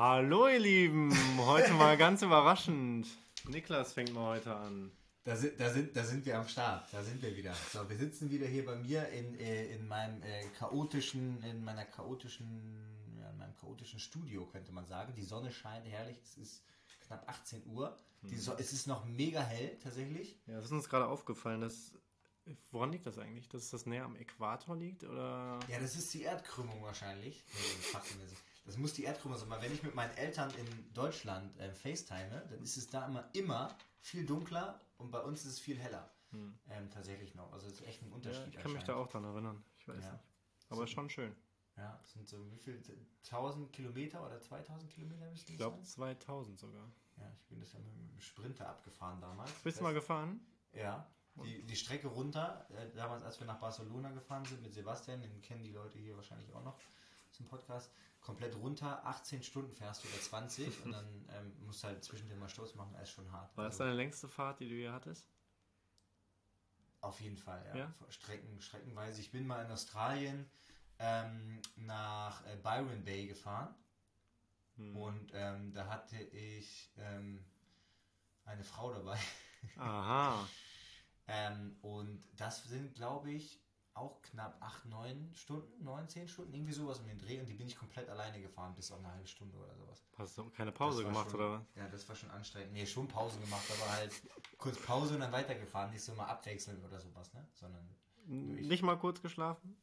[0.00, 1.12] Hallo ihr Lieben,
[1.44, 3.06] heute mal ganz überraschend.
[3.46, 4.90] Niklas fängt mal heute an.
[5.24, 7.52] Da sind, da, sind, da sind wir am Start, da sind wir wieder.
[7.70, 11.84] So, wir sitzen wieder hier bei mir in, äh, in meinem äh, chaotischen, in meiner
[11.84, 12.80] chaotischen,
[13.18, 15.12] ja, in meinem chaotischen Studio, könnte man sagen.
[15.14, 16.64] Die Sonne scheint herrlich, es ist
[17.06, 17.94] knapp 18 Uhr.
[18.22, 20.38] Die so es ist noch mega hell tatsächlich.
[20.46, 21.92] Ja, das ist uns gerade aufgefallen, dass.
[22.70, 23.50] Woran liegt das eigentlich?
[23.50, 25.04] Dass das näher am Äquator liegt?
[25.04, 25.60] Oder?
[25.68, 27.44] Ja, das ist die Erdkrümmung wahrscheinlich.
[27.52, 27.92] Nee.
[28.70, 29.50] Das muss die Erdkrümmung sein.
[29.50, 33.28] Weil wenn ich mit meinen Eltern in Deutschland äh, FaceTime, dann ist es da immer,
[33.32, 36.08] immer viel dunkler und bei uns ist es viel heller.
[36.32, 37.52] Ähm, tatsächlich noch.
[37.52, 38.54] Also es ist echt ein Ja, Unterschied.
[38.54, 39.64] ich kann mich da auch dran erinnern.
[39.76, 40.12] Ich weiß Ja.
[40.12, 40.22] nicht.
[40.68, 41.34] Aber schon schön.
[41.76, 42.80] Ja, das sind so wie viel?
[43.24, 45.84] 1000 Kilometer oder 2000 Kilometer Ich glaube sein?
[45.86, 46.88] 2000 sogar.
[47.16, 49.50] Ja, ich bin das ja mit dem Sprinter abgefahren damals.
[49.64, 50.40] Bist du mal gefahren?
[50.72, 51.10] Ja.
[51.42, 55.40] Die, die Strecke runter, äh, damals als wir nach Barcelona gefahren sind mit Sebastian, den
[55.42, 56.78] kennen die Leute hier wahrscheinlich auch noch
[57.40, 57.90] zum Podcast,
[58.20, 62.38] komplett runter, 18 Stunden fährst du oder 20 und dann ähm, musst du halt zwischendrin
[62.38, 63.56] mal Sturz machen, das ist schon hart.
[63.56, 65.26] War das Also, deine längste Fahrt, die du hier hattest?
[67.00, 67.76] Auf jeden Fall, ja.
[67.76, 67.94] Ja?
[68.10, 69.22] Strecken, streckenweise.
[69.22, 70.50] Ich bin mal in Australien
[70.98, 73.74] ähm, nach äh, Byron Bay gefahren
[74.76, 74.96] Hm.
[74.96, 77.42] und ähm, da hatte ich ähm,
[78.44, 79.18] eine Frau dabei.
[79.76, 80.46] Aha.
[81.28, 83.60] ähm, und das sind, glaube ich,
[84.00, 87.38] auch knapp 8, 9 Stunden, 9, 10 Stunden, irgendwie sowas um den Dreh.
[87.38, 90.02] Und die bin ich komplett alleine gefahren, bis auf eine halbe Stunde oder sowas.
[90.16, 91.62] Hast du keine Pause gemacht schon, oder was?
[91.76, 92.72] Ja, das war schon anstrengend.
[92.72, 94.12] Nee, schon Pause gemacht, aber halt
[94.58, 95.90] kurz Pause und dann weitergefahren.
[95.90, 97.46] Nicht so mal abwechselnd oder sowas, ne?
[97.54, 97.88] Sondern
[98.26, 99.76] Nicht mal kurz geschlafen?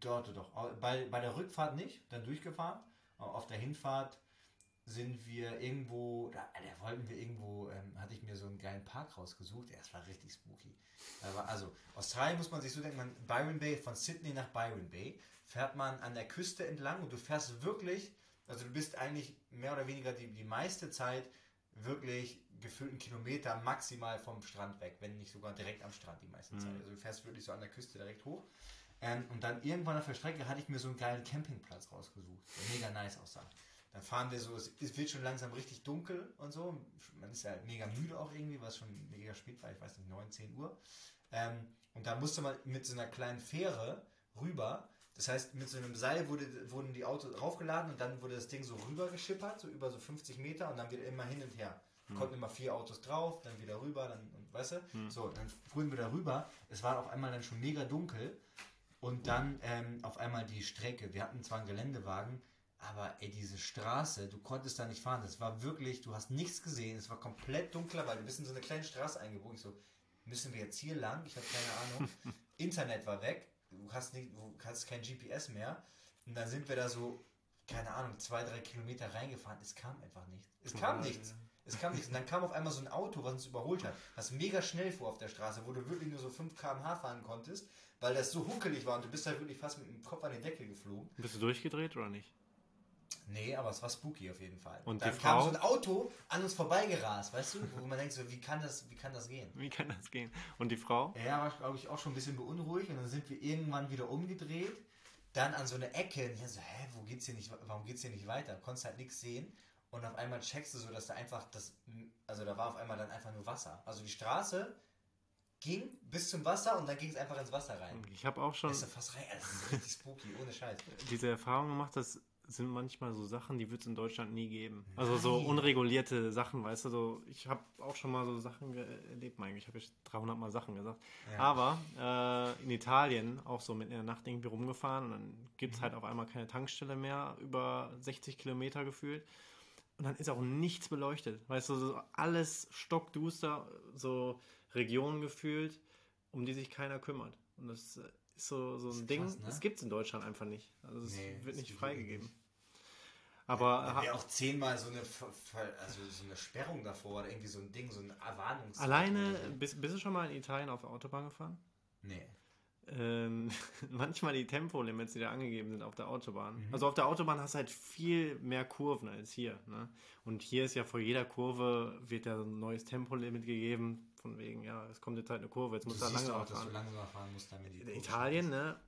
[0.00, 0.50] Dort doch.
[0.80, 2.80] Bei, bei der Rückfahrt nicht, dann durchgefahren.
[3.18, 4.18] Auf der Hinfahrt
[4.92, 8.84] sind wir irgendwo, da, da wollten wir irgendwo, ähm, hatte ich mir so einen geilen
[8.84, 9.70] Park rausgesucht.
[9.70, 10.76] Ja, das war richtig spooky.
[11.34, 14.88] War, also, Australien muss man sich so denken, man, Byron Bay, von Sydney nach Byron
[14.90, 18.14] Bay, fährt man an der Küste entlang und du fährst wirklich,
[18.46, 21.24] also du bist eigentlich mehr oder weniger die, die meiste Zeit
[21.74, 26.56] wirklich gefühlten Kilometer maximal vom Strand weg, wenn nicht sogar direkt am Strand die meiste
[26.58, 26.72] Zeit.
[26.78, 28.46] Also du fährst wirklich so an der Küste direkt hoch.
[29.00, 32.42] Ähm, und dann irgendwann auf der Strecke hatte ich mir so einen geilen Campingplatz rausgesucht,
[32.56, 33.48] der mega nice aussah.
[33.92, 36.84] Dann fahren wir so, es, wird schon langsam richtig dunkel und so.
[37.20, 40.08] Man ist ja mega müde auch irgendwie, was schon mega spät war, ich weiß nicht,
[40.08, 40.78] 9, 10 Uhr.
[41.30, 44.06] Ähm, und da musste man mit so einer kleinen Fähre
[44.40, 44.88] rüber.
[45.14, 48.48] Das heißt, mit so einem Seil wurde, wurden die Autos draufgeladen und dann wurde das
[48.48, 51.56] Ding so rüber geschippert, so über so 50 Meter und dann wieder immer hin und
[51.58, 51.82] her.
[52.14, 54.80] Konnten immer vier Autos drauf, dann wieder rüber, dann, und, weißt du?
[55.08, 56.50] So, dann fuhren wir da rüber.
[56.68, 58.38] Es war auf einmal dann schon mega dunkel
[59.00, 61.12] und dann ähm, auf einmal die Strecke.
[61.14, 62.42] Wir hatten zwar einen Geländewagen,
[62.82, 65.22] aber ey, diese Straße, du konntest da nicht fahren.
[65.22, 66.98] Das war wirklich, du hast nichts gesehen.
[66.98, 69.54] Es war komplett dunkler, weil du bist in so eine kleine Straße eingebogen.
[69.54, 69.72] Ich so,
[70.24, 71.24] müssen wir jetzt hier lang?
[71.24, 72.08] Ich habe keine Ahnung.
[72.56, 73.52] Internet war weg.
[73.70, 75.82] Du hast, nicht, du hast kein GPS mehr.
[76.26, 77.24] Und dann sind wir da so,
[77.68, 79.58] keine Ahnung, zwei, drei Kilometer reingefahren.
[79.62, 80.50] Es kam einfach nichts.
[80.62, 81.34] Es kam nichts.
[81.64, 82.08] Es kam nichts.
[82.08, 84.90] Und dann kam auf einmal so ein Auto, was uns überholt hat, was mega schnell
[84.90, 87.70] fuhr auf der Straße, wo du wirklich nur so 5 km/h fahren konntest,
[88.00, 90.32] weil das so huckelig war und du bist halt wirklich fast mit dem Kopf an
[90.32, 91.08] den Deckel geflogen.
[91.16, 92.32] Bist du durchgedreht oder nicht?
[93.28, 94.80] Nee, aber es war spooky auf jeden Fall.
[94.84, 95.50] Und dann die kam Frau?
[95.50, 97.58] so ein Auto an uns vorbeigerast, weißt du?
[97.78, 99.50] Wo man denkt so, wie kann das, wie kann das gehen?
[99.54, 100.30] Wie kann das gehen?
[100.58, 101.14] Und die Frau?
[101.24, 104.08] Ja, war glaube ich auch schon ein bisschen beunruhigt und dann sind wir irgendwann wieder
[104.08, 104.76] umgedreht,
[105.32, 108.02] dann an so eine Ecke und ich so, hä, wo geht's hier nicht, warum geht's
[108.02, 108.54] hier nicht weiter?
[108.56, 109.50] Konntest halt nichts sehen
[109.90, 111.72] und auf einmal checkst du so, dass da einfach das,
[112.26, 113.82] also da war auf einmal dann einfach nur Wasser.
[113.86, 114.74] Also die Straße
[115.60, 118.04] ging bis zum Wasser und dann ging es einfach ins Wasser rein.
[118.12, 120.76] Ich habe auch schon Das ist ja fast rein, das ist richtig spooky, ohne Scheiß.
[121.10, 122.18] diese Erfahrung gemacht, das
[122.56, 124.84] sind manchmal so Sachen, die wird es in Deutschland nie geben.
[124.96, 129.38] Also so unregulierte Sachen, weißt du, so, ich habe auch schon mal so Sachen erlebt,
[129.38, 131.00] mein ich habe jetzt 300 Mal Sachen gesagt.
[131.38, 135.74] Aber äh, in Italien auch so mit in der Nacht irgendwie rumgefahren und dann gibt
[135.74, 139.24] es halt auf einmal keine Tankstelle mehr, über 60 Kilometer gefühlt.
[139.98, 141.40] Und dann ist auch nichts beleuchtet.
[141.48, 144.40] Weißt du, so alles stockduster, so
[144.74, 145.78] Regionen gefühlt,
[146.32, 147.32] um die sich keiner kümmert.
[147.58, 148.02] Und das äh,
[148.36, 149.44] ist so, so ein Ding, krass, ne?
[149.46, 150.72] das gibt es in Deutschland einfach nicht.
[150.82, 152.30] Also es Nee, wird nicht freigegeben.
[153.52, 157.70] Aber wäre auch zehnmal so eine, also so eine Sperrung davor oder irgendwie so ein
[157.70, 158.78] Ding, so ein Erwartungs.
[158.78, 161.58] alleine, bist, bist du schon mal in Italien auf der Autobahn gefahren?
[162.02, 162.26] Nee.
[162.88, 163.50] Ähm,
[163.90, 166.56] manchmal die Tempolimits, die da angegeben sind auf der Autobahn.
[166.66, 166.72] Mhm.
[166.72, 169.58] Also auf der Autobahn hast du halt viel mehr Kurven als hier.
[169.66, 169.88] Ne?
[170.24, 174.64] Und hier ist ja vor jeder Kurve wird ja ein neues Tempolimit gegeben, von wegen,
[174.64, 176.50] ja, es kommt jetzt halt eine Kurve, jetzt Du muss da siehst langsam auch, dass
[176.50, 176.72] du fahren.
[176.72, 178.80] langsamer fahren musst, damit die In Italien, ne?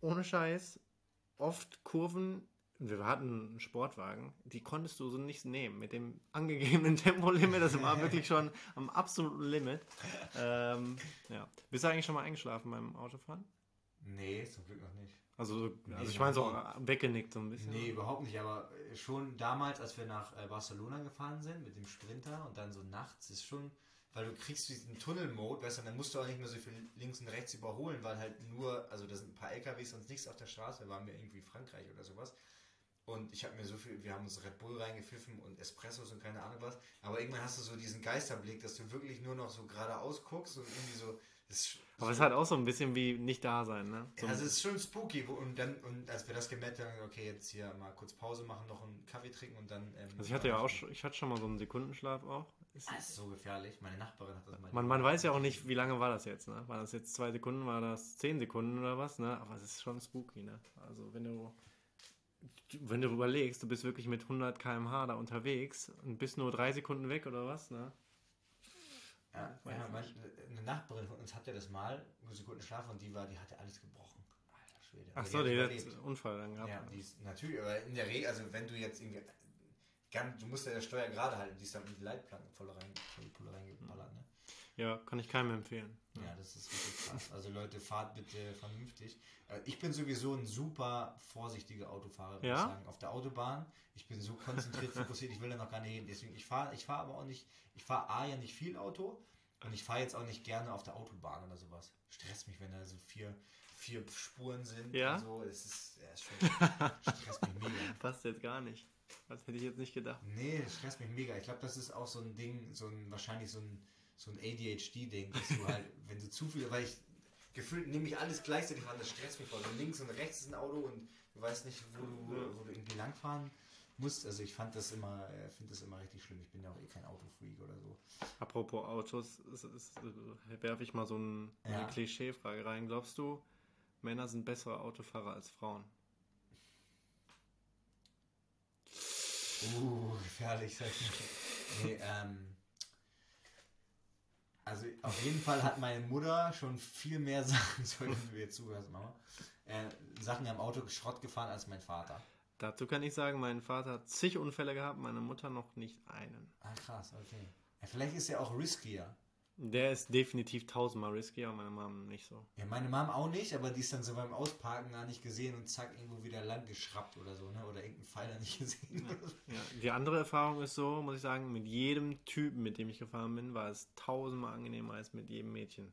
[0.00, 0.78] Ohne Scheiß,
[1.38, 2.46] oft Kurven,
[2.78, 7.62] wir hatten einen Sportwagen, die konntest du so nicht nehmen mit dem angegebenen Tempolimit.
[7.62, 9.80] Das war wirklich schon am absoluten Limit.
[10.38, 10.96] Ähm,
[11.28, 11.48] ja.
[11.70, 13.44] Bist du eigentlich schon mal eingeschlafen beim Autofahren?
[14.00, 15.14] Nee, zum Glück noch nicht.
[15.36, 17.72] Also, Nee, also ich meine so weggenickt so ein bisschen.
[17.72, 21.86] Nee, überhaupt nicht, aber schon damals, als wir nach äh, Barcelona gefahren sind mit dem
[21.86, 23.72] Sprinter und dann so nachts ist schon,
[24.12, 26.88] weil du kriegst diesen Tunnel-Mode, weißt du, dann musst du auch nicht mehr so viel
[26.94, 30.28] links und rechts überholen, weil halt nur, also da sind ein paar LKWs und nichts
[30.28, 32.32] auf der Straße, waren wir irgendwie Frankreich oder sowas.
[33.06, 36.22] Und ich habe mir so viel, wir haben uns Red Bull reingepfiffen und Espressos und
[36.22, 36.78] keine Ahnung was.
[37.02, 40.56] Aber irgendwann hast du so diesen Geisterblick, dass du wirklich nur noch so geradeaus guckst
[40.56, 41.20] und irgendwie so.
[41.46, 44.10] Das ist Aber es ist halt auch so ein bisschen wie nicht da sein, ne?
[44.18, 45.28] So, also es ist schon spooky.
[45.28, 48.44] wo- Und dann, und als wir das gemerkt haben, okay, jetzt hier mal kurz Pause
[48.44, 49.92] machen, noch einen Kaffee trinken und dann.
[49.98, 52.46] Ähm, also ich hatte ja auch schon, ich hatte schon mal so einen Sekundenschlaf auch.
[52.72, 53.78] Ist, Das ist so gefährlich.
[53.82, 54.72] Meine Nachbarin hat das mal.
[54.72, 56.64] man, man weiß ja auch nicht, wie lange war das jetzt, ne?
[56.66, 59.38] War das jetzt zwei Sekunden, war das zehn Sekunden oder was, ne?
[59.38, 60.58] Aber es ist schon spooky, ne?
[60.88, 61.54] Also wenn du,
[62.80, 66.72] wenn du überlegst, du bist wirklich mit 100 km/h da unterwegs und bist nur drei
[66.72, 67.92] Sekunden weg oder was, ne?
[69.32, 72.88] Ja, Weiß ja, ich mein, eine Nachbarin von uns hatte das mal, nur Sekunden Schlaf
[72.88, 74.24] und die war, die hatte alles gebrochen.
[74.52, 75.10] Alter Schwede.
[75.14, 76.04] Ach so, die hat hat überlebt.
[76.04, 76.70] Unfall dann gehabt.
[76.70, 79.22] Ja, die ist natürlich, aber in der Regel, also wenn du jetzt irgendwie.
[80.12, 82.94] Ganz, du musst ja der Steuer gerade halten, die ist dann mit Leitplanken voll rein,
[83.16, 84.23] voll die Pulle reingeballert, ne?
[84.76, 85.96] Ja, kann ich keinem empfehlen.
[86.16, 87.32] Ja, das ist wirklich krass.
[87.32, 89.18] Also Leute, fahrt bitte vernünftig.
[89.48, 92.54] Äh, Ich bin sowieso ein super vorsichtiger Autofahrer, würde Ja?
[92.54, 92.86] ich sagen.
[92.86, 96.06] Auf der Autobahn, ich bin so konzentriert, fokussiert, ich will da noch gar nicht hin.
[96.06, 99.24] Deswegen, ich fahre ich fahr aber auch nicht, ich fahre A ja nicht viel Auto
[99.64, 101.92] und ich fahre jetzt auch nicht gerne auf der Autobahn oder sowas.
[102.10, 103.36] Stresst mich, wenn da so vier,
[103.76, 105.14] vier Spuren sind Ja?
[105.14, 105.42] und so.
[105.42, 107.74] Es ist, ja, ist schon, stresst mich mega.
[108.00, 108.88] Passt jetzt gar nicht.
[109.28, 110.20] Das hätte ich jetzt nicht gedacht.
[110.24, 111.36] Nee, das stresst mich mega.
[111.36, 114.38] Ich glaube, das ist auch so ein Ding, so ein wahrscheinlich so ein, so ein
[114.38, 116.96] ADHD-Ding, dass du halt, wenn du zu viel, weil ich
[117.52, 119.60] gefühlt nehme ich alles gleichzeitig an, das stresst mich voll.
[119.70, 122.70] Und links und rechts ist ein Auto und du weißt nicht, wo du, wo du
[122.72, 123.50] irgendwie langfahren
[123.98, 124.26] musst.
[124.26, 126.40] Also ich fand das immer, äh, finde das immer richtig schlimm.
[126.42, 127.96] Ich bin ja auch eh kein Autofreak oder so.
[128.40, 131.78] Apropos Autos, äh, werfe ich mal so ein, Ja.
[131.78, 132.86] eine Klischeefrage rein.
[132.88, 133.40] Glaubst du,
[134.02, 135.84] Männer sind bessere Autofahrer als Frauen?
[139.76, 140.76] Uh, gefährlich.
[140.76, 141.84] sag ich.
[141.84, 142.53] nee, ähm,
[144.64, 148.90] also auf jeden Fall hat meine Mutter schon viel mehr Sachen, wenn du jetzt zuhörst,
[148.90, 149.14] Mama,
[149.66, 149.84] äh,
[150.20, 152.20] Sachen am Auto Schrott gefahren als mein Vater.
[152.58, 156.52] Dazu kann ich sagen, mein Vater hat zig Unfälle gehabt, meine Mutter noch nicht einen.
[156.60, 157.48] Ah, krass, okay.
[157.80, 159.14] Ja, vielleicht ist er auch riskier.
[159.56, 162.44] Der ist definitiv tausendmal riskier, meine Mom nicht so.
[162.56, 165.54] Ja, meine Mom auch nicht, aber die ist dann so beim Ausparken gar nicht gesehen
[165.54, 167.64] und zack, irgendwo wieder lang geschraubt oder so, ne?
[167.64, 169.06] Oder irgendeinen Pfeiler nicht gesehen.
[169.08, 169.52] so.
[169.52, 172.98] Ja, die andere Erfahrung ist so, muss ich sagen, mit jedem Typen, mit dem ich
[172.98, 175.92] gefahren bin, war es tausendmal angenehmer als mit jedem Mädchen.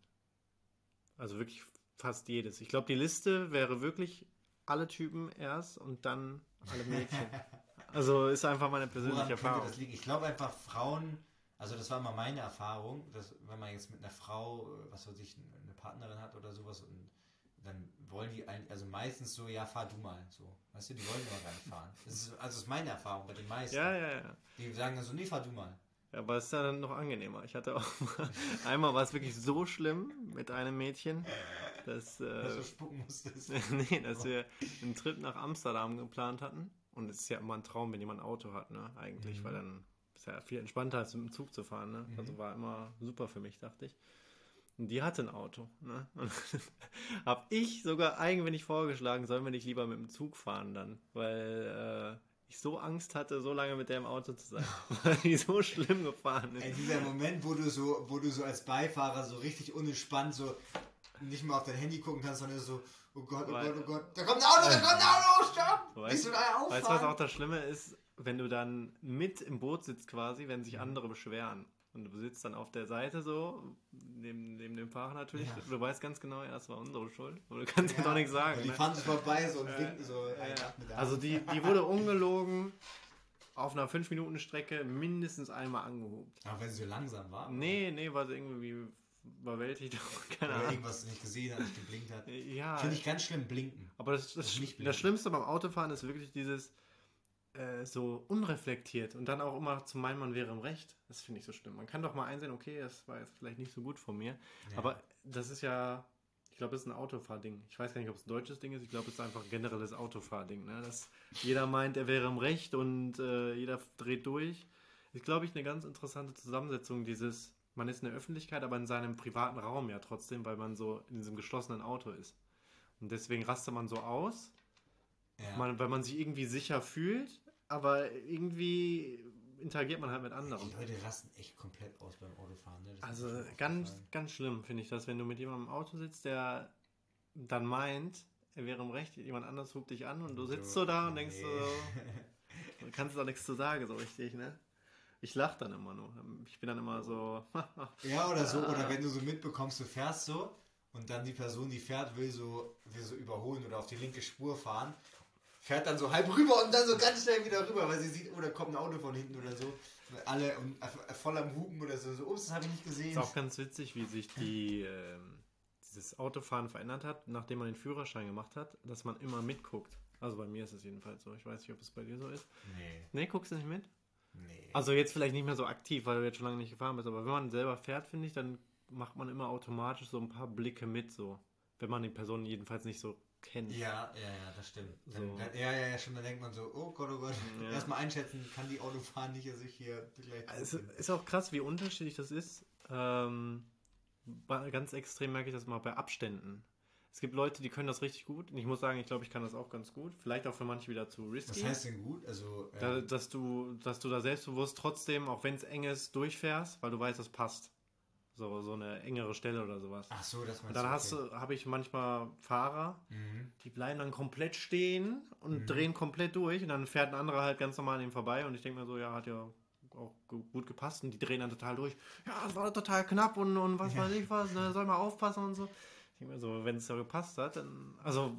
[1.18, 1.64] Also wirklich
[1.98, 2.62] fast jedes.
[2.62, 4.26] Ich glaube, die Liste wäre wirklich
[4.66, 6.42] alle Typen erst und dann
[6.72, 7.20] alle Mädchen.
[7.94, 9.70] Also ist einfach meine persönliche Woran Erfahrung.
[9.78, 11.18] Ich glaube einfach Frauen,
[11.62, 15.08] also das war immer meine Erfahrung, dass wenn man jetzt mit einer Frau, äh, was
[15.08, 17.10] weiß ich, eine Partnerin hat oder sowas und
[17.64, 20.44] dann wollen die eigentlich, also meistens so, ja, fahr du mal, so.
[20.74, 21.90] Weißt du, die wollen immer gar nicht fahren.
[22.06, 23.76] Das ist, also das ist meine Erfahrung bei den meisten.
[23.76, 24.38] Ja, ja, ja.
[24.58, 25.78] Die sagen dann so, nee, fahr du mal.
[26.12, 27.44] Ja, aber es ist ja dann noch angenehmer.
[27.46, 28.30] Ich hatte auch mal,
[28.66, 31.24] einmal war es wirklich so schlimm mit einem Mädchen,
[31.86, 33.52] dass, Dass äh, du spucken musstest.
[33.72, 34.46] nee, dass wir
[34.82, 36.72] einen Trip nach Amsterdam geplant hatten.
[36.96, 38.92] Und es ist ja immer ein Traum, wenn jemand ein Auto hat, ne?
[38.98, 39.44] Eigentlich, Mhm.
[39.46, 39.86] weil dann
[40.22, 42.06] ist ja viel entspannter als mit dem Zug zu fahren, ne?
[42.08, 42.20] Mhm.
[42.20, 43.98] Also war immer super für mich, dachte ich.
[44.78, 46.08] Und die hatte ein Auto, ne?
[46.16, 46.32] Und
[47.26, 52.20] hab ich sogar eigenwillig vorgeschlagen, sollen wir nicht lieber mit dem Zug fahren dann, weil
[52.20, 54.66] äh, ich so Angst hatte, so lange mit der im Auto zu sein,
[55.04, 56.66] weil die so schlimm gefahren ist.
[56.66, 60.56] Ey, dieser Moment, wo du so, wo du so als Beifahrer so richtig unentspannt so
[61.22, 62.82] nicht mal auf dein Handy gucken kannst, sondern so,
[63.16, 65.98] oh Gott, oh Gott, oh Gott, da kommt ein Auto, da kommt ein Auto, stopp!
[65.98, 66.32] Weißt-.
[66.70, 70.48] Weißt du, was auch das Schlimme ist, wenn du dann mit im Boot sitzt quasi,
[70.48, 70.66] wenn Mhm.
[70.66, 71.66] sich andere beschweren.
[71.94, 75.48] Und du sitzt dann auf der Seite so, neben, neben dem Fahrer natürlich.
[75.50, 75.58] Ja.
[75.70, 77.42] Du weißt ganz genau, ja, das war unsere Schuld.
[77.50, 78.62] Aber du kannst dir doch nichts sagen.
[78.64, 78.74] Die ne?
[78.74, 80.74] fahren so vorbei so und Ja, winken so ja, ja.
[80.90, 82.72] der Also die, die wurde ungelogen
[83.56, 86.40] auf einer 5-Minuten-Strecke mindestens einmal angehobt.
[86.46, 87.52] Aber wenn sie so langsam war.
[87.52, 88.86] Nee, nee, war sie irgendwie
[89.42, 89.98] überwältigt.
[90.40, 92.26] Keine Oder irgendwas nicht gesehen hat, nicht geblinkt hat.
[92.28, 93.92] Ja, Finde ich ganz schlimm, blinken.
[93.98, 94.86] Aber das, das, Also nicht blinken.
[94.86, 96.72] das Schlimmste beim Autofahren ist wirklich dieses
[97.54, 100.96] äh, so unreflektiert und dann auch immer zu meinen, man wäre im Recht.
[101.08, 101.76] Das finde ich so schlimm.
[101.76, 104.38] Man kann doch mal einsehen, okay, das war jetzt vielleicht nicht so gut von mir.
[104.72, 104.78] Ja.
[104.78, 106.06] Aber das ist ja,
[106.50, 107.62] ich glaube, das ist ein Autofahrding.
[107.70, 108.84] Ich weiß gar nicht, ob es ein deutsches Ding ist.
[108.84, 110.66] Ich glaube, es ist einfach ein generelles Autofahrding.
[110.66, 110.82] Ne?
[110.82, 111.10] Dass
[111.42, 114.68] jeder meint, er wäre im Recht und äh, jeder dreht durch.
[115.14, 118.88] Ist, glaube ich, eine ganz interessante Zusammensetzung dieses, man ist in der Öffentlichkeit, aber in
[118.88, 122.38] seinem privaten Raum ja trotzdem, weil man so in diesem geschlossenen Auto ist.
[123.02, 124.54] Und deswegen rastet man so aus,
[125.42, 125.58] ja.
[125.58, 129.32] man, weil man sich irgendwie sicher fühlt, aber irgendwie
[129.62, 130.70] interagiert man halt mit anderen.
[130.70, 132.84] Die Leute rasten echt komplett aus beim Autofahren.
[132.84, 132.98] Ne?
[133.02, 136.74] Also ganz, ganz schlimm finde ich das, wenn du mit jemandem im Auto sitzt, der
[137.34, 140.82] dann meint, er wäre im Recht, jemand anders hupt dich an und du sitzt so,
[140.82, 141.44] so da und denkst nee.
[141.44, 144.60] so, du kannst doch nichts zu sagen, so richtig, ne?
[145.24, 146.12] Ich lache dann immer nur.
[146.48, 147.46] Ich bin dann immer so.
[148.04, 150.56] ja, oder so, oder wenn du so mitbekommst, du fährst so
[150.94, 154.22] und dann die Person, die fährt, will so, will so überholen oder auf die linke
[154.22, 154.96] Spur fahren,
[155.62, 158.36] fährt dann so halb rüber und dann so ganz schnell wieder rüber, weil sie sieht,
[158.36, 159.74] oder kommt ein Auto von hinten oder so.
[160.26, 160.58] Alle
[161.22, 162.14] voll am Hupen oder so.
[162.14, 163.12] so ups, das habe ich nicht gesehen.
[163.12, 164.82] Ist auch ganz witzig, wie sich die.
[164.82, 165.42] Ähm
[165.92, 169.98] dieses Autofahren verändert hat, nachdem man den Führerschein gemacht hat, dass man immer mitguckt.
[170.20, 171.34] Also bei mir ist es jedenfalls so.
[171.34, 172.48] Ich weiß nicht, ob es bei dir so ist.
[172.78, 173.02] Nee.
[173.12, 173.90] Nee, guckst du nicht mit?
[174.34, 174.70] Nee.
[174.74, 177.08] Also jetzt vielleicht nicht mehr so aktiv, weil du jetzt schon lange nicht gefahren bist,
[177.08, 180.48] aber wenn man selber fährt, finde ich, dann macht man immer automatisch so ein paar
[180.48, 181.40] Blicke mit, so.
[181.80, 183.72] Wenn man die Person jedenfalls nicht so kennt.
[183.72, 184.94] Ja, ja, ja, das stimmt.
[185.06, 185.14] So.
[185.14, 187.72] Dann, ja, ja, ja, schon, dann denkt man so, oh Gott, oh Gott, ja.
[187.72, 190.44] erstmal einschätzen, kann die Autofahren nicht sich hier gleich.
[190.62, 192.66] Es ist auch krass, wie unterschiedlich das ist.
[192.90, 193.66] Ähm,
[194.48, 196.64] ganz extrem merke ich das mal bei Abständen.
[197.14, 198.52] Es gibt Leute, die können das richtig gut.
[198.52, 200.14] Und ich muss sagen, ich glaube, ich kann das auch ganz gut.
[200.24, 201.62] Vielleicht auch für manche wieder zu risky.
[201.62, 202.26] Was heißt denn gut?
[202.26, 206.16] Also, ähm da, dass, du, dass du da selbstbewusst trotzdem, auch wenn es eng ist,
[206.16, 207.72] durchfährst, weil du weißt, das passt.
[208.34, 210.08] So, so eine engere Stelle oder sowas.
[210.10, 211.36] Ach so, das meinst Dann okay.
[211.36, 213.52] habe ich manchmal Fahrer, mhm.
[213.64, 215.66] die bleiben dann komplett stehen und mhm.
[215.66, 216.64] drehen komplett durch.
[216.64, 218.46] Und dann fährt ein anderer halt ganz normal an ihm vorbei.
[218.46, 219.50] Und ich denke mir so, ja, hat ja
[219.96, 221.96] auch gut gepasst und die drehen dann total durch.
[222.26, 224.04] Ja, es war total knapp und, und was ja.
[224.04, 225.66] weiß ich was, ne, soll mal aufpassen und so.
[225.66, 228.38] Ich denke mir so, wenn es so gepasst hat, dann, also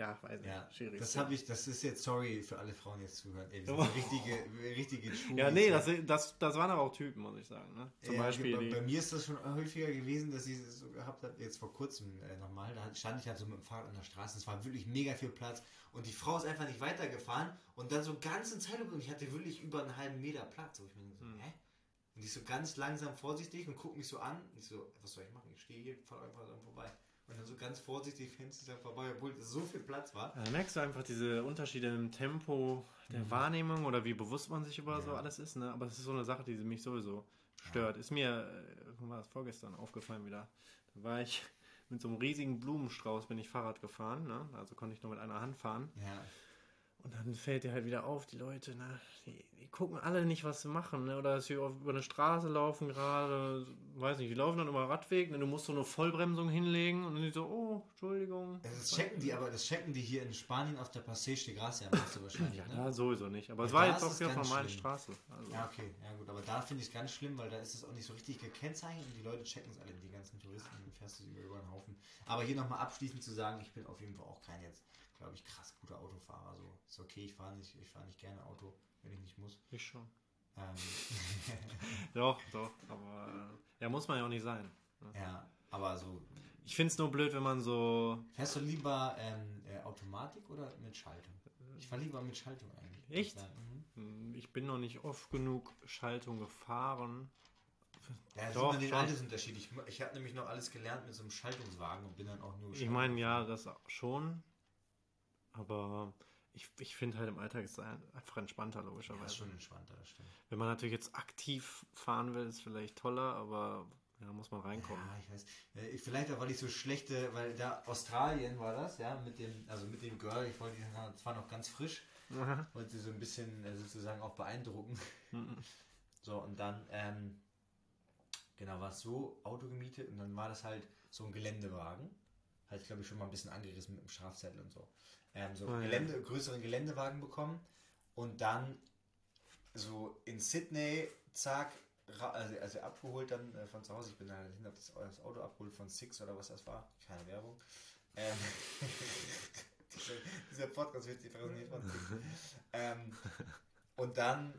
[0.00, 0.76] ja, weiß ja, nicht.
[0.76, 0.98] Schwierig.
[0.98, 3.50] Das habe ich, das ist jetzt, sorry für alle Frauen, jetzt zuhören.
[3.52, 4.34] Ey, wir sind richtige,
[4.76, 5.38] richtige Schuhe.
[5.38, 7.74] Ja, nee, das, das, das waren aber auch Typen, muss ich sagen.
[7.74, 7.92] Ne?
[8.02, 8.56] Zum ja, Beispiel.
[8.56, 11.58] Bei, bei, mir ist das schon häufiger gewesen, dass ich es so gehabt habe, jetzt
[11.58, 12.74] vor kurzem äh, nochmal.
[12.74, 14.38] Da stand ich halt so mit dem Fahrrad an der Straße.
[14.38, 15.62] Es war wirklich mega viel Platz.
[15.92, 17.52] Und die Frau ist einfach nicht weitergefahren.
[17.74, 18.94] Und dann so ganz in Zeitlupe.
[18.94, 20.80] Und ich hatte wirklich über einen halben Meter Platz.
[20.80, 21.38] Wo ich mir so, hm.
[21.40, 21.52] hä?
[22.14, 24.40] Und ich so ganz langsam vorsichtig und gucke mich so an.
[24.52, 25.50] Und ich so, was soll ich machen?
[25.52, 26.90] Ich stehe hier, fahre einfach so vorbei.
[27.30, 30.32] Und dann so ganz vorsichtig Fenster vorbei, obwohl so viel Platz war.
[30.34, 33.30] Da merkst du einfach diese Unterschiede im Tempo der mhm.
[33.30, 35.00] Wahrnehmung oder wie bewusst man sich über ja.
[35.00, 35.56] so alles ist.
[35.56, 35.72] Ne?
[35.72, 37.24] Aber es ist so eine Sache, die mich sowieso
[37.68, 37.96] stört.
[37.96, 38.00] Ja.
[38.00, 38.48] Ist mir,
[39.00, 40.48] äh, war das vorgestern aufgefallen wieder.
[40.94, 41.42] Da war ich
[41.88, 44.26] mit so einem riesigen Blumenstrauß bin ich Fahrrad gefahren.
[44.26, 44.48] Ne?
[44.54, 45.88] Also konnte ich nur mit einer Hand fahren.
[46.00, 46.24] Ja.
[47.02, 50.44] Und dann fällt dir halt wieder auf, die Leute, ne, die, die gucken alle nicht,
[50.44, 51.18] was sie machen, ne?
[51.18, 55.30] Oder dass sie über eine Straße laufen gerade, weiß nicht, die laufen dann über Radweg,
[55.30, 55.38] ne?
[55.38, 58.60] Du musst so eine Vollbremsung hinlegen und dann die so, oh, Entschuldigung.
[58.62, 61.88] Das checken die, aber das checken die hier in Spanien auf der Passage de Gracia,
[61.90, 62.74] machst du wahrscheinlich, ja, ne?
[62.74, 63.50] Ja, sowieso nicht.
[63.50, 65.12] Aber ja, es war jetzt auch hier von meiner Straße.
[65.30, 65.52] Also.
[65.52, 67.84] Ja, okay, ja gut, aber da finde ich es ganz schlimm, weil da ist es
[67.84, 70.92] auch nicht so richtig gekennzeichnet und die Leute checken es alle, die ganzen Touristen, dann
[70.92, 71.96] fährst du über, über den Haufen.
[72.26, 74.84] Aber hier nochmal abschließend zu sagen, ich bin auf jeden Fall auch kein jetzt
[75.20, 76.56] glaube ich, krass guter Autofahrer.
[76.56, 79.60] So ist okay, ich fahre nicht, ich fahre nicht gerne Auto, wenn ich nicht muss.
[79.70, 80.10] Ich schon.
[80.56, 80.74] Ähm.
[82.14, 84.70] doch, doch, aber äh, ja, muss man ja auch nicht sein.
[85.00, 85.12] Ne?
[85.14, 86.22] Ja, aber so.
[86.64, 88.24] Ich finde es nur blöd, wenn man so.
[88.32, 91.34] Fährst du lieber ähm, äh, Automatik oder mit Schaltung?
[91.78, 93.10] Ich fahre lieber mit Schaltung eigentlich.
[93.10, 93.36] Echt?
[93.36, 93.84] Mhm.
[93.94, 97.30] Hm, ich bin noch nicht oft genug Schaltung gefahren.
[98.34, 99.56] Ja, das Doch, ist immer den Altersunterschied.
[99.56, 102.56] Ich, ich habe nämlich noch alles gelernt mit so einem Schaltungswagen und bin dann auch
[102.58, 102.72] nur.
[102.72, 104.42] Ich meine, ja, das schon.
[105.52, 106.14] Aber
[106.52, 109.22] ich, ich finde halt im Alltag ist es einfach entspannter, logischerweise.
[109.22, 110.28] Ja, ist schon entspannter, das stimmt.
[110.48, 113.90] Wenn man natürlich jetzt aktiv fahren will, ist es vielleicht toller, aber
[114.20, 115.02] ja, muss man reinkommen.
[115.06, 115.46] Ja, ich weiß.
[115.76, 119.64] Äh, vielleicht auch, weil ich so schlechte, weil da Australien war das, ja, mit dem,
[119.68, 122.02] also mit dem Girl, ich wollte die zwar noch ganz frisch,
[122.32, 122.66] Aha.
[122.74, 124.98] wollte sie so ein bisschen äh, sozusagen auch beeindrucken.
[125.30, 125.56] Mhm.
[126.22, 127.40] so, und dann, ähm,
[128.56, 132.10] genau, war es so, Auto gemietet und dann war das halt so ein Geländewagen.
[132.68, 134.86] Hatte ich, glaube ich, schon mal ein bisschen angerissen mit dem Strafzettel und so
[135.34, 136.20] ähm, so oh, Gelände, ja.
[136.20, 137.60] größeren Geländewagen bekommen
[138.14, 138.78] und dann
[139.74, 141.72] so in Sydney, zack,
[142.18, 144.10] also, also abgeholt dann äh, von zu Hause.
[144.10, 146.90] Ich bin dann hin, das, das Auto abgeholt von Six oder was das war.
[147.06, 147.60] Keine Werbung.
[148.16, 148.36] Ähm,
[149.94, 150.14] dieser,
[150.50, 152.56] dieser, Podcast wird sich präsentiert von Six.
[152.72, 153.16] ähm,
[153.96, 154.54] und dann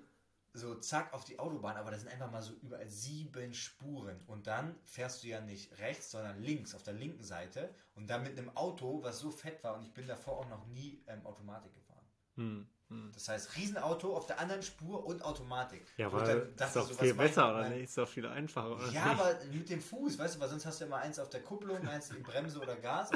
[0.53, 4.19] so zack auf die Autobahn, aber da sind einfach mal so überall sieben Spuren.
[4.27, 7.73] Und dann fährst du ja nicht rechts, sondern links, auf der linken Seite.
[7.95, 10.65] Und dann mit einem Auto, was so fett war und ich bin davor auch noch
[10.67, 12.05] nie ähm, Automatik gefahren.
[12.35, 12.67] Hm.
[12.91, 13.09] Hm.
[13.13, 15.81] Das heißt, Riesenauto auf der anderen Spur und Automatik.
[15.95, 17.85] Ja, aber ist doch viel besser, oder nicht?
[17.85, 20.81] Ist doch viel einfacher, oder Ja, aber mit dem Fuß, weißt du, weil sonst hast
[20.81, 23.09] du immer eins auf der Kupplung, eins in Bremse oder Gas.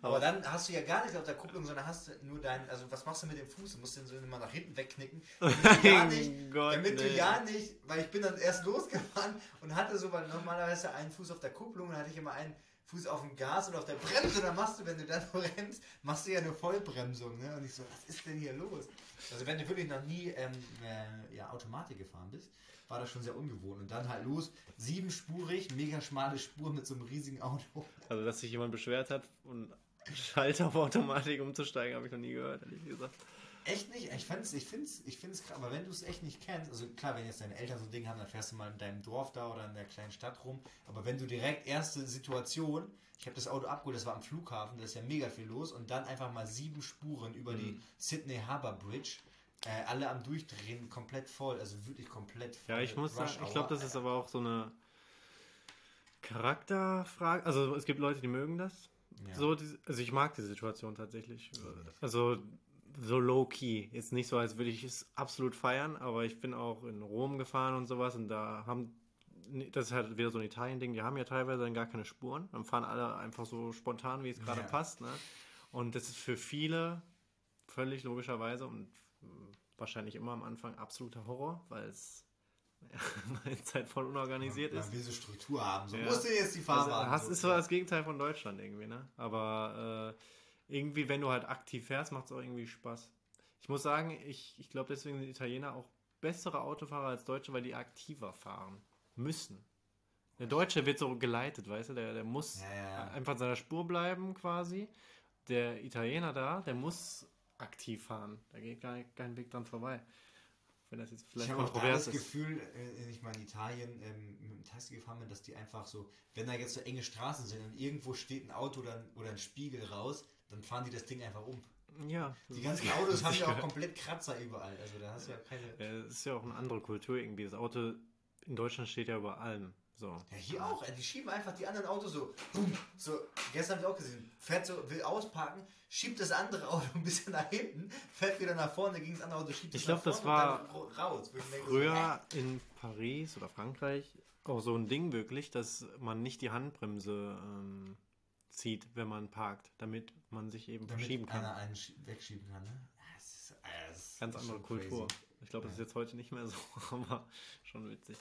[0.00, 2.68] Aber dann hast du ja gar nicht auf der Kupplung, sondern hast du nur dein,
[2.70, 3.74] also was machst du mit dem Fuß?
[3.74, 5.22] Du musst den so immer nach hinten wegknicken.
[5.40, 9.34] Damit du ja nicht, Gott, damit du ja nicht, weil ich bin dann erst losgefahren
[9.60, 12.56] und hatte so, weil normalerweise einen Fuß auf der Kupplung und hatte ich immer einen
[12.88, 15.82] Fuß auf dem Gas und auf der Bremse, dann machst du, wenn du dann bremst,
[16.02, 17.38] machst du ja eine Vollbremsung.
[17.38, 17.54] Ne?
[17.54, 18.88] Und ich so, was ist denn hier los?
[19.32, 20.52] Also wenn du wirklich noch nie ähm,
[20.84, 22.50] äh, ja, Automatik gefahren bist,
[22.88, 23.82] war das schon sehr ungewohnt.
[23.82, 27.84] Und dann halt los, siebenspurig, mega schmale Spur mit so einem riesigen Auto.
[28.08, 29.72] Also dass sich jemand beschwert hat und
[30.16, 33.16] Schalter auf Automatik umzusteigen, habe ich noch nie gehört, ehrlich gesagt.
[33.64, 34.10] Echt nicht?
[34.12, 36.86] Ich find's, ich find's, ich find's krass, aber wenn du es echt nicht kennst, also
[36.88, 39.02] klar, wenn jetzt deine Eltern so ein Ding haben, dann fährst du mal in deinem
[39.02, 43.26] Dorf da oder in der kleinen Stadt rum, aber wenn du direkt erste Situation, ich
[43.26, 45.90] habe das Auto abgeholt, das war am Flughafen, da ist ja mega viel los und
[45.90, 47.58] dann einfach mal sieben Spuren über mhm.
[47.58, 49.18] die Sydney Harbour Bridge,
[49.66, 52.76] äh, alle am Durchdrehen, komplett voll, also wirklich komplett voll.
[52.76, 54.70] Ja, ich muss sagen, ich glaube, das ist aber auch so eine
[56.22, 58.88] Charakterfrage, also es gibt Leute, die mögen das.
[59.26, 59.34] Ja.
[59.34, 59.56] So,
[59.86, 61.50] also ich mag die Situation tatsächlich.
[62.00, 62.38] Also
[63.00, 63.88] so low-key.
[63.92, 67.38] Jetzt nicht so, als würde ich es absolut feiern, aber ich bin auch in Rom
[67.38, 68.94] gefahren und sowas und da haben,
[69.72, 72.48] das ist halt wieder so ein Italien-Ding, die haben ja teilweise dann gar keine Spuren.
[72.52, 74.66] Dann fahren alle einfach so spontan, wie es gerade ja.
[74.66, 75.00] passt.
[75.00, 75.08] Ne?
[75.70, 77.02] Und das ist für viele
[77.66, 78.88] völlig logischerweise und
[79.76, 82.27] wahrscheinlich immer am Anfang absoluter Horror, weil es
[83.44, 84.92] ja, Zeit voll unorganisiert man, ist.
[84.92, 85.88] Will so Struktur haben.
[85.88, 86.04] So ja.
[86.04, 89.08] musst du jetzt die Farbe also, Das ist so das Gegenteil von Deutschland irgendwie, ne?
[89.16, 90.14] Aber
[90.68, 93.10] äh, irgendwie, wenn du halt aktiv fährst, macht es auch irgendwie Spaß.
[93.60, 95.88] Ich muss sagen, ich, ich glaube, deswegen sind Italiener auch
[96.20, 98.80] bessere Autofahrer als Deutsche, weil die aktiver fahren
[99.14, 99.64] müssen.
[100.38, 103.08] Der Deutsche wird so geleitet, weißt du, der, der muss ja, ja.
[103.08, 104.88] einfach in seiner Spur bleiben quasi.
[105.48, 108.38] Der Italiener da, der muss aktiv fahren.
[108.50, 110.00] Da geht gar kein Weg dran vorbei.
[110.90, 111.74] Wenn das jetzt vielleicht ich ist.
[111.74, 115.42] Habe das Gefühl, äh, ich mal in Italien ähm, mit dem Taxi gefahren bin, dass
[115.42, 118.80] die einfach so, wenn da jetzt so enge Straßen sind und irgendwo steht ein Auto
[118.80, 121.62] oder ein, oder ein Spiegel raus, dann fahren die das Ding einfach um.
[122.06, 122.34] Ja.
[122.48, 124.76] Die ganzen Autos haben ja auch komplett Kratzer überall.
[124.78, 125.76] Also da hast du ja keine.
[125.76, 127.44] Das ist ja auch eine andere Kultur irgendwie.
[127.44, 127.94] Das Auto
[128.46, 129.74] in Deutschland steht ja über allem.
[129.98, 130.22] So.
[130.30, 130.84] Ja, hier auch.
[130.96, 132.32] Die schieben einfach die anderen Autos so.
[132.52, 133.18] Boom, so.
[133.52, 134.30] Gestern habe ich auch gesehen.
[134.38, 138.72] Fährt so, will ausparken, schiebt das andere Auto ein bisschen nach hinten, fährt wieder nach
[138.72, 141.30] vorne gegen das andere Auto, schiebt Ich glaube, das war raus.
[141.64, 144.06] früher so, in Paris oder Frankreich
[144.48, 147.96] auch so ein Ding wirklich, dass man nicht die Handbremse ähm,
[148.50, 151.44] zieht, wenn man parkt, damit man sich eben damit verschieben kann.
[151.44, 152.88] Einer einen wegschieben kann, ne?
[153.14, 153.54] Das ist,
[153.88, 155.06] das ist Ganz andere Kultur.
[155.06, 155.20] Crazy.
[155.40, 156.56] Ich glaube, das ist jetzt heute nicht mehr so,
[156.90, 157.26] aber
[157.62, 158.16] schon witzig.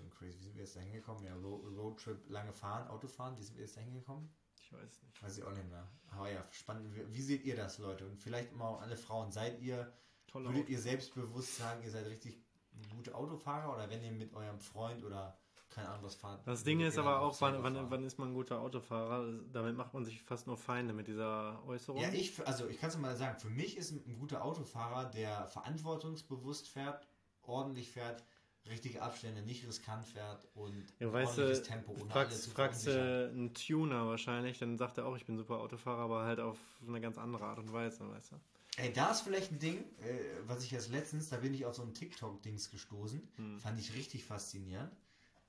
[0.00, 0.38] Schon crazy.
[0.38, 1.24] Wie sind wir jetzt da hingekommen?
[1.24, 4.28] Ja, Roadtrip, lange fahren, Autofahren, wie sind wir jetzt da hingekommen?
[4.62, 5.22] Ich weiß nicht.
[5.22, 5.86] Weiß ich auch nicht mehr.
[6.10, 6.94] Aber ja, spannend.
[6.94, 8.06] Wie seht ihr das, Leute?
[8.06, 9.30] Und vielleicht mal auch alle Frauen.
[9.32, 9.92] Seid ihr,
[10.26, 10.72] Tolle würdet Auto.
[10.72, 12.40] ihr selbstbewusst sagen, ihr seid richtig
[12.94, 15.36] gute Autofahrer oder wenn ihr mit eurem Freund oder
[15.70, 16.40] keine Ahnung, was fahren.
[16.44, 19.32] Das Ding ist aber auch, wann, wann, wann, ist man ein guter Autofahrer?
[19.52, 22.02] Damit macht man sich fast nur Feinde mit dieser Äußerung.
[22.02, 25.46] Ja, ich, also ich kann es mal sagen, für mich ist ein, guter Autofahrer, der
[25.46, 27.06] verantwortungsbewusst fährt,
[27.42, 28.24] ordentlich fährt,
[28.68, 31.92] richtige Abstände, nicht riskant fährt und ja, weißt ordentliches du, Tempo.
[31.92, 36.02] Ohne fragst, fragst du einen Tuner wahrscheinlich, dann sagt er auch, ich bin super Autofahrer,
[36.02, 38.36] aber halt auf eine ganz andere Art und Weise, weißt du.
[38.76, 41.74] Ey, da ist vielleicht ein Ding, äh, was ich jetzt letztens, da bin ich auf
[41.74, 43.58] so ein TikTok-Dings gestoßen, hm.
[43.58, 44.92] fand ich richtig faszinierend.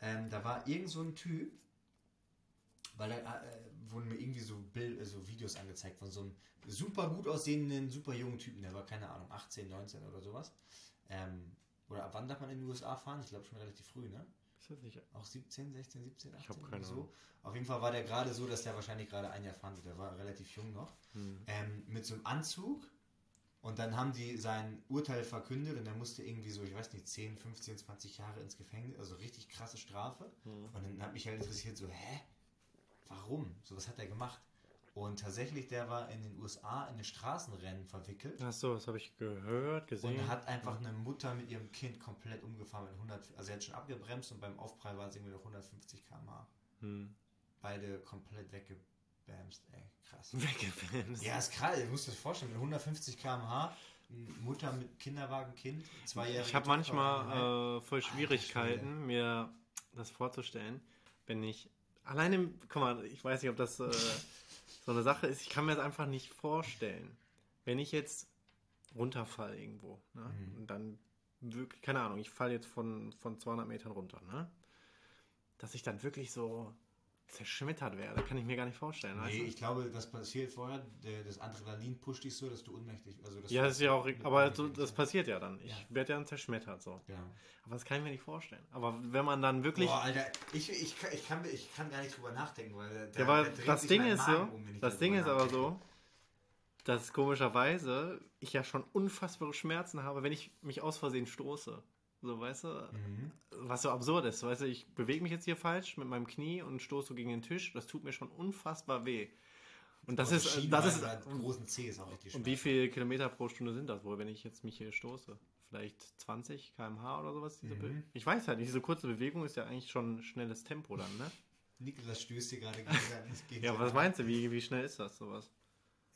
[0.01, 1.51] Ähm, da war irgend so ein Typ,
[2.97, 6.35] weil da äh, wurden mir irgendwie so, Bild, äh, so Videos angezeigt von so einem
[6.65, 10.51] super gut aussehenden, super jungen Typen, der war keine Ahnung, 18, 19 oder sowas.
[11.09, 11.51] Ähm,
[11.91, 13.21] oder ab wann darf man in den USA fahren?
[13.21, 14.25] Ich glaube schon relativ früh, ne?
[14.59, 15.01] Ist das nicht?
[15.13, 16.41] Auch 17, 16, 17, 18?
[16.41, 17.11] Ich habe keine so.
[17.43, 19.87] Auf jeden Fall war der gerade so, dass der wahrscheinlich gerade ein Jahr fahren wird.
[19.87, 20.93] Der war relativ jung noch.
[21.13, 21.41] Hm.
[21.47, 22.87] Ähm, mit so einem Anzug
[23.61, 27.07] und dann haben die sein Urteil verkündet und er musste irgendwie so, ich weiß nicht,
[27.07, 30.31] 10, 15, 20 Jahre ins Gefängnis, also richtig krasse Strafe.
[30.45, 30.65] Mhm.
[30.73, 32.21] Und dann hat mich halt interessiert, so, hä?
[33.07, 33.55] Warum?
[33.63, 34.41] So, was hat er gemacht?
[34.93, 38.41] Und tatsächlich, der war in den USA in den Straßenrennen verwickelt.
[38.43, 40.19] Ach so, das habe ich gehört, gesehen.
[40.19, 43.63] Und hat einfach eine Mutter mit ihrem Kind komplett umgefahren mit 100, also er hat
[43.63, 46.47] schon abgebremst und beim Aufprall war es irgendwie noch 150 km/h.
[46.81, 47.15] Hm.
[47.61, 50.29] Beide komplett weggebamst, ey krass.
[50.33, 51.23] Weggebamst.
[51.23, 51.79] Ja, ist krass.
[51.79, 53.75] Du musst dir das vorstellen, mit 150 km/h,
[54.41, 56.45] Mutter mit Kinderwagen, Kind, zwei Jahre.
[56.45, 59.53] Ich habe manchmal äh, voll Schwierigkeiten, mir
[59.93, 60.81] das vorzustellen,
[61.27, 61.69] wenn ich
[62.03, 63.89] alleine, guck mal, ich weiß nicht, ob das äh,
[64.85, 67.17] so eine Sache ist, ich kann mir das einfach nicht vorstellen.
[67.65, 68.27] Wenn ich jetzt
[68.95, 70.23] runterfall irgendwo, ne?
[70.23, 70.57] Mhm.
[70.57, 70.99] und dann
[71.41, 74.49] wirklich, keine Ahnung, ich falle jetzt von, von 200 Metern runter, ne?
[75.57, 76.73] dass ich dann wirklich so
[77.31, 78.21] zerschmettert werde.
[78.23, 79.19] Kann ich mir gar nicht vorstellen.
[79.25, 80.85] Nee, ich glaube, das passiert vorher.
[81.25, 84.07] Das Adrenalin pusht dich so, dass du ohnmächtig also Ja, das ist ja auch.
[84.23, 85.59] Aber so, das passiert ja dann.
[85.63, 85.77] Ich ja.
[85.89, 86.81] werde ja dann zerschmettert.
[86.81, 87.01] So.
[87.07, 87.15] Ja.
[87.63, 88.63] Aber das kann ich mir nicht vorstellen.
[88.71, 89.87] Aber wenn man dann wirklich.
[89.87, 93.09] Boah, Alter, ich, ich, ich, kann, ich kann gar nicht drüber nachdenken, weil.
[93.11, 94.37] Da, ja, aber das Ding ist so.
[94.37, 95.79] Um, das Ding ist aber so,
[96.83, 101.81] dass komischerweise ich ja schon unfassbare Schmerzen habe, wenn ich mich aus Versehen stoße.
[102.21, 102.67] So, weißt du?
[102.67, 103.31] Mhm.
[103.51, 104.43] Was so absurd ist.
[104.43, 107.29] Weißt du, ich bewege mich jetzt hier falsch mit meinem Knie und stoße so gegen
[107.29, 107.73] den Tisch.
[107.73, 109.27] Das tut mir schon unfassbar weh.
[110.07, 113.49] Und das ist, das ist, großen C ist auch richtig Und wie viele Kilometer pro
[113.49, 115.37] Stunde sind das wohl, wenn ich jetzt mich hier stoße?
[115.69, 117.61] Vielleicht 20 km/h oder sowas?
[117.61, 118.03] Mhm.
[118.13, 121.31] Ich weiß halt nicht, diese kurze Bewegung ist ja eigentlich schon schnelles Tempo dann, ne?
[121.79, 122.83] Niklas stößt hier gerade
[123.47, 124.27] gegen Ja, was meinst du?
[124.27, 125.49] Wie, wie schnell ist das sowas?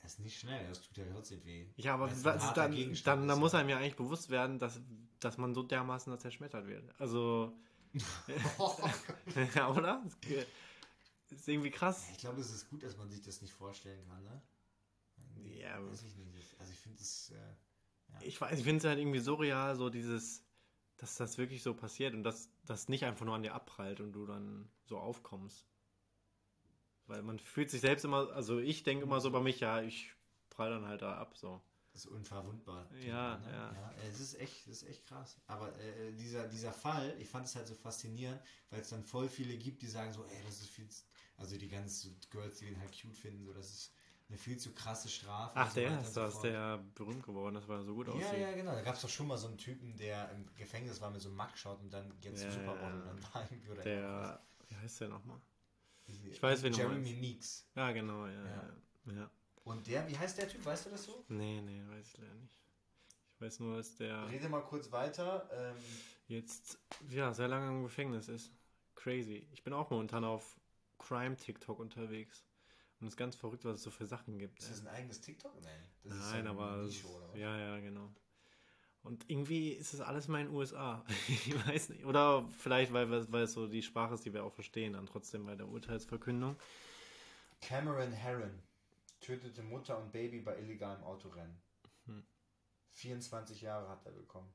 [0.06, 1.66] Das ist nicht schnell, das tut ja trotzdem weh.
[1.78, 3.60] Ja, aber was, dann, dann, dann muss ja.
[3.60, 4.80] einem ja eigentlich bewusst werden, dass,
[5.20, 6.94] dass man so dermaßen da zerschmettert wird.
[7.00, 7.58] Also,
[9.56, 10.06] ja, oder?
[11.28, 12.08] Das ist irgendwie krass.
[12.12, 14.42] Ich glaube, es ist gut, dass man sich das nicht vorstellen kann, ne?
[15.44, 16.56] Ja, aber- weiß ich nicht.
[16.60, 20.46] Also ich finde es, äh, Ich weiß, ich finde es halt irgendwie surreal, so dieses,
[20.98, 24.14] dass das wirklich so passiert und dass das nicht einfach nur an dir abprallt und
[24.14, 25.66] du dann so aufkommst.
[27.08, 30.12] Weil man fühlt sich selbst immer, also ich denke immer so bei mich, ja, ich
[30.50, 31.62] prall dann halt da ab, so.
[31.94, 32.90] das ist unverwundbar.
[33.08, 33.52] Ja, ne?
[33.52, 33.94] ja.
[34.10, 35.38] Es ist echt, das ist echt krass.
[35.48, 39.30] Aber äh, dieser, dieser Fall, ich fand es halt so faszinierend, weil es dann voll
[39.30, 41.04] viele gibt, die sagen so, ey, das ist viel zu,
[41.38, 43.94] also die ganzen Girls, die den halt cute finden, so, das ist
[44.28, 45.58] eine viel zu krasse Strafe.
[45.58, 46.44] Ach, so der ist das, fort.
[46.46, 48.40] der ja berühmt geworden ist, weil er so gut Ja, aussieht.
[48.40, 48.72] ja, genau.
[48.72, 51.30] Da gab es doch schon mal so einen Typen, der im Gefängnis war mit so
[51.30, 53.00] einem Mugshot und dann jetzt Ja, Supermodel ja.
[53.02, 55.40] und dann war irgendwie oder Der, wie heißt der nochmal?
[56.08, 57.14] Ich weiß, wen du Jeremy.
[57.14, 57.68] Meeks.
[57.76, 58.46] Ja, genau, ja.
[58.46, 59.14] Ja.
[59.14, 59.32] ja.
[59.64, 60.64] Und der, wie heißt der Typ?
[60.66, 61.26] Weißt du das so?
[61.28, 62.62] Nee, nee, weiß ich leider nicht.
[63.34, 65.50] Ich weiß nur, dass der Rede mal kurz weiter.
[65.52, 65.76] Ähm,
[66.28, 66.78] jetzt,
[67.10, 68.52] ja, sehr lange im Gefängnis ist.
[68.96, 69.48] Crazy.
[69.52, 70.58] Ich bin auch momentan auf
[71.00, 72.46] Crime-TikTok unterwegs.
[73.00, 74.60] Und es ist ganz verrückt, was es so für Sachen gibt.
[74.60, 75.54] ist das ein eigenes TikTok?
[75.62, 75.84] Nein.
[76.04, 76.86] Das ist Nein, so ein aber.
[76.86, 77.04] Was?
[77.36, 78.14] ja, ja, genau.
[79.06, 81.06] Und irgendwie ist es alles mal in den USA.
[81.28, 82.06] ich weiß nicht.
[82.06, 85.46] Oder vielleicht, weil, weil es so die Sprache ist, die wir auch verstehen, dann trotzdem
[85.46, 86.56] bei der Urteilsverkündung.
[87.62, 88.62] Cameron Herron
[89.22, 91.56] tötete Mutter und Baby bei illegalem Autorennen.
[92.06, 92.26] Hm.
[92.94, 94.52] 24 Jahre hat er bekommen.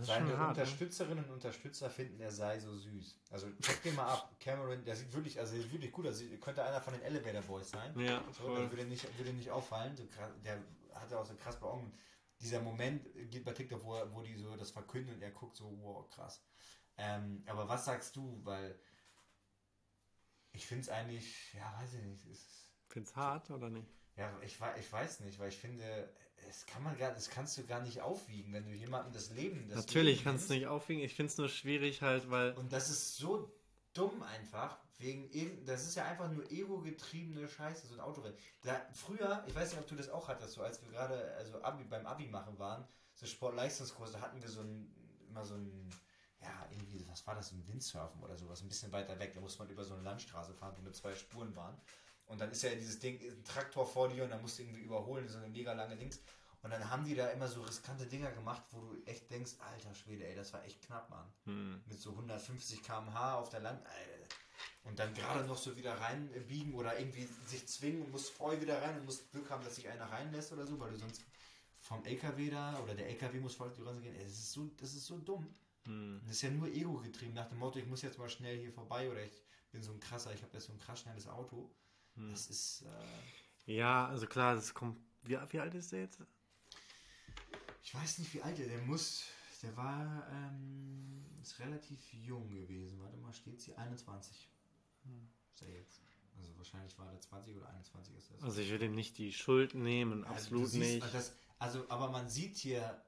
[0.00, 0.56] Seine hart.
[0.56, 0.62] Ne?
[0.62, 3.16] Unterstützerinnen und Unterstützer finden, er sei so süß.
[3.30, 4.34] Also check den mal ab.
[4.40, 6.22] Cameron, der sieht wirklich, also der sieht wirklich gut aus.
[6.40, 7.98] Könnte einer von den Elevator Boys sein.
[7.98, 8.56] Ja, So, voll.
[8.56, 9.96] dann würde nicht, würde nicht auffallen.
[9.96, 10.04] So
[10.44, 10.58] der
[10.94, 11.90] hatte auch so krass bei Augen.
[12.40, 15.76] Dieser Moment geht bei TikTok, wo, wo die so das verkünden und er guckt so,
[15.80, 16.42] wow, krass.
[16.96, 18.40] Ähm, aber was sagst du?
[18.44, 18.78] Weil
[20.52, 22.26] ich finde es eigentlich, ja, weiß ich nicht.
[22.26, 23.88] Es ist, Find's hart oder nicht?
[24.16, 26.12] ja, ich, ich weiß nicht, weil ich finde,
[26.48, 29.68] es kann man gar, das kannst du gar nicht aufwiegen, wenn du jemandem das Leben.
[29.68, 31.02] Das Natürlich Leben kannst du nicht aufwiegen.
[31.02, 32.52] Ich finde es nur schwierig halt, weil.
[32.54, 33.52] Und das ist so
[33.92, 38.36] dumm einfach, wegen das ist ja einfach nur ego-getriebene Scheiße, so ein Autorennen.
[38.62, 41.62] Da, früher, ich weiß nicht, ob du das auch hattest, so als wir gerade also
[41.62, 42.84] Abi, beim Abi machen waren,
[43.14, 44.92] so Sportleistungskurs, da hatten wir so ein,
[45.28, 45.88] immer so ein,
[46.40, 49.60] ja, irgendwie, was war das, ein Windsurfen oder sowas, ein bisschen weiter weg, da musste
[49.60, 51.76] man über so eine Landstraße fahren, wo nur zwei Spuren waren.
[52.26, 54.82] Und dann ist ja dieses Ding, ein Traktor vor dir und dann musst du irgendwie
[54.82, 56.20] überholen, so eine mega lange Dings.
[56.62, 59.94] Und dann haben die da immer so riskante Dinger gemacht, wo du echt denkst, alter
[59.94, 61.82] Schwede, ey, das war echt knapp, Mann Hm.
[61.86, 63.86] mit so 150 km/h auf der Land.
[63.86, 64.34] Alter.
[64.84, 68.80] Und dann gerade noch so wieder reinbiegen oder irgendwie sich zwingen und musst voll wieder
[68.82, 71.22] rein und musst Glück haben, dass sich einer reinlässt oder so, weil du sonst
[71.80, 74.14] vom LKW da oder der LKW muss voll die Grenze gehen.
[74.16, 75.46] Ey, Das ist so, das ist so dumm.
[75.84, 76.20] Hm.
[76.26, 78.72] Das ist ja nur Ego getrieben, nach dem Motto, ich muss jetzt mal schnell hier
[78.72, 81.70] vorbei oder ich bin so ein krasser, ich habe jetzt so ein krass schnelles Auto.
[82.14, 82.30] Hm.
[82.30, 82.82] Das ist,
[83.66, 84.98] äh, Ja, also klar, das kommt.
[85.22, 86.20] Wie, wie alt ist der jetzt?
[87.82, 89.24] ich weiß nicht, wie alt er, der muss,
[89.62, 93.00] der war, ähm, ist relativ jung gewesen.
[93.00, 94.48] Warte mal, steht sie 21.
[95.52, 96.02] Ist er jetzt.
[96.36, 98.42] Also wahrscheinlich war der 20 oder 21 ist das.
[98.42, 101.14] Also ich will ihm nicht die Schuld nehmen, Also absolut siehst, nicht.
[101.14, 103.02] Das, also, aber man sieht hier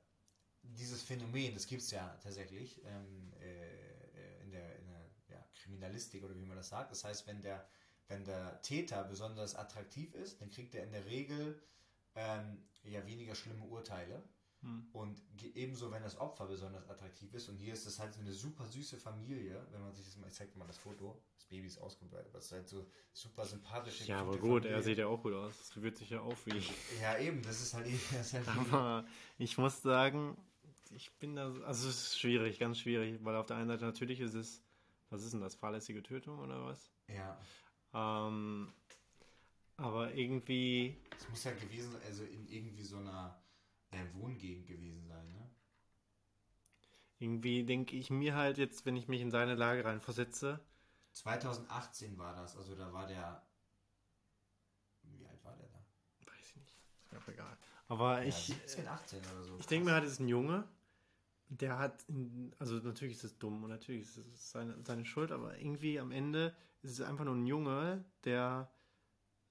[0.63, 6.25] dieses Phänomen, das gibt es ja tatsächlich ähm, äh, in, der, in der ja, Kriminalistik
[6.25, 6.91] oder wie man das sagt.
[6.91, 7.69] Das heißt, wenn der,
[8.09, 11.63] wenn der Täter besonders attraktiv ist, dann kriegt er in der Regel
[12.17, 14.23] ähm, ja weniger schlimme Urteile.
[14.63, 14.87] Hm.
[14.93, 15.23] Und
[15.55, 17.49] ebenso, wenn das Opfer besonders attraktiv ist.
[17.49, 20.29] Und hier ist das halt so eine super süße Familie, wenn man sich das mal,
[20.29, 23.45] ich zeig mal das Foto, das Baby ist ausgebreitet, aber es ist halt so super
[23.47, 24.83] sympathische Ja, aber gut, er Familie.
[24.83, 25.57] sieht ja auch gut aus.
[25.59, 26.63] Das wird sich ja aufwiegen.
[27.01, 29.07] Ja, eben, das ist halt, das ist halt Aber
[29.39, 30.37] ich muss sagen,
[30.91, 34.21] ich bin da, also es ist schwierig, ganz schwierig, weil auf der einen Seite natürlich
[34.21, 34.63] ist es,
[35.09, 36.91] was ist denn das, fahrlässige Tötung oder was?
[37.09, 37.39] Ja,
[37.95, 38.73] Ähm,
[39.77, 43.40] aber irgendwie, es muss ja gewesen sein, also in irgendwie so einer
[43.91, 45.51] äh, Wohngegend gewesen sein, ne?
[47.19, 50.59] irgendwie denke ich mir halt jetzt, wenn ich mich in seine Lage reinversetze,
[51.13, 53.43] 2018 war das, also da war der.
[55.03, 55.79] Wie alt war der da?
[56.27, 57.59] weiß ich nicht, ist mir auch egal.
[57.89, 59.59] Aber Ja, ich, 17, 18 oder so.
[59.59, 60.65] ich denke mir halt, es ist ein Junge,
[61.49, 62.05] der hat,
[62.59, 66.13] also natürlich ist es dumm und natürlich ist es seine, seine Schuld, aber irgendwie am
[66.13, 68.71] Ende ist es einfach nur ein Junge, der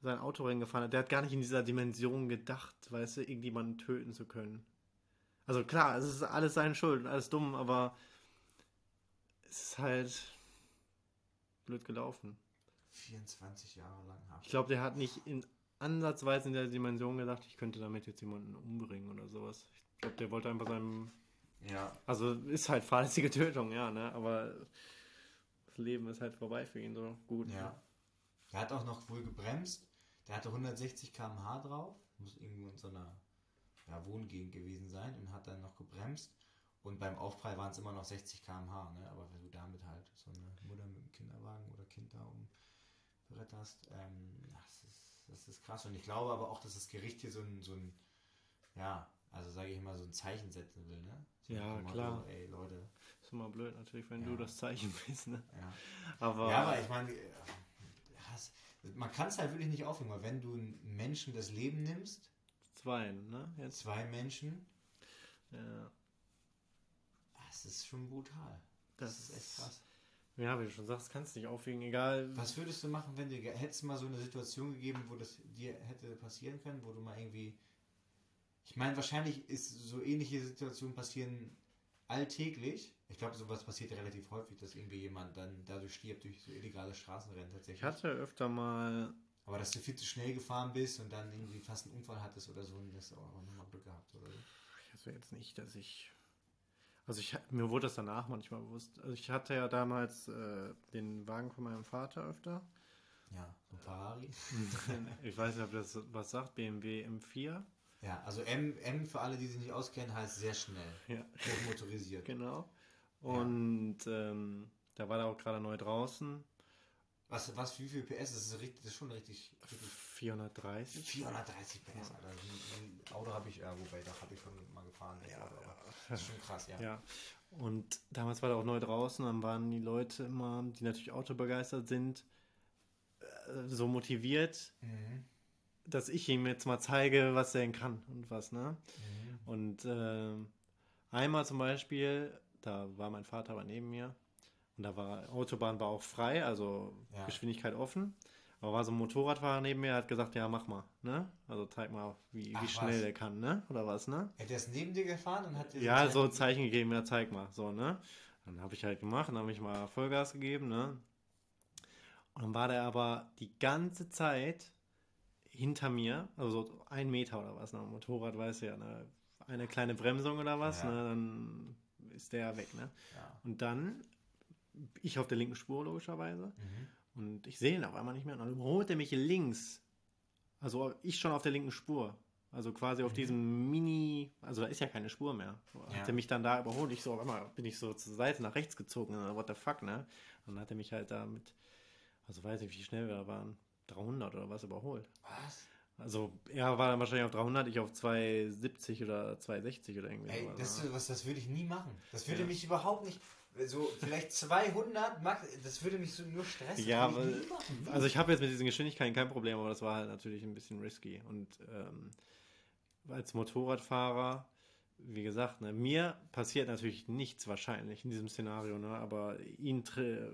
[0.02, 0.94] sein Autorennen gefahren hat.
[0.94, 4.66] Der hat gar nicht in dieser Dimension gedacht, weißt du, irgendjemanden töten zu können.
[5.46, 7.98] Also klar, es ist alles seine Schuld und alles dumm, aber
[9.50, 10.40] es ist halt
[11.66, 12.38] blöd gelaufen.
[12.92, 14.46] 24 Jahre lang Haft.
[14.46, 15.46] Ich glaube, der hat nicht in
[15.80, 19.66] ansatzweise in der Dimension gedacht, ich könnte damit jetzt jemanden umbringen oder sowas.
[19.96, 21.12] Ich glaube, der wollte einfach seinem
[21.62, 24.12] Ja, Also ist halt fahrlässige Tötung, ja, ne?
[24.14, 24.54] Aber
[25.68, 27.50] das Leben ist halt vorbei für ihn so gut.
[27.50, 27.82] Ja.
[28.52, 29.89] Der hat auch noch wohl gebremst.
[30.30, 31.96] Der hatte 160 km/h drauf.
[32.20, 33.20] Muss irgendwo in so einer
[33.88, 36.32] ja, Wohngegend gewesen sein und hat dann noch gebremst.
[36.84, 38.92] Und beim Aufprall waren es immer noch 60 km/h.
[38.92, 39.10] Ne?
[39.10, 42.24] Aber wenn du damit halt so eine Mutter mit dem Kinderwagen oder Kind da
[43.28, 45.86] umbretterst, ähm, das, ist, das ist krass.
[45.88, 47.94] Und ich glaube aber auch, dass das Gericht hier so ein, so ein
[48.76, 51.02] ja, also sage ich mal, so ein Zeichen setzen will.
[51.02, 51.26] Ne?
[51.42, 52.24] So Ja, klar.
[52.28, 52.88] Ey, Leute.
[53.24, 54.28] Ist immer blöd natürlich, wenn Ja.
[54.30, 55.44] du das Zeichen bist, ne?
[55.58, 55.74] Ja.
[56.20, 57.12] Aber, Ja, aber ich meine,
[58.84, 62.32] man kann es halt wirklich nicht aufhängen, weil wenn du einen Menschen das Leben nimmst,
[62.74, 63.54] zwei, ne?
[63.58, 63.80] Jetzt.
[63.80, 64.66] zwei Menschen,
[65.52, 65.92] Ja.
[67.48, 68.62] das ist schon brutal.
[68.98, 69.84] Das, ist echt krass.
[70.38, 72.36] Ja, wie du schon sagst, kannst du nicht aufwiegen, egal.
[72.38, 75.74] Was würdest du machen, wenn dir hättest mal so eine Situation gegeben, wo das dir
[75.82, 77.58] hätte passieren können, wo du mal irgendwie
[78.70, 81.58] ich meine, wahrscheinlich ist so ähnliche Situationen passieren
[82.08, 82.94] alltäglich.
[83.10, 86.94] Ich glaube, sowas passiert relativ häufig, dass irgendwie jemand dann dadurch stirbt durch so illegale
[86.94, 87.82] Straßenrennen tatsächlich.
[87.82, 89.14] Ich hatte öfter mal
[89.46, 92.50] Aber dass du viel zu schnell gefahren bist und dann irgendwie fast einen Unfall hattest
[92.50, 94.38] oder so, und das auch nochmal Glück gehabt oder so.
[94.94, 96.14] Ich weiß jetzt nicht, dass ich.
[97.08, 99.00] Also ich mir wurde das danach manchmal bewusst.
[99.00, 102.62] Also ich hatte ja damals äh, den Wagen von meinem Vater öfter.
[103.32, 104.30] Ja, so ein Ferrari.
[105.24, 107.64] ich weiß nicht, ob das was sagt, BMW M4.
[108.02, 110.94] Ja, also M, M für alle, die sich nicht auskennen, heißt sehr schnell.
[111.08, 112.26] Ja, Hochmotorisiert.
[112.26, 112.70] genau.
[113.22, 116.44] Und ähm, da war da auch gerade neu draußen.
[117.28, 118.34] Was, was, wie viel PS?
[118.34, 121.06] Das ist, richtig, das ist schon richtig, richtig 430.
[121.06, 122.30] 430 PS, Alter.
[122.30, 125.20] Ein, ein Auto habe ich, ja, wobei, da habe ich schon mal gefahren.
[125.24, 125.76] Das, Auto, aber
[126.10, 126.80] das ist schon krass, ja.
[126.82, 127.04] Ja.
[127.52, 131.88] Und damals war der auch neu draußen, dann waren die Leute immer, die natürlich autobegeistert
[131.88, 132.24] sind,
[133.22, 135.26] äh, so motiviert, Mhm.
[135.86, 138.76] dass ich ihm jetzt mal zeige, was er denn kann und was, ne?
[138.98, 139.40] Mhm.
[139.46, 140.52] Und ähm,
[141.12, 144.16] einmal zum Beispiel, da war mein Vater aber neben mir
[144.78, 147.26] und da war Autobahn war auch frei, also Ja.
[147.26, 148.16] Geschwindigkeit offen.
[148.62, 151.30] Aber war so ein Motorradfahrer neben mir, hat gesagt, ja, mach mal, ne?
[151.48, 153.02] Also zeig mal, wie, Ach, wie schnell was?
[153.02, 153.64] der kann, ne?
[153.70, 154.30] Oder was, ne?
[154.38, 157.32] Hätte er es neben dir gefahren und hat dir Ja, so Zeichen gegeben, ja, zeig
[157.32, 158.00] mal, so, ne?
[158.46, 160.98] Dann habe ich halt gemacht, dann habe ich mal Vollgas gegeben, ne?
[162.34, 164.72] Und dann war der aber die ganze Zeit
[165.50, 167.80] hinter mir, also so ein Meter oder was, ne?
[167.80, 169.08] Motorrad weiß ja, ne?
[169.48, 170.90] Eine kleine Bremsung oder was, Ja.
[170.92, 171.04] ne?
[171.10, 171.76] Dann
[172.14, 172.90] ist der weg, ne?
[173.16, 173.40] Ja.
[173.44, 174.02] Und dann,
[175.02, 176.88] ich auf der linken Spur logischerweise, Mhm.
[177.16, 179.82] und ich sehe ihn auf einmal nicht mehr, und dann überholt er mich links.
[180.62, 182.16] Also ich schon auf der linken Spur.
[182.52, 185.60] Also quasi auf diesem Mini, also da ist ja keine Spur mehr.
[185.88, 186.04] Hat Ja.
[186.08, 188.56] er mich dann da überholt, ich so, auf einmal bin ich so zur Seite nach
[188.56, 190.08] rechts gezogen, und dann, what the fuck, ne?
[190.46, 191.54] Und dann hat er mich halt da mit,
[192.28, 195.08] also weiß nicht, wie schnell wir da waren, 300 oder was überholt.
[195.24, 195.68] Was?
[196.00, 200.44] Also er war dann wahrscheinlich auf 300, ich auf 270 oder 260 oder irgendwie Ey,
[200.44, 200.94] sowas, das, ne?
[200.94, 201.92] was, das würde ich nie machen.
[202.12, 202.48] Das würde Ja.
[202.48, 203.20] mich überhaupt nicht.
[203.66, 206.88] So, vielleicht 200, max, das würde mich so nur stressen.
[206.88, 207.14] Ja.
[207.14, 207.90] Wie?
[207.92, 210.54] Also ich habe jetzt mit diesen Geschwindigkeiten kein Problem, aber das war halt natürlich ein
[210.54, 211.22] bisschen risky.
[211.28, 212.12] Und ähm,
[213.10, 214.48] als Motorradfahrer,
[215.00, 220.34] wie gesagt, ne, mir passiert natürlich nichts wahrscheinlich in diesem Szenario, ne, aber ihn tre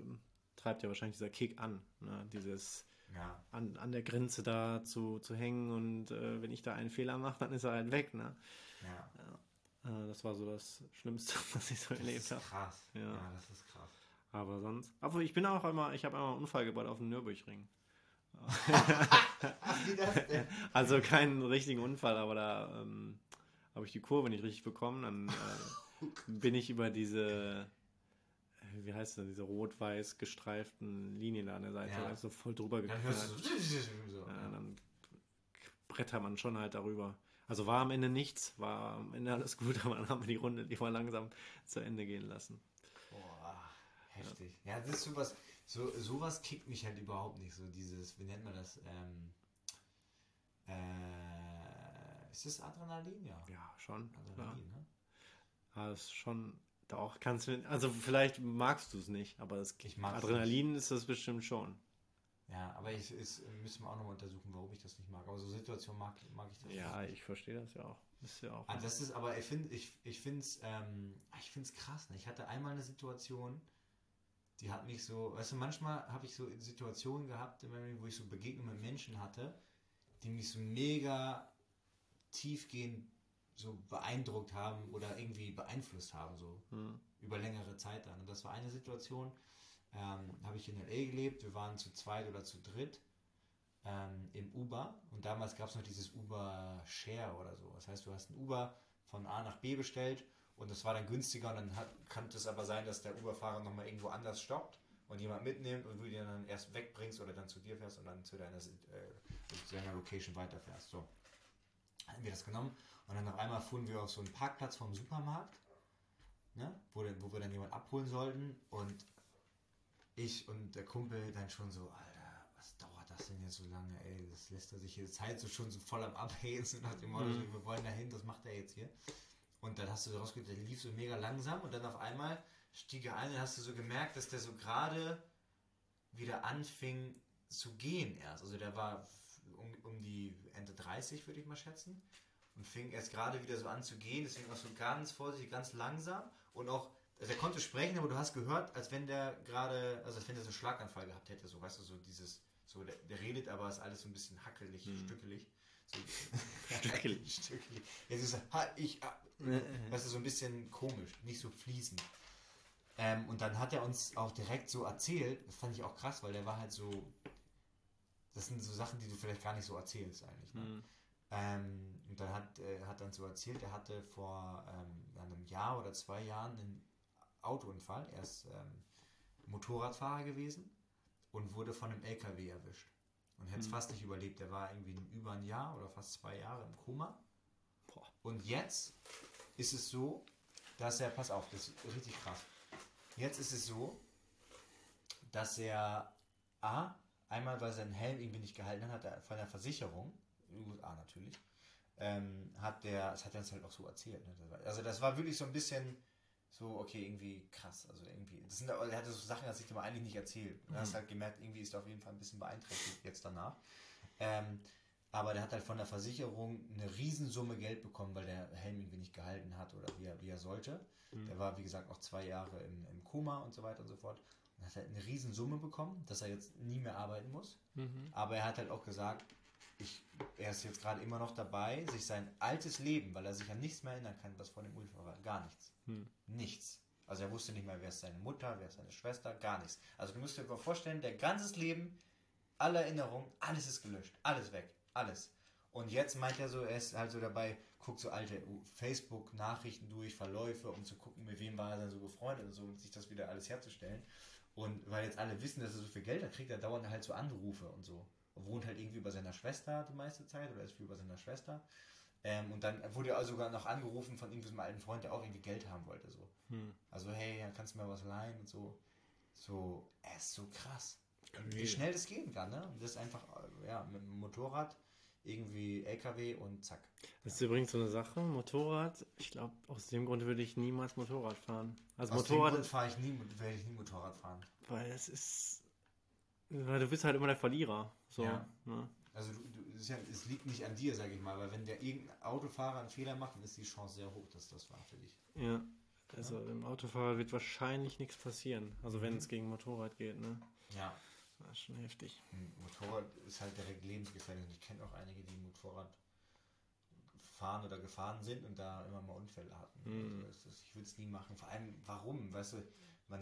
[0.56, 3.42] treibt ja wahrscheinlich dieser Kick an, ne, dieses ja.
[3.52, 7.18] an, an der Grenze da zu, zu hängen und äh, wenn ich da einen Fehler
[7.18, 8.14] mache, dann ist er halt weg.
[8.14, 8.36] Ne?
[8.82, 9.10] ja.
[9.86, 12.40] Äh, das war so das Schlimmste, was ich so Das erlebt habe.
[12.42, 12.88] krass.
[12.94, 13.00] Ja.
[13.02, 13.32] Ja.
[13.34, 13.90] das ist krass.
[14.32, 14.92] Aber sonst.
[15.00, 17.68] Aber ich bin auch immer, ich habe einmal einen Unfall gebaut auf dem Nürburgring.
[20.72, 23.18] Also keinen richtigen Unfall, aber da ähm,
[23.74, 25.02] habe ich die Kurve nicht richtig bekommen.
[25.02, 27.70] Dann äh, bin ich über diese,
[28.84, 32.06] wie heißt das, diese rot-weiß gestreiften Linien da an der Seite, Ja.
[32.06, 33.16] also voll drüber Dann geknallt.
[34.08, 34.26] so.
[34.26, 34.76] Ja, dann
[35.88, 37.16] brettert man schon halt darüber.
[37.48, 40.36] Also war am Ende nichts, war am Ende alles gut, aber dann haben wir die
[40.36, 41.30] Runde lieber langsam
[41.64, 42.60] zu Ende gehen lassen.
[43.10, 43.62] Boah,
[44.10, 44.58] heftig.
[44.64, 47.54] Ja, das ist sowas, so, sowas kickt mich halt überhaupt nicht.
[47.54, 48.78] So dieses, wie nennt man das?
[48.84, 49.30] Ähm,
[50.66, 53.24] äh, ist das Adrenalin?
[53.24, 53.42] Ja.
[53.48, 54.10] Ja, schon.
[54.14, 54.84] Adrenalin, ne?
[55.76, 59.76] Ja, das ist schon, doch, kannst du, also vielleicht magst du es nicht, aber das
[59.82, 61.76] Ich Adrenalin ist das bestimmt schon.
[62.48, 65.26] Ja, aber ich, es müssen wir auch nochmal untersuchen, warum ich das nicht mag.
[65.26, 67.12] Aber so Situationen mag, mag ich das Ja, nicht.
[67.12, 67.98] ich verstehe das ja auch.
[68.22, 68.66] Ist ja auch.
[68.68, 72.10] Ah, das ist, aber ich finde, ich, ich finde es, ähm, ich finde es krass.
[72.10, 72.16] Ne?
[72.16, 73.60] Ich hatte einmal eine Situation,
[74.60, 77.64] die hat mich so, weißt du, manchmal habe ich so Situationen gehabt,
[78.00, 79.54] wo ich so Begegnungen mit Menschen hatte,
[80.22, 81.50] die mich so mega
[82.32, 83.06] tiefgehend
[83.56, 87.00] so beeindruckt haben oder irgendwie beeinflusst haben, so Hm.
[87.20, 88.20] über längere Zeit dann.
[88.20, 89.32] Und das war eine Situation,
[89.92, 91.10] ähm, habe ich in L.A.
[91.10, 93.00] gelebt, wir waren zu zweit oder zu dritt
[93.84, 97.70] ähm, im Uber und damals gab es noch dieses Uber Share oder so.
[97.74, 100.24] Das heißt, du hast ein Uber von A nach B bestellt
[100.56, 103.62] und das war dann günstiger und dann hat, kann es aber sein, dass der Uber-Fahrer
[103.62, 107.48] nochmal irgendwo anders stoppt und jemand mitnimmt und du den dann erst wegbringst oder dann
[107.48, 108.60] zu dir fährst und dann zu deiner, äh,
[109.66, 110.90] zu deiner Location weiterfährst.
[110.90, 111.08] So.
[112.16, 112.74] Hatten wir das genommen
[113.08, 115.54] und dann auf einmal fuhren wir auf so einen Parkplatz vom Supermarkt,
[116.54, 119.04] ne, wo, wo wir dann jemand abholen sollten und
[120.14, 124.02] ich und der Kumpel dann schon so, Alter, was dauert das denn jetzt so lange,
[124.02, 127.10] ey, das lässt er sich jetzt halt so schon so voll am Abhäsen nach dem
[127.10, 127.52] Motto, mhm.
[127.52, 128.88] wir wollen dahin, das macht er jetzt hier.
[129.60, 132.42] Und dann hast du so rausgehört, der lief so mega langsam und dann auf einmal
[132.72, 135.22] stieg er ein und hast du so gemerkt, dass der so gerade
[136.12, 138.42] wieder anfing zu gehen erst.
[138.42, 139.06] Also der war
[139.54, 142.02] um, um die Ende 30, würde ich mal schätzen.
[142.56, 145.74] Und fing erst gerade wieder so an zu gehen, deswegen auch so ganz vorsichtig, ganz
[145.74, 146.22] langsam
[146.54, 150.18] und auch also er konnte sprechen, aber du hast gehört, als wenn der gerade, also
[150.18, 152.94] als wenn der so einen Schlaganfall gehabt hätte, so weißt du, so dieses, so der,
[153.08, 155.04] der redet, aber ist alles so ein bisschen hackelig, hm.
[155.06, 155.46] stückelig.
[155.86, 155.98] So,
[156.78, 157.34] stückelig.
[157.42, 157.82] stückelig.
[158.08, 162.02] Jetzt ist er, ha, ich, ah, weißt du, so ein bisschen komisch, nicht so fließend.
[162.98, 166.22] Ähm, und dann hat er uns auch direkt so erzählt, das fand ich auch krass,
[166.22, 166.90] weil der war halt so,
[168.36, 170.54] das sind so Sachen, die du vielleicht gar nicht so erzählst eigentlich.
[170.54, 170.60] Ne?
[170.60, 170.82] Mhm.
[171.30, 175.42] Ähm, und dann hat er äh, hat dann so erzählt, er hatte vor ähm, einem
[175.46, 176.84] Jahr oder zwei Jahren einen
[177.40, 178.06] Autounfall.
[178.12, 178.84] Er ist ähm,
[179.46, 180.70] Motorradfahrer gewesen
[181.32, 182.92] und wurde von einem LKW erwischt.
[183.38, 183.72] Und hätte es mhm.
[183.72, 184.38] fast nicht überlebt.
[184.40, 187.18] Er war irgendwie über ein Jahr oder fast zwei Jahre im Koma.
[187.86, 188.06] Boah.
[188.22, 188.94] Und jetzt
[189.56, 190.24] ist es so,
[190.76, 192.40] dass er, pass auf, das ist richtig krass.
[193.16, 193.98] Jetzt ist es so,
[195.32, 196.12] dass er
[196.60, 196.94] A,
[197.28, 200.12] einmal weil sein Helm irgendwie nicht gehalten hat, hat von der Versicherung,
[200.50, 201.34] USA natürlich,
[201.98, 204.24] ähm, hat der, das hat er uns halt auch so erzählt.
[204.26, 204.34] Ne?
[204.64, 205.96] Also das war wirklich so ein bisschen
[206.50, 207.86] so, okay, irgendwie krass.
[207.90, 210.60] Also irgendwie, das sind, er hatte so Sachen, das ich dir eigentlich nicht erzählt.
[210.66, 210.78] Du mhm.
[210.78, 213.56] hast halt gemerkt, irgendwie ist er auf jeden Fall ein bisschen beeinträchtigt jetzt danach.
[214.18, 214.60] Ähm,
[215.12, 218.98] aber der hat halt von der Versicherung eine Riesensumme Geld bekommen, weil der Helm irgendwie
[218.98, 220.84] nicht gehalten hat oder wie er, wie er sollte.
[221.10, 221.28] Mhm.
[221.28, 223.96] Der war, wie gesagt, auch zwei Jahre im, im Koma und so weiter und so
[223.96, 224.20] fort.
[224.56, 227.60] Und hat halt eine Riesensumme bekommen, dass er jetzt nie mehr arbeiten muss.
[227.74, 228.10] Mhm.
[228.12, 229.34] Aber er hat halt auch gesagt,
[229.78, 230.02] ich,
[230.38, 233.60] er ist jetzt gerade immer noch dabei, sich sein altes Leben, weil er sich an
[233.60, 235.72] nichts mehr erinnern kann, was vor dem Unfall war, gar nichts.
[235.84, 236.08] Hm.
[236.26, 236.80] Nichts.
[237.06, 239.78] Also er wusste nicht mehr, wer ist seine Mutter, wer ist seine Schwester, gar nichts.
[239.96, 242.00] Also du musst dir vorstellen, der ganze Leben,
[242.58, 245.30] alle Erinnerungen, alles ist gelöscht, alles weg, alles.
[245.72, 248.42] Und jetzt meint er so, er ist halt so dabei, guckt so alte
[248.74, 252.64] Facebook-Nachrichten durch, Verläufe, um zu gucken, mit wem war er dann so befreundet und so,
[252.64, 254.02] um sich das wieder alles herzustellen.
[254.56, 257.04] Und weil jetzt alle wissen, dass er so viel Geld hat, kriegt er dauernd halt
[257.04, 258.06] so Anrufe und so.
[258.34, 261.18] Und wohnt halt irgendwie über seiner Schwester die meiste Zeit oder ist viel über seiner
[261.18, 261.62] Schwester.
[262.24, 265.42] Ähm, und dann wurde er sogar noch angerufen von irgendeinem alten Freund, der auch irgendwie
[265.42, 266.10] Geld haben wollte.
[266.10, 266.28] So.
[266.48, 266.74] Hm.
[266.90, 268.80] Also, hey, kannst du mir was leihen und so.
[269.34, 270.98] So, er ist so krass.
[271.50, 272.66] Wie schnell das gehen kann, ne?
[272.68, 273.22] Und das ist einfach,
[273.66, 274.74] ja, mit dem Motorrad,
[275.26, 276.80] irgendwie LKW und zack.
[277.24, 280.96] Das ist übrigens so eine Sache, Motorrad, ich glaube, aus dem Grund würde ich niemals
[280.96, 281.76] Motorrad fahren.
[281.96, 282.52] Also aus Motorrad.
[282.52, 284.40] Dem Grund fahre ich nie, werde ich nie Motorrad fahren.
[284.68, 285.62] Weil es ist.
[286.48, 287.92] Weil du bist halt immer der Verlierer.
[288.08, 288.48] So, ja.
[288.64, 288.88] ne?
[289.14, 291.82] Also du, du, ja, es liegt nicht an dir, sage ich mal, weil wenn der
[291.82, 294.96] irgendein Autofahrer einen Fehler macht, dann ist die Chance sehr hoch, dass das war für
[294.96, 295.18] dich.
[295.34, 295.64] Ja.
[296.16, 296.44] Also ja.
[296.44, 298.76] dem Autofahrer wird wahrscheinlich nichts passieren.
[298.82, 299.18] Also wenn mhm.
[299.18, 300.40] es gegen Motorrad geht, ne?
[300.74, 300.94] Ja.
[301.38, 302.22] Das ist schon heftig.
[302.32, 304.44] Ein Motorrad ist halt direkt lebensgefährlich.
[304.44, 305.92] Und ich kenne auch einige, die Motorrad
[307.36, 309.80] fahren oder gefahren sind und da immer mal Unfälle hatten.
[309.84, 310.24] Mhm.
[310.24, 311.36] Also ich würde es nie machen.
[311.36, 312.32] Vor allem, warum?
[312.32, 312.62] Weißt du,
[313.08, 313.20] man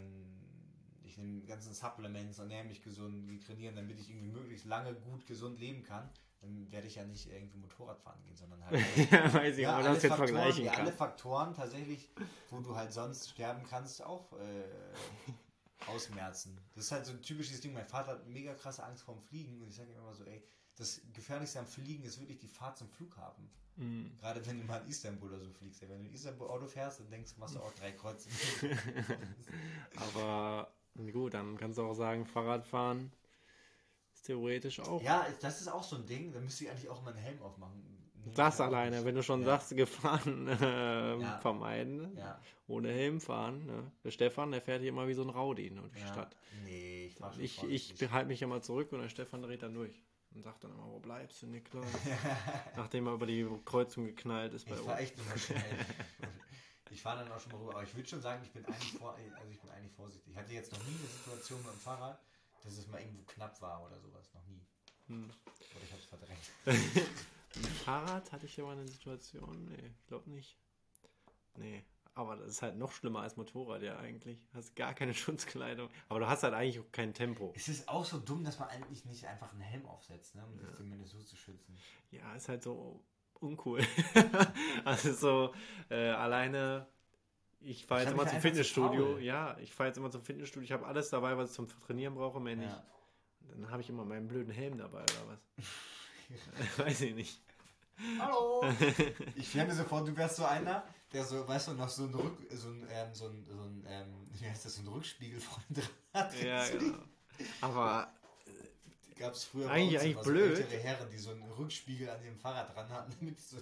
[1.07, 5.25] ich nehme ganzen Supplements, ernähre mich gesund, die trainieren, damit ich irgendwie möglichst lange gut
[5.25, 6.09] gesund leben kann,
[6.41, 8.79] dann werde ich ja nicht irgendwie Motorrad fahren gehen, sondern halt.
[9.11, 10.81] ja, weiß ich, ja, aber das jetzt Faktoren, vergleichen kann.
[10.81, 12.09] Alle Faktoren tatsächlich,
[12.49, 14.63] wo du halt sonst sterben kannst, auch äh,
[15.87, 16.59] ausmerzen.
[16.73, 17.73] Das ist halt so ein typisches Ding.
[17.73, 20.43] Mein Vater hat mega krasse Angst vorm Fliegen und ich sage immer so, ey,
[20.75, 23.49] das Gefährlichste am Fliegen ist wirklich die Fahrt zum Flughafen.
[23.77, 24.17] Mhm.
[24.19, 25.81] Gerade wenn du mal in Istanbul oder so fliegst.
[25.81, 28.29] Wenn du in Istanbul Auto fährst, dann denkst du, machst du auch drei Kreuze.
[29.95, 30.71] aber
[31.11, 33.11] Gut, dann kannst du auch sagen, Fahrradfahren
[34.13, 35.01] ist theoretisch auch.
[35.01, 36.31] Ja, das ist auch so ein Ding.
[36.31, 37.83] Da müsste ich eigentlich auch mal einen Helm aufmachen.
[38.33, 39.05] Das alleine, nicht.
[39.05, 39.47] wenn du schon ja.
[39.47, 41.37] sagst, Gefahren äh, ja.
[41.39, 42.39] vermeiden, ja.
[42.67, 43.65] ohne Helm fahren.
[43.65, 43.91] Ne?
[44.03, 46.35] Der Stefan, der fährt hier immer wie so ein Rowdy ne, durch die Stadt.
[46.63, 50.01] Nee, ich fahr Ich, ich behalte mich immer zurück und der Stefan dreht dann durch
[50.35, 51.85] und sagt dann immer, wo bleibst du, Niklas?
[52.75, 54.99] Nachdem er über die Kreuzung geknallt ist bei ich uns.
[54.99, 55.63] echt immer schnell.
[56.91, 58.93] Ich fahre dann auch schon mal rüber, aber ich würde schon sagen, ich bin eigentlich
[58.93, 60.31] vor, also ich bin eigentlich vorsichtig.
[60.31, 62.21] Ich hatte jetzt noch nie eine Situation mit dem Fahrrad,
[62.63, 64.31] dass es mal irgendwo knapp war oder sowas.
[64.33, 64.61] Noch nie.
[65.07, 65.25] Hm.
[65.25, 67.29] Oder ich habe es verdrängt.
[67.57, 69.65] Mit Fahrrad hatte ich ja mal eine Situation.
[69.65, 70.57] Nee, ich glaube nicht.
[71.57, 71.83] Nee.
[72.17, 74.39] Aber das ist halt noch schlimmer als Motorrad, ja, eigentlich.
[74.53, 75.89] Hast gar keine Schutzkleidung.
[76.07, 77.53] Aber du hast halt eigentlich auch kein Tempo.
[77.55, 80.57] Es ist auch so dumm, dass man eigentlich nicht einfach einen Helm aufsetzt, ne, um
[80.57, 80.65] ja.
[80.65, 81.77] sich zumindest so zu schützen.
[82.11, 83.03] Ja, ist halt so
[83.41, 83.81] uncool.
[84.85, 85.53] also so
[85.89, 86.87] äh, alleine
[87.59, 89.17] Ich fahre jetzt immer zum Fitnessstudio.
[89.17, 90.63] Ja, ich fahre jetzt immer zum Fitnessstudio.
[90.63, 92.69] Ich habe alles dabei, was ich zum Trainieren brauche, mehr nicht.
[92.69, 92.85] Ja.
[93.49, 95.65] Dann habe ich immer meinen blöden Helm dabei oder was?
[96.77, 97.41] Weiß ich nicht.
[98.19, 98.63] Hallo!
[99.35, 102.03] Ich stelle mir so vor, du wärst so einer, der so, weißt du, noch so
[102.03, 104.87] ein Rück, so ein, ähm, so ein, so ein ähm, wie heißt das, so ein
[104.87, 106.43] Rückspiegel vorne dran hat.
[106.43, 106.97] Ja, genau.
[107.61, 108.11] Aber
[109.17, 110.57] gab es früher eigentlich, eigentlich so blöd.
[110.57, 113.57] ältere Herren, die so einen Rückspiegel an ihrem Fahrrad dran hatten, damit so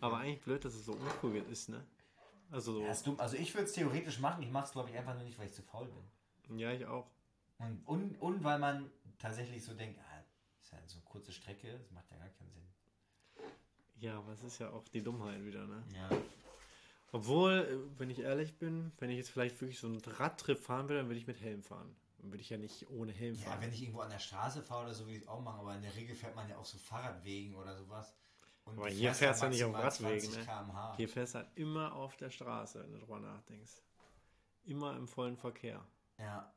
[0.00, 1.84] Aber eigentlich blöd, dass es so uncool ist, ne?
[2.50, 2.82] Also, so.
[2.82, 3.20] Ja, dumm.
[3.20, 5.46] also ich würde es theoretisch machen, ich mache es glaube ich einfach nur nicht, weil
[5.46, 5.88] ich zu faul
[6.48, 6.58] bin.
[6.58, 7.06] Ja, ich auch.
[7.58, 10.00] Und, und, und weil man tatsächlich so denkt,
[10.68, 12.68] ist ja so eine kurze Strecke, das macht ja gar keinen Sinn.
[14.00, 15.82] Ja, aber es ist ja auch die Dummheit wieder, ne?
[15.94, 16.10] Ja.
[17.10, 20.88] Obwohl, äh, wenn ich ehrlich bin, wenn ich jetzt vielleicht wirklich so einen Radtrip fahren
[20.88, 21.96] will, dann würde ich mit Helm fahren.
[22.18, 23.54] Dann würde ich ja nicht ohne Helm fahren.
[23.54, 25.60] Ja, wenn ich irgendwo an der Straße fahre oder so, würde ich es auch machen,
[25.60, 28.14] aber in der Regel fährt man ja auch so Fahrradwegen oder sowas.
[28.64, 30.30] Und aber hier fährst du ja nicht auf Radwegen.
[30.32, 30.92] Ne?
[30.96, 33.80] Hier fährst du halt immer auf der Straße, wenn du drüber nachdenkst.
[34.64, 35.82] Immer im vollen Verkehr.
[36.18, 36.52] Ja.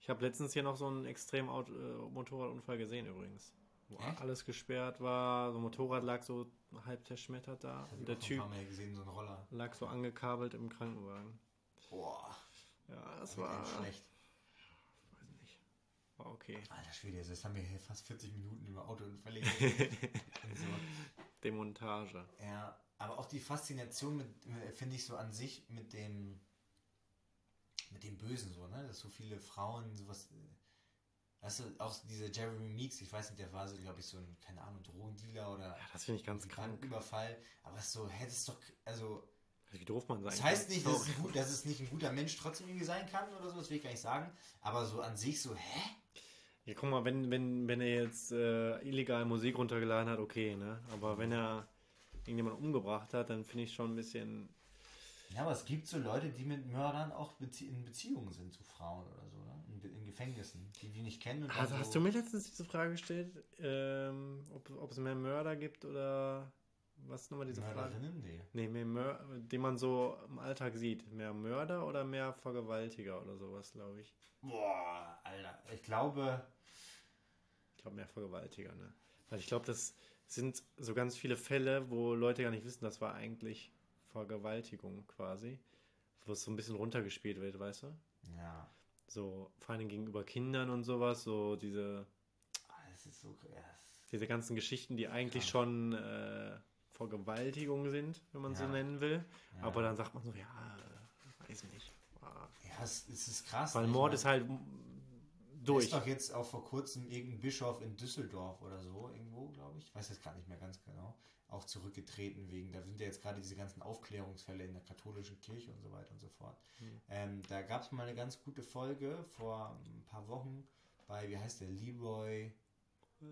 [0.00, 3.52] Ich habe letztens hier noch so einen extremen Auto, äh, Motorradunfall gesehen übrigens.
[3.88, 4.20] Wo Echt?
[4.20, 5.52] alles gesperrt war.
[5.52, 6.50] So ein Motorrad lag so
[6.86, 7.84] halb zerschmettert da.
[7.92, 9.04] Und der Typ gesehen, so
[9.50, 11.38] lag so angekabelt im Krankenwagen.
[11.90, 12.36] Boah.
[12.88, 14.04] Ja, das war schlecht.
[15.18, 15.58] Weiß nicht.
[16.16, 16.62] War okay.
[16.70, 19.42] Alter Schwede, jetzt haben wir hier fast 40 Minuten über Autounfälle
[20.54, 20.66] so.
[21.42, 22.24] Demontage.
[22.40, 24.24] Ja, aber auch die Faszination
[24.74, 26.40] finde ich so an sich mit dem
[27.90, 28.86] mit dem Bösen so, ne?
[28.86, 30.28] Dass so viele Frauen sowas
[31.42, 34.18] Weißt du, auch dieser Jeremy Meeks, ich weiß nicht, der war so, glaube ich, so
[34.18, 35.68] ein, keine Ahnung, Drogendealer oder.
[35.68, 36.84] Ja, das finde ich ganz krank.
[36.84, 37.34] Überfall.
[37.62, 39.26] Aber so, hättest doch, also.
[39.70, 42.12] Wie doof man sein Das heißt nicht, dass es, gut, dass es, nicht ein guter
[42.12, 44.30] Mensch trotzdem irgendwie sein kann oder so, das will ich gar nicht sagen.
[44.60, 45.80] Aber so an sich so, hä?
[46.64, 50.82] Ja, guck mal, wenn, wenn, wenn er jetzt äh, illegal Musik runtergeladen hat, okay, ne?
[50.92, 51.68] Aber wenn er
[52.26, 54.54] irgendjemanden umgebracht hat, dann finde ich schon ein bisschen.
[55.34, 58.62] Ja, aber es gibt so Leute, die mit Mördern auch Bezie in Beziehungen sind zu
[58.64, 59.40] Frauen oder so
[59.82, 61.50] in Gefängnissen, die die nicht kennen.
[61.50, 66.52] also hast du mir letztens diese Frage gestellt, ähm, ob, es mehr Mörder gibt oder
[67.06, 68.44] was nochmal diese Mörderinnen, Frage?
[68.52, 68.66] Nee.
[68.66, 71.10] Nee, mehr Mör die man so im Alltag sieht.
[71.12, 74.14] Mehr Mörder oder mehr Vergewaltiger oder sowas, glaube ich.
[74.42, 75.58] Boah, Alter.
[75.72, 76.46] Ich glaube.
[77.76, 78.92] Ich glaube mehr Vergewaltiger, ne?
[79.30, 79.94] Weil ich glaube, das
[80.26, 83.72] sind so ganz viele Fälle, wo Leute gar nicht wissen, das war eigentlich
[84.12, 85.58] Vergewaltigung quasi.
[86.26, 87.86] Wo es so ein bisschen runtergespielt wird, weißt du?
[88.36, 88.68] Ja.
[89.06, 92.06] So, vor allem gegenüber Kindern und sowas, so diese.
[92.68, 93.64] Ah, das ist so krass.
[94.12, 95.50] Diese ganzen Geschichten, die eigentlich krass.
[95.50, 96.58] schon äh,
[96.92, 98.58] Vergewaltigung sind, wenn man ja.
[98.58, 99.24] so nennen will.
[99.56, 99.62] Ja.
[99.62, 100.76] Aber dann sagt man so, ja,
[101.48, 101.92] weiß nicht.
[102.22, 103.74] Ja, es, es ist krass.
[103.74, 104.46] Weil Mord ist halt
[105.64, 105.84] durch.
[105.84, 109.86] Ist doch jetzt auch vor kurzem irgendein Bischof in Düsseldorf oder so, irgendwo, glaube ich.
[109.86, 111.16] Ich weiß jetzt gar nicht mehr ganz genau
[111.50, 115.72] auch zurückgetreten wegen, da sind ja jetzt gerade diese ganzen Aufklärungsfälle in der katholischen Kirche
[115.72, 116.56] und so weiter und so fort.
[116.78, 117.00] Mhm.
[117.08, 120.66] Ähm, da gab es mal eine ganz gute Folge vor ein paar Wochen
[121.06, 122.52] bei, wie heißt der, Leroy?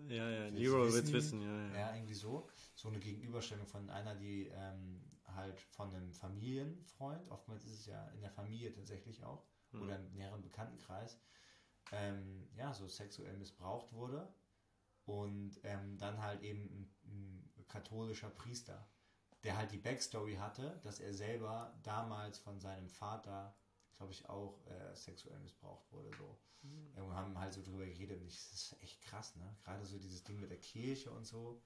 [0.07, 1.75] Ja, ja, Leroy wird wissen, ja, ja.
[1.79, 2.47] Ja, irgendwie so.
[2.75, 8.07] So eine Gegenüberstellung von einer, die ähm, halt von einem Familienfreund, oftmals ist es ja
[8.09, 9.81] in der Familie tatsächlich auch, mhm.
[9.81, 11.19] oder im näheren Bekanntenkreis,
[11.91, 14.31] ähm, ja, so sexuell missbraucht wurde
[15.05, 18.87] und ähm, dann halt eben ein, ein katholischer Priester,
[19.43, 23.55] der halt die Backstory hatte, dass er selber damals von seinem Vater,
[23.97, 26.11] glaube ich, auch äh, sexuell missbraucht wurde.
[26.17, 26.37] So.
[26.61, 26.95] Mhm.
[26.95, 29.57] Wir haben halt so drüber geredet und ich, das ist echt krass, ne?
[29.63, 31.61] Gerade so dieses Ding mit der Kirche und so.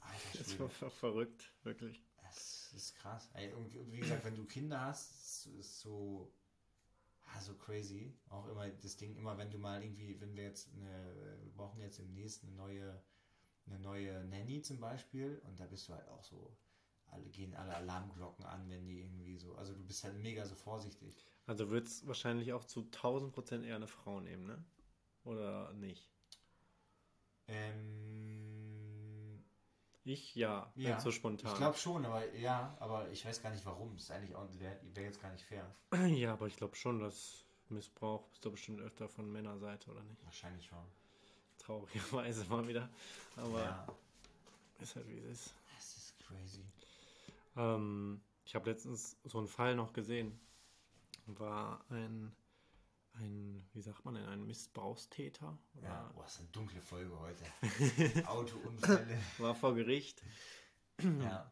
[0.00, 2.02] Alter, das war verrückt, wirklich.
[2.22, 3.30] Das ist krass.
[3.34, 6.32] Ey, und wie gesagt, wenn du Kinder hast, ist so,
[7.34, 8.14] ah, so crazy.
[8.28, 11.80] Auch immer das Ding, immer wenn du mal irgendwie, wenn wir jetzt eine, wir brauchen
[11.80, 13.02] jetzt demnächst eine neue
[13.66, 16.56] eine neue Nanny zum Beispiel und da bist du halt auch so,
[17.06, 20.54] alle gehen alle Alarmglocken an, wenn die irgendwie so, also du bist halt mega so
[20.54, 21.26] vorsichtig.
[21.46, 24.64] Also wird es wahrscheinlich auch zu 1000 Prozent eher eine Frau nehmen, ne?
[25.24, 26.10] Oder nicht?
[27.48, 28.31] Ähm,
[30.04, 31.52] ich ja, ja so spontan.
[31.52, 33.94] Ich glaube schon, aber ja, aber ich weiß gar nicht warum.
[33.94, 35.64] Das ist eigentlich auch wäre wär jetzt gar nicht fair.
[36.16, 40.24] Ja, aber ich glaube schon, dass Missbrauch ist doch bestimmt öfter von Männerseite, oder nicht?
[40.24, 40.84] Wahrscheinlich schon
[41.58, 42.88] traurigerweise mal wieder.
[43.36, 43.86] Aber ja.
[44.80, 45.54] ist halt wie es ist.
[45.76, 46.64] Das ist crazy.
[47.56, 50.38] Ähm, ich habe letztens so einen Fall noch gesehen.
[51.26, 52.34] War ein,
[53.14, 55.58] ein, wie sagt man ein Missbrauchstäter?
[55.76, 55.88] Oder?
[55.88, 57.44] Ja, boah, ist eine dunkle Folge heute.
[58.26, 59.18] Autounfälle.
[59.38, 60.22] War vor Gericht.
[61.00, 61.50] ja.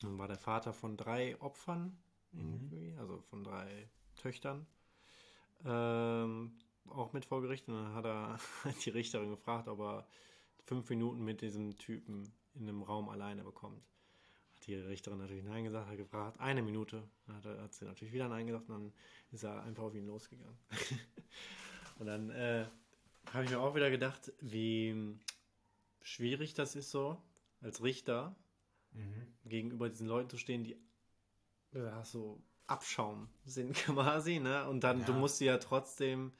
[0.00, 1.96] Dann war der Vater von drei Opfern,
[2.32, 2.94] mhm.
[2.98, 4.66] also von drei Töchtern.
[5.64, 6.58] Ähm,
[6.88, 8.38] auch mit vor Gericht und dann hat er
[8.84, 10.06] die Richterin gefragt, ob er
[10.64, 13.82] fünf Minuten mit diesem Typen in einem Raum alleine bekommt.
[14.66, 17.08] Hat die Richterin natürlich Nein gesagt, hat gefragt, eine Minute.
[17.26, 18.92] Dann hat, hat sie natürlich wieder Nein gesagt und dann
[19.30, 20.58] ist er einfach auf ihn losgegangen.
[22.00, 22.66] und dann äh,
[23.32, 25.16] habe ich mir auch wieder gedacht, wie
[26.02, 27.22] schwierig das ist so,
[27.60, 28.34] als Richter
[28.92, 29.26] Mhm.
[29.44, 30.76] gegenüber diesen Leuten zu stehen, die
[31.72, 34.68] ja, so Abschaum sind quasi, ne?
[34.68, 35.18] Und dann, du Ja.
[35.18, 36.32] musst sie ja trotzdem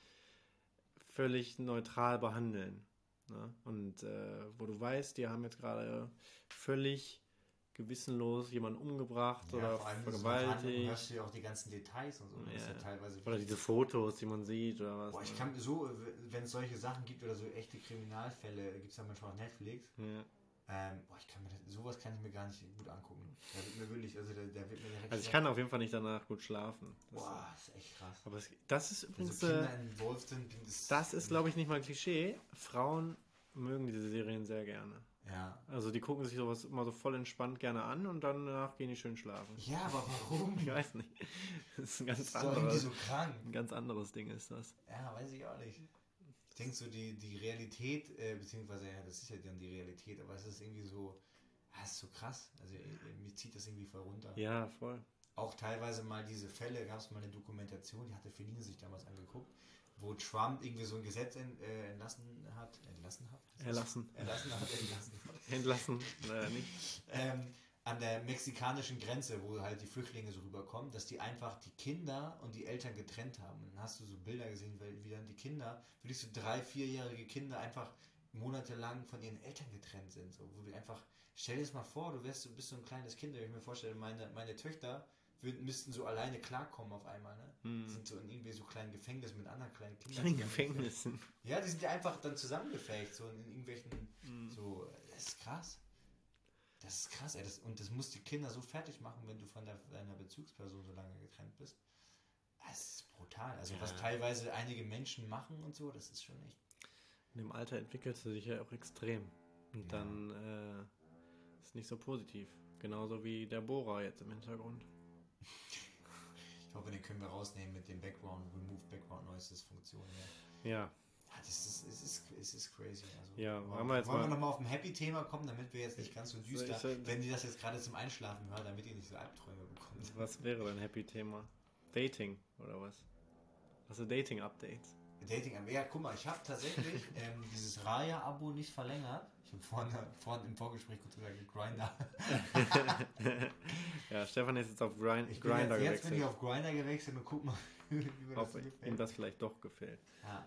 [1.12, 2.84] völlig neutral behandeln.
[3.28, 3.54] Ne?
[3.64, 6.10] Und äh, wo du weißt, die haben jetzt gerade
[6.48, 7.22] völlig
[7.76, 11.10] gewissenlos jemanden umgebracht oder einer Verhandlung vergewaltigt.
[11.10, 12.42] du ja auch die ganzen Details und so.
[12.50, 12.78] Ist ja Ja.
[12.78, 15.12] teilweise Oder diese Fotos, die man sieht oder was.
[15.12, 15.38] Boah, ich ne?
[15.38, 15.90] kann so,
[16.30, 19.88] wenn es solche Sachen gibt oder so echte Kriminalfälle, gibt es ja manchmal auf Netflix.
[19.98, 20.24] ja.
[20.68, 23.36] Ähm, boah, ich kann mir das, sowas kann ich mir gar nicht gut angucken.
[23.54, 25.12] Da wird mir wirklich, also da, da wird mir direkt.
[25.12, 26.88] Also ich kann auf jeden Fall nicht danach gut schlafen.
[27.12, 28.18] Das, Boah, ist echt krass.
[28.24, 31.50] aber es, das ist Wenn übrigens, so Kinder äh, involviert sind, das, das ist glaube
[31.50, 32.40] ich nicht mal ein Klischee.
[32.52, 33.16] Frauen
[33.54, 35.00] mögen diese Serien sehr gerne.
[35.28, 35.60] Ja.
[35.68, 38.88] Also die gucken sich sowas immer so voll entspannt gerne an und dann danach gehen
[38.88, 39.54] die schön schlafen.
[39.58, 40.56] Ja, aber warum?
[40.58, 41.08] Ich weiß nicht.
[41.76, 43.34] Das ist ein Das ganz ist anderes, so krank.
[43.44, 44.74] ein ganz anderes Ding ist das.
[44.88, 45.80] Ja, weiß ich auch nicht.
[46.48, 50.20] Ich denke so, die, die Realität, äh, beziehungsweise, ja, das ist ja dann die Realität,
[50.20, 51.20] aber es ist irgendwie so,
[51.74, 52.50] ja, es ist so krass.
[52.62, 54.32] Also äh, mir zieht das irgendwie voll runter.
[54.38, 55.04] Ja, voll.
[55.34, 59.06] Auch teilweise mal diese Fälle, gab es mal eine Dokumentation, die hatte Feline sich damals
[59.06, 59.52] angeguckt,
[59.98, 62.24] wo Trump irgendwie so ein Gesetz en, äh, entlassen
[62.54, 62.78] hat.
[62.88, 63.40] Entlassen hat?
[63.64, 64.08] Erlassen.
[64.14, 65.34] Erlassen hat, entlassen hat.
[65.50, 66.00] Entlassen.
[66.28, 67.02] Naja, nicht.
[67.12, 71.70] ähm, an der mexikanischen Grenze, wo halt die Flüchtlinge so rüberkommen, dass die einfach die
[71.70, 73.62] Kinder und die Eltern getrennt haben.
[73.62, 76.60] Und dann hast du so Bilder gesehen, weil wie dann die Kinder, wirklich so drei,
[76.60, 77.94] vierjährige Kinder einfach
[78.32, 80.32] monatelang von ihren Eltern getrennt sind.
[80.32, 81.00] So, wo du einfach,
[81.36, 83.50] stell dir das mal vor, du wärst, du bist so ein kleines Kind, wenn ich
[83.50, 85.06] mir vorstelle, meine, meine Töchter
[85.42, 87.54] müssten so alleine klarkommen auf einmal, ne?
[87.62, 87.88] Hm.
[87.88, 90.26] Sind so in irgendwie so kleinen Gefängnissen mit anderen kleinen Kindern.
[90.26, 90.68] In zusammengefecht.
[90.68, 91.20] Gefängnissen.
[91.44, 93.90] Ja, die sind ja einfach dann zusammengefecht, so in irgendwelchen,
[94.22, 94.50] Hm.
[94.50, 95.80] so, das ist krass.
[96.80, 97.42] Das ist krass, ey.
[97.44, 100.84] Das, und das muss die Kinder so fertig machen, wenn du von der, deiner Bezugsperson
[100.84, 101.78] so lange getrennt bist.
[102.66, 103.56] Das ist brutal.
[103.58, 103.96] Also, was Ja.
[103.98, 106.58] teilweise einige Menschen machen und so, das ist schon echt.
[107.34, 109.22] In dem Alter entwickelst du dich ja auch extrem.
[109.72, 109.98] Und Ja.
[110.02, 112.48] dann äh, ist nicht so positiv.
[112.78, 114.84] Genauso wie der Bohrer jetzt im Hintergrund.
[116.76, 120.02] Hoffe, den können wir rausnehmen mit dem Background, Remove Background Noises Funktion.
[120.64, 120.90] Ja, Ja,
[121.38, 123.04] das ist, es ist, es ist crazy.
[123.20, 125.72] Also, Ja, wollen wollen wir jetzt wollen wir mal- nochmal auf ein Happy-Thema kommen, damit
[125.72, 128.64] wir jetzt nicht ganz so düster, ich wenn die das jetzt gerade zum Einschlafen hören,
[128.64, 130.16] damit ihr nicht so Albträume bekommt.
[130.16, 131.46] was wäre dein Happy-Thema?
[131.92, 132.94] Dating oder was?
[133.96, 134.96] Du Dating-Updates?
[135.28, 139.26] Dating, ja, guck mal, ich habe tatsächlich ähm, dieses Raya-Abo nicht verlängert.
[139.46, 141.96] Ich habe vorhin, vorhin im Vorgespräch kurz gesagt, Grinder.
[144.10, 146.18] ja, Stefan ist jetzt auf Grind, Ich Grinder jetzt, jetzt bin gewechselt.
[146.18, 147.54] ich auf Grinder gewechselt und guck mal,
[147.90, 150.00] wie mir das ob so ihm das vielleicht doch gefällt.
[150.24, 150.44] Ja.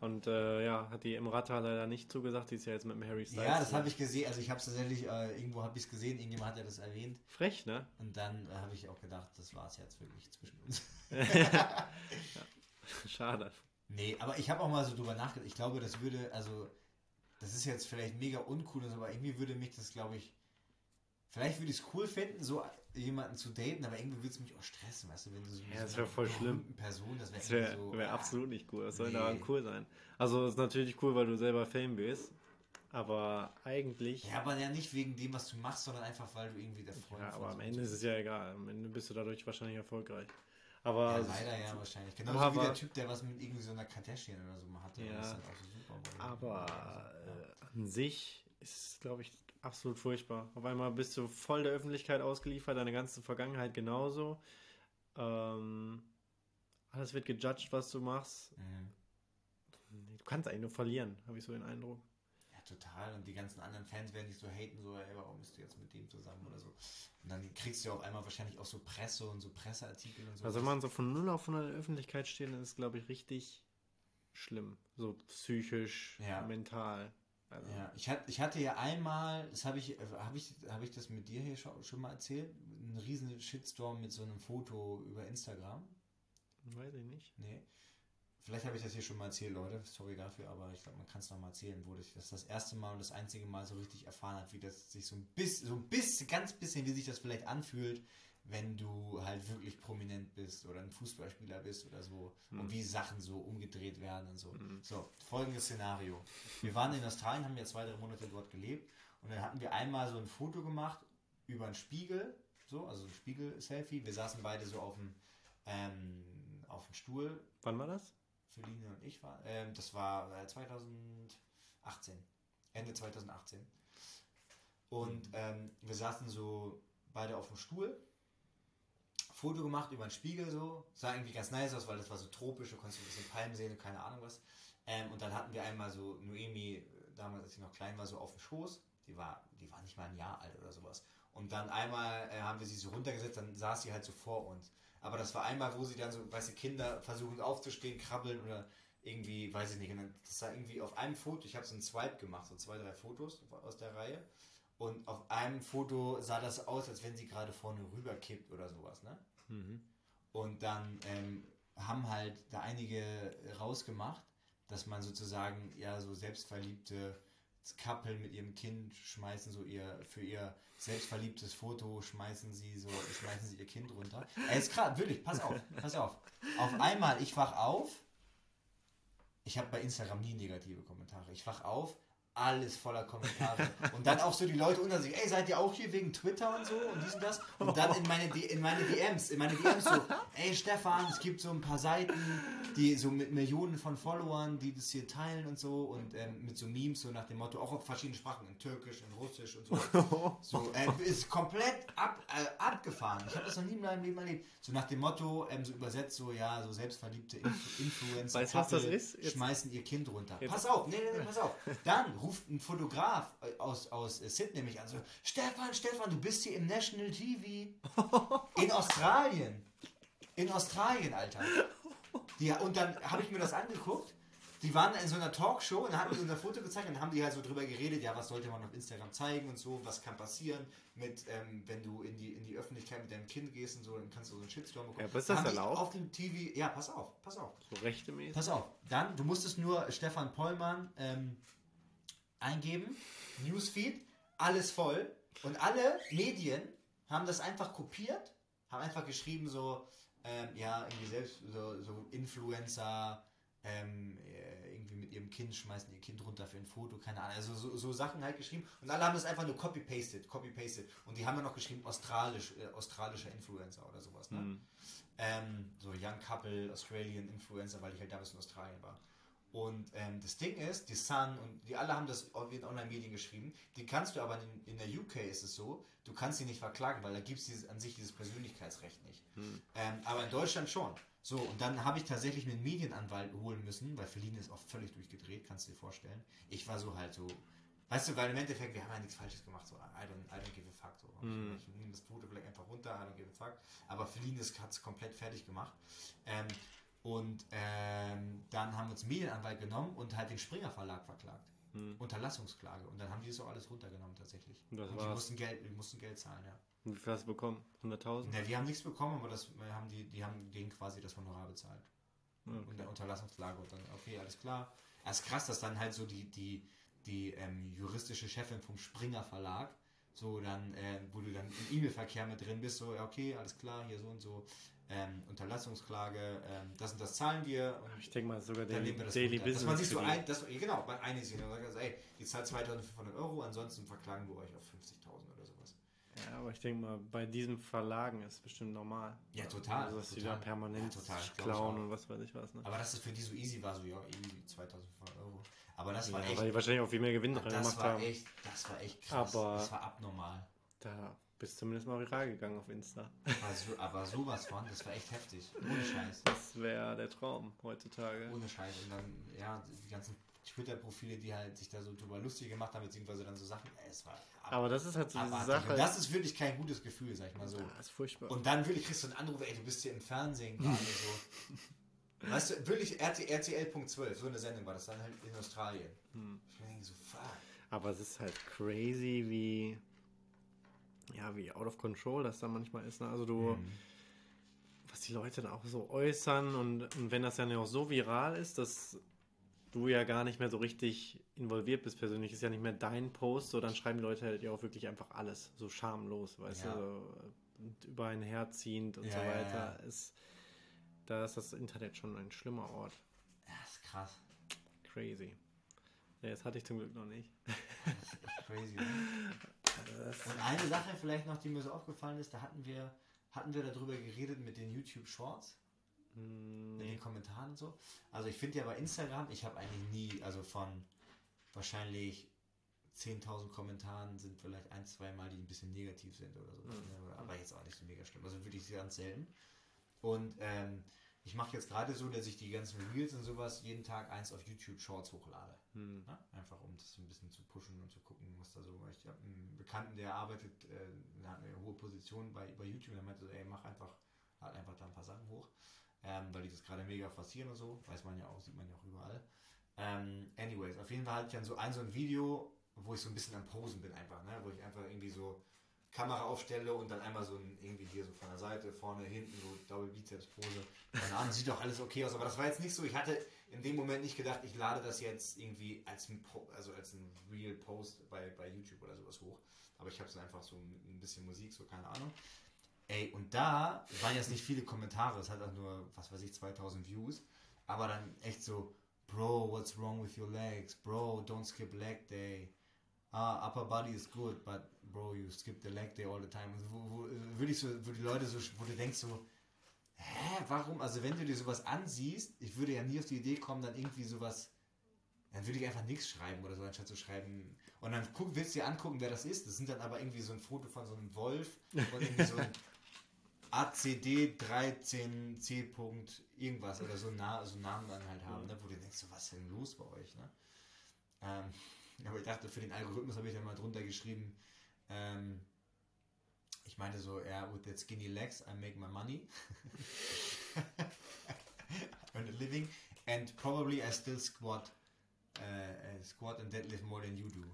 [0.00, 3.06] Und äh, ja, hat die Emrata leider nicht zugesagt, die ist ja jetzt mit dem
[3.06, 3.44] Harry Styles.
[3.44, 4.26] ja, das habe ich gesehen.
[4.28, 6.78] Also ich habe es tatsächlich, äh, irgendwo habe ich es gesehen, irgendjemand hat ja das
[6.78, 7.20] erwähnt.
[7.28, 7.86] Frech, ne?
[7.98, 10.82] Und dann äh, habe ich auch gedacht, das war es jetzt wirklich zwischen uns.
[13.06, 13.52] Schade.
[13.88, 15.46] Nee, aber ich habe auch mal so drüber nachgedacht.
[15.46, 16.70] Ich glaube, das würde, also,
[17.40, 20.32] das ist jetzt vielleicht mega uncool, und so, aber irgendwie würde mich das, glaube ich,
[21.30, 22.62] vielleicht würde ich es cool finden, so
[22.94, 25.62] jemanden zu daten, aber irgendwie würde es mich auch stressen, weißt du, wenn du so
[25.62, 26.64] Ja, das so wär voll schlimm.
[26.74, 28.84] Person, das wäre wäre so, wär ah, absolut nicht cool.
[28.84, 29.14] Das soll Nee.
[29.14, 29.86] daran cool sein.
[30.18, 32.32] Also ist natürlich cool, weil du selber Fame bist.
[32.92, 34.24] Aber eigentlich.
[34.24, 36.94] Ja, aber ja nicht wegen dem, was du machst, sondern einfach, weil du irgendwie der
[36.94, 38.52] Freund Ja, von aber am Ende ist es ja egal.
[38.54, 40.26] Am Ende bist du dadurch wahrscheinlich erfolgreich.
[40.82, 42.16] Aber Ja, leider ja, wahrscheinlich.
[42.16, 44.82] Genau Aber- wie der Typ, der was mit irgendwie so einer Kardashian oder so mal
[44.82, 45.04] hatte.
[45.04, 45.12] Ja.
[45.22, 45.36] Halt so.
[46.18, 46.66] Aber
[47.26, 49.32] äh, an sich ist es, glaube ich,
[49.62, 50.50] absolut furchtbar.
[50.54, 54.40] Auf einmal bist du voll der Öffentlichkeit ausgeliefert, deine ganze Vergangenheit genauso.
[55.16, 56.02] Ähm,
[56.92, 58.56] alles wird gejudged, was du machst.
[58.56, 58.92] Mhm.
[60.16, 62.00] Du kannst eigentlich nur verlieren, habe ich so den Eindruck.
[62.52, 63.14] Ja, total.
[63.14, 65.78] Und die ganzen anderen Fans werden dich so haten, so, ey, warum bist du jetzt
[65.78, 66.68] mit dem zusammen oder so.
[67.22, 70.36] Und dann kriegst du ja auf einmal wahrscheinlich auch so Presse und so Presseartikel und
[70.36, 70.44] so.
[70.44, 72.98] Also wenn man so von null auf 100 in der Öffentlichkeit steht, dann ist glaube
[72.98, 73.62] ich, richtig
[74.32, 74.76] schlimm.
[74.96, 76.42] So psychisch, Ja.
[76.42, 77.12] mental.
[77.48, 80.92] Also, ja, ich, hat, ich hatte ja einmal, das habe ich, habe ich, habe ich
[80.92, 85.02] das mit dir hier schon, schon mal erzählt, einen riesen Shitstorm mit so einem Foto
[85.04, 85.88] über Instagram.
[86.62, 87.36] Weiß ich nicht.
[87.38, 87.60] Nee.
[88.42, 89.82] Vielleicht habe ich das hier schon mal erzählt, Leute.
[89.84, 92.44] Sorry dafür, aber ich glaube, man kann es noch mal erzählen, wo ich das das
[92.44, 95.26] erste Mal und das einzige Mal so richtig erfahren hat, wie das sich so ein
[95.34, 98.02] bisschen, so ein bisschen, ganz bisschen, wie sich das vielleicht anfühlt,
[98.44, 103.20] wenn du halt wirklich prominent bist oder ein Fußballspieler bist oder so und wie Sachen
[103.20, 104.54] so umgedreht werden und so.
[104.82, 106.24] So, folgendes Szenario.
[106.62, 108.90] Wir waren in Australien, haben ja zwei, drei Monate dort gelebt
[109.22, 110.98] und dann hatten wir einmal so ein Foto gemacht
[111.46, 112.36] über einen Spiegel,
[112.66, 114.04] so, also ein Spiegel-Selfie.
[114.04, 115.14] Wir saßen beide so auf dem,
[115.66, 118.14] ähm, auf dem Stuhl Wann war das?
[118.54, 119.40] Feline und ich war.
[119.44, 122.14] Ähm, das war äh, 2018.
[122.72, 123.66] Ende 2018.
[124.88, 126.82] Und ähm, wir saßen so
[127.12, 128.00] beide auf dem Stuhl.
[129.40, 130.84] Foto gemacht über den Spiegel so.
[130.94, 133.56] Sah irgendwie ganz nice aus, weil das war so tropisch, du konntest ein bisschen Palmen
[133.56, 134.40] sehen und keine Ahnung was.
[134.86, 136.84] Ähm, und dann hatten wir einmal so Noemi,
[137.16, 138.82] damals als sie noch klein war, so auf dem Schoß.
[139.06, 141.04] Die war, die war nicht mal ein Jahr alt oder sowas.
[141.32, 144.46] Und dann einmal äh, haben wir sie so runtergesetzt, dann saß sie halt so vor
[144.46, 144.72] uns.
[145.00, 148.68] Aber das war einmal, wo sie dann so, weißt du, Kinder versuchen aufzustehen, krabbeln oder
[149.00, 149.94] irgendwie, weiß ich nicht.
[150.22, 152.92] Das war irgendwie auf einem Foto, ich habe so einen Swipe gemacht, so zwei, drei
[152.92, 154.22] Fotos aus der Reihe.
[154.76, 159.02] Und auf einem Foto sah das aus, als wenn sie gerade vorne rüberkippt oder sowas,
[159.02, 159.18] ne?
[159.50, 159.82] Mhm.
[160.32, 161.44] Und dann ähm,
[161.76, 163.02] haben halt da einige
[163.58, 164.22] rausgemacht,
[164.68, 167.20] dass man sozusagen ja so selbstverliebte
[167.82, 173.48] Couple mit ihrem Kind schmeißen so ihr für ihr selbstverliebtes Foto schmeißen sie so schmeißen
[173.48, 174.26] sie ihr Kind runter.
[174.48, 176.16] Ey, ist gerade wirklich, pass auf, pass auf.
[176.58, 177.90] Auf einmal ich wach auf.
[179.44, 181.32] Ich habe bei Instagram nie negative Kommentare.
[181.32, 181.96] Ich wach auf,
[182.34, 183.68] alles voller Kommentare.
[183.92, 186.56] Und dann auch so die Leute unter sich, ey, seid ihr auch hier wegen Twitter
[186.56, 187.40] und so und dies und das?
[187.58, 190.00] Und dann in meine, in meine DMs, in meine DMs so,
[190.34, 192.14] ey Stefan, es gibt so ein paar Seiten,
[192.76, 196.56] die so mit Millionen von Followern, die das hier teilen und so und ähm, mit
[196.56, 199.66] so Memes, so nach dem Motto, auch auf verschiedenen Sprachen, in Türkisch, in Russisch und
[199.66, 200.38] so.
[200.42, 203.24] So, äh, ist komplett ab, äh, abgefahren.
[203.28, 204.46] Ich habe das noch nie in meinem Leben erlebt.
[204.60, 208.68] So nach dem Motto, ähm, so übersetzt, so, ja, so selbstverliebte Inf Influencer weißt, was
[208.68, 209.16] das ist?
[209.16, 210.38] Jetzt, schmeißen ihr Kind runter.
[210.46, 211.54] Pass auf, nee, nee, nee, pass auf.
[211.84, 216.44] Dann ruft ein Fotograf äh, aus, aus Sydney mich an, so, Stefan, Stefan, du bist
[216.44, 217.74] hier im National TV
[218.62, 219.64] in Australien.
[220.36, 221.40] In Australien, Alter.
[222.38, 224.14] Die, und dann habe ich mir das angeguckt.
[224.62, 227.22] Die waren in so einer Talkshow und haben mir unser Foto gezeigt und haben die
[227.24, 230.16] halt so drüber geredet, ja, was sollte man auf Instagram zeigen und so, was kann
[230.18, 233.84] passieren mit, ähm, wenn du in die, in die Öffentlichkeit mit deinem Kind gehst und
[233.84, 235.08] so, dann kannst du so einen Shitstorm bekommen.
[235.10, 235.78] Ja, ist das erlaubt?
[235.78, 237.54] Auf dem TV, ja, pass auf, pass auf.
[237.70, 238.34] So rechtemäßig?
[238.34, 241.38] Pass auf, dann, du musstest nur Stefan Pollmann ähm,
[242.40, 242.96] eingeben,
[243.44, 244.00] Newsfeed,
[244.38, 245.10] alles voll
[245.42, 246.62] und alle Medien
[247.08, 248.32] haben das einfach kopiert,
[248.70, 249.86] haben einfach geschrieben so,
[250.24, 253.24] ähm, ja, irgendwie selbst so, so Influencer,
[253.62, 257.36] ähm, äh, irgendwie mit ihrem Kind schmeißen ihr Kind runter für ein Foto, keine Ahnung.
[257.36, 258.66] Also so, so Sachen halt geschrieben.
[258.80, 260.88] Und alle haben das einfach nur copy-pasted, copy-pasted.
[261.04, 264.30] Und die haben ja noch geschrieben, australisch, äh, australischer Influencer oder sowas.
[264.30, 264.40] Ne?
[264.40, 264.60] Mhm.
[265.18, 268.98] Ähm, so Young Couple, Australian Influencer, weil ich halt damals in Australien war.
[269.52, 273.52] Und ähm, das Ding ist, die Sun und die alle haben das in Online-Medien geschrieben.
[273.76, 276.60] Die kannst du aber in, in, der UK ist es so, du kannst sie nicht
[276.60, 279.24] verklagen, weil da gibt es an sich dieses Persönlichkeitsrecht nicht.
[279.34, 279.60] Hm.
[279.74, 280.94] Ähm, aber in Deutschland schon.
[281.22, 284.92] So, und dann habe ich tatsächlich einen Medienanwalt holen müssen, weil Feline ist auch völlig
[284.92, 286.22] durchgedreht, kannst du dir vorstellen.
[286.48, 287.26] Ich war so halt so,
[287.88, 290.40] weißt du, weil im Endeffekt, wir haben ja nichts Falsches gemacht, so, I don't, I
[290.40, 290.96] don't give a fuck.
[290.96, 291.08] So.
[291.20, 291.58] Hm.
[291.66, 293.58] Ich nehme das Foto vielleicht einfach runter, I don't give a fuck.
[293.88, 295.76] Aber Feline hat es komplett fertig gemacht.
[296.24, 296.46] Ähm,
[297.02, 301.46] und ähm, dann haben wir uns Medienanwalt genommen und halt den Springer Verlag verklagt.
[301.72, 301.96] Hm.
[301.98, 302.86] Unterlassungsklage.
[302.88, 304.58] Und dann haben die das auch alles runtergenommen tatsächlich.
[304.70, 306.58] Und, das und die mussten Geld, die mussten Geld zahlen, ja.
[306.84, 307.62] Und wie viel hast du bekommen?
[307.82, 308.30] 100.000?
[308.30, 311.46] Ne, wir haben nichts bekommen, aber das haben die, die haben denen quasi das Honorar
[311.46, 311.82] bezahlt.
[312.46, 312.58] Okay.
[312.70, 314.72] Und der Unterlassungsklage und dann, okay, alles klar.
[315.04, 316.66] Es ist krass, dass dann halt so die, die,
[317.06, 319.74] die ähm, juristische Chefin vom Springer Verlag,
[320.14, 323.86] so dann, äh, wo du dann im E-Mail-Verkehr mit drin bist, so, okay, alles klar,
[323.86, 324.44] hier so und so,
[324.90, 327.80] ähm, Unterlassungsklage, ähm, das und das zahlen wir.
[327.84, 329.54] Und ich denke mal sogar den Daily, Daily Business.
[329.54, 332.24] Dass man sich so ein, das, genau, bei eine sehen und sagt, also, ey, die
[332.24, 335.76] zahlt 2500 Euro, ansonsten verklagen wir euch auf 50.000 oder sowas.
[336.16, 339.16] Ja, aber ich denke mal, bei diesen Verlagen ist es bestimmt normal.
[339.32, 339.84] Ja, total.
[339.84, 340.22] Also, dass total.
[340.22, 342.52] die da permanent ja, total, klauen und was weiß ich was.
[342.52, 342.62] Ne?
[342.64, 345.40] Aber dass es für die so easy war, so, ja, irgendwie 2500 Euro.
[345.76, 346.38] Aber das war ja, echt.
[346.38, 348.02] Weil die wahrscheinlich auch viel mehr Gewinn drin gemacht haben.
[348.02, 349.36] Echt, das war echt krass.
[349.36, 350.46] Aber das war abnormal.
[350.80, 353.10] Da bist zumindest mal viral gegangen auf Insta.
[353.48, 355.50] Also, aber sowas von, das war echt heftig.
[355.58, 356.22] Ohne Scheiß.
[356.24, 358.30] Das wäre der Traum heutzutage.
[358.30, 358.74] Ohne Scheiß.
[358.84, 359.04] Und dann,
[359.36, 363.36] ja, die ganzen Twitter-Profile, die halt sich da so drüber lustig gemacht haben, beziehungsweise dann
[363.36, 364.14] so Sachen, ey, es war.
[364.42, 365.70] Ab, aber das ist halt so diese Sache.
[365.70, 367.58] Und das ist wirklich kein gutes Gefühl, sag ich mal so.
[367.76, 368.30] Das ist furchtbar.
[368.30, 370.76] Und dann wirklich kriegst du einen Anruf, ey, du bist hier im Fernsehen gerade
[372.22, 372.30] so.
[372.30, 375.90] Weißt du, wirklich RTL.12, so eine Sendung war das dann halt in Australien.
[376.12, 376.38] Hm.
[376.52, 377.20] Ich denke so, fuck.
[377.70, 379.78] Aber es ist halt crazy, wie
[381.16, 383.00] ja, wie out of control das dann manchmal ist.
[383.00, 383.08] Ne?
[383.08, 383.72] Also du, mhm.
[384.88, 387.90] was die Leute dann auch so äußern und, und wenn das dann ja auch so
[387.90, 388.98] viral ist, dass
[389.70, 393.12] du ja gar nicht mehr so richtig involviert bist persönlich, ist ja nicht mehr dein
[393.12, 396.64] Post, so dann schreiben die Leute halt ja auch wirklich einfach alles, so schamlos, weißt
[396.64, 396.74] ja.
[396.74, 399.78] du, so, über ein Herz ziehend und ja, so weiter.
[399.78, 400.14] Ja, ist,
[401.06, 403.00] da ist das Internet schon ein schlimmer Ort.
[403.46, 404.20] Ja, ist krass.
[404.82, 405.36] Crazy.
[406.22, 407.30] Ja, das hatte ich zum Glück noch nicht.
[407.84, 408.76] Das ist echt crazy.
[408.76, 408.86] Ne?
[410.26, 412.94] Und eine Sache vielleicht noch, die mir so aufgefallen ist, da hatten wir,
[413.30, 415.56] hatten wir darüber geredet mit den YouTube Shorts.
[416.14, 416.76] Nee.
[416.76, 417.78] Mit den Kommentaren und so.
[418.10, 420.84] Also ich finde ja bei Instagram, ich habe eigentlich nie, also von
[421.52, 422.28] wahrscheinlich
[422.96, 426.68] 10.000 Kommentaren sind vielleicht ein, zwei Mal, die ein bisschen negativ sind oder so.
[426.68, 427.12] Mhm.
[427.16, 428.24] Aber jetzt auch nicht so mega schlimm.
[428.24, 429.32] Also wirklich ganz selten.
[430.00, 430.84] Und ähm,
[431.24, 434.32] ich mache jetzt gerade so, dass ich die ganzen Reels und sowas jeden Tag eins
[434.32, 435.58] auf YouTube Shorts hochlade.
[435.72, 436.04] Hm.
[436.06, 438.80] Ja, einfach um das ein bisschen zu pushen und zu gucken, was da so.
[438.90, 443.02] Ich habe einen Bekannten, der arbeitet, äh, hat eine hohe Position bei, bei YouTube, der
[443.02, 443.94] meinte so, ey, mach einfach,
[444.40, 445.48] halt einfach da ein paar Sachen hoch.
[446.02, 447.82] Ähm, weil die das gerade mega forcieren und so.
[447.86, 449.22] Weiß man ja auch, sieht man ja auch überall.
[449.76, 453.00] Ähm, anyways, auf jeden Fall hatte ich dann so ein, so ein Video, wo ich
[453.00, 454.40] so ein bisschen am Posen bin einfach, ne?
[454.42, 455.42] wo ich einfach irgendwie so
[455.92, 459.34] Kamera aufstelle und dann einmal so ein, irgendwie hier so von der Seite, vorne, hinten,
[459.40, 460.62] so Double Bizeps Pose.
[460.92, 463.62] Keine sieht doch alles okay aus, aber das war jetzt nicht so, ich hatte in
[463.62, 466.24] dem Moment nicht gedacht, ich lade das jetzt irgendwie als ein,
[466.54, 469.38] also als ein Real Post bei, bei YouTube oder sowas hoch.
[469.78, 472.12] Aber ich habe es einfach so ein bisschen Musik, so keine Ahnung.
[472.86, 476.32] Ey, und da waren jetzt nicht viele Kommentare, es hat auch nur, was weiß ich,
[476.34, 477.22] 2000 Views,
[477.66, 478.74] aber dann echt so,
[479.06, 480.74] Bro, what's wrong with your legs?
[480.74, 482.52] Bro, don't skip leg day
[483.12, 486.50] ah, upper body is good, but bro, you skip the leg day all the time.
[486.70, 487.08] Wo, wo,
[487.38, 489.26] würde ich so, wo die Leute so, wo du denkst so,
[489.96, 490.80] hä, warum?
[490.80, 493.74] Also wenn du dir sowas ansiehst, ich würde ja nie auf die Idee kommen, dann
[493.74, 494.50] irgendwie sowas,
[495.32, 497.56] dann würde ich einfach nichts schreiben oder so, anstatt zu schreiben.
[497.80, 499.46] Und dann guck, willst du dir angucken, wer das ist.
[499.46, 502.36] Das sind dann aber irgendwie so ein Foto von so einem Wolf und irgendwie so
[502.36, 502.52] ein
[503.50, 505.70] ACD 13C.
[506.36, 509.24] irgendwas oder so, Na, so Namen dann halt haben, ne, wo du denkst, so, was
[509.24, 510.30] ist denn los bei euch, ne?
[511.22, 511.44] Ähm,
[512.06, 514.36] aber ich dachte, für den Algorithmus habe ich dann mal drunter geschrieben,
[514.88, 515.40] ähm,
[516.64, 519.26] ich meinte so, ja, yeah, with that skinny legs, I make my money.
[522.14, 522.68] Earn a living.
[523.06, 524.70] And probably I still squat,
[525.38, 527.44] uh, squat and deadlift more than you do.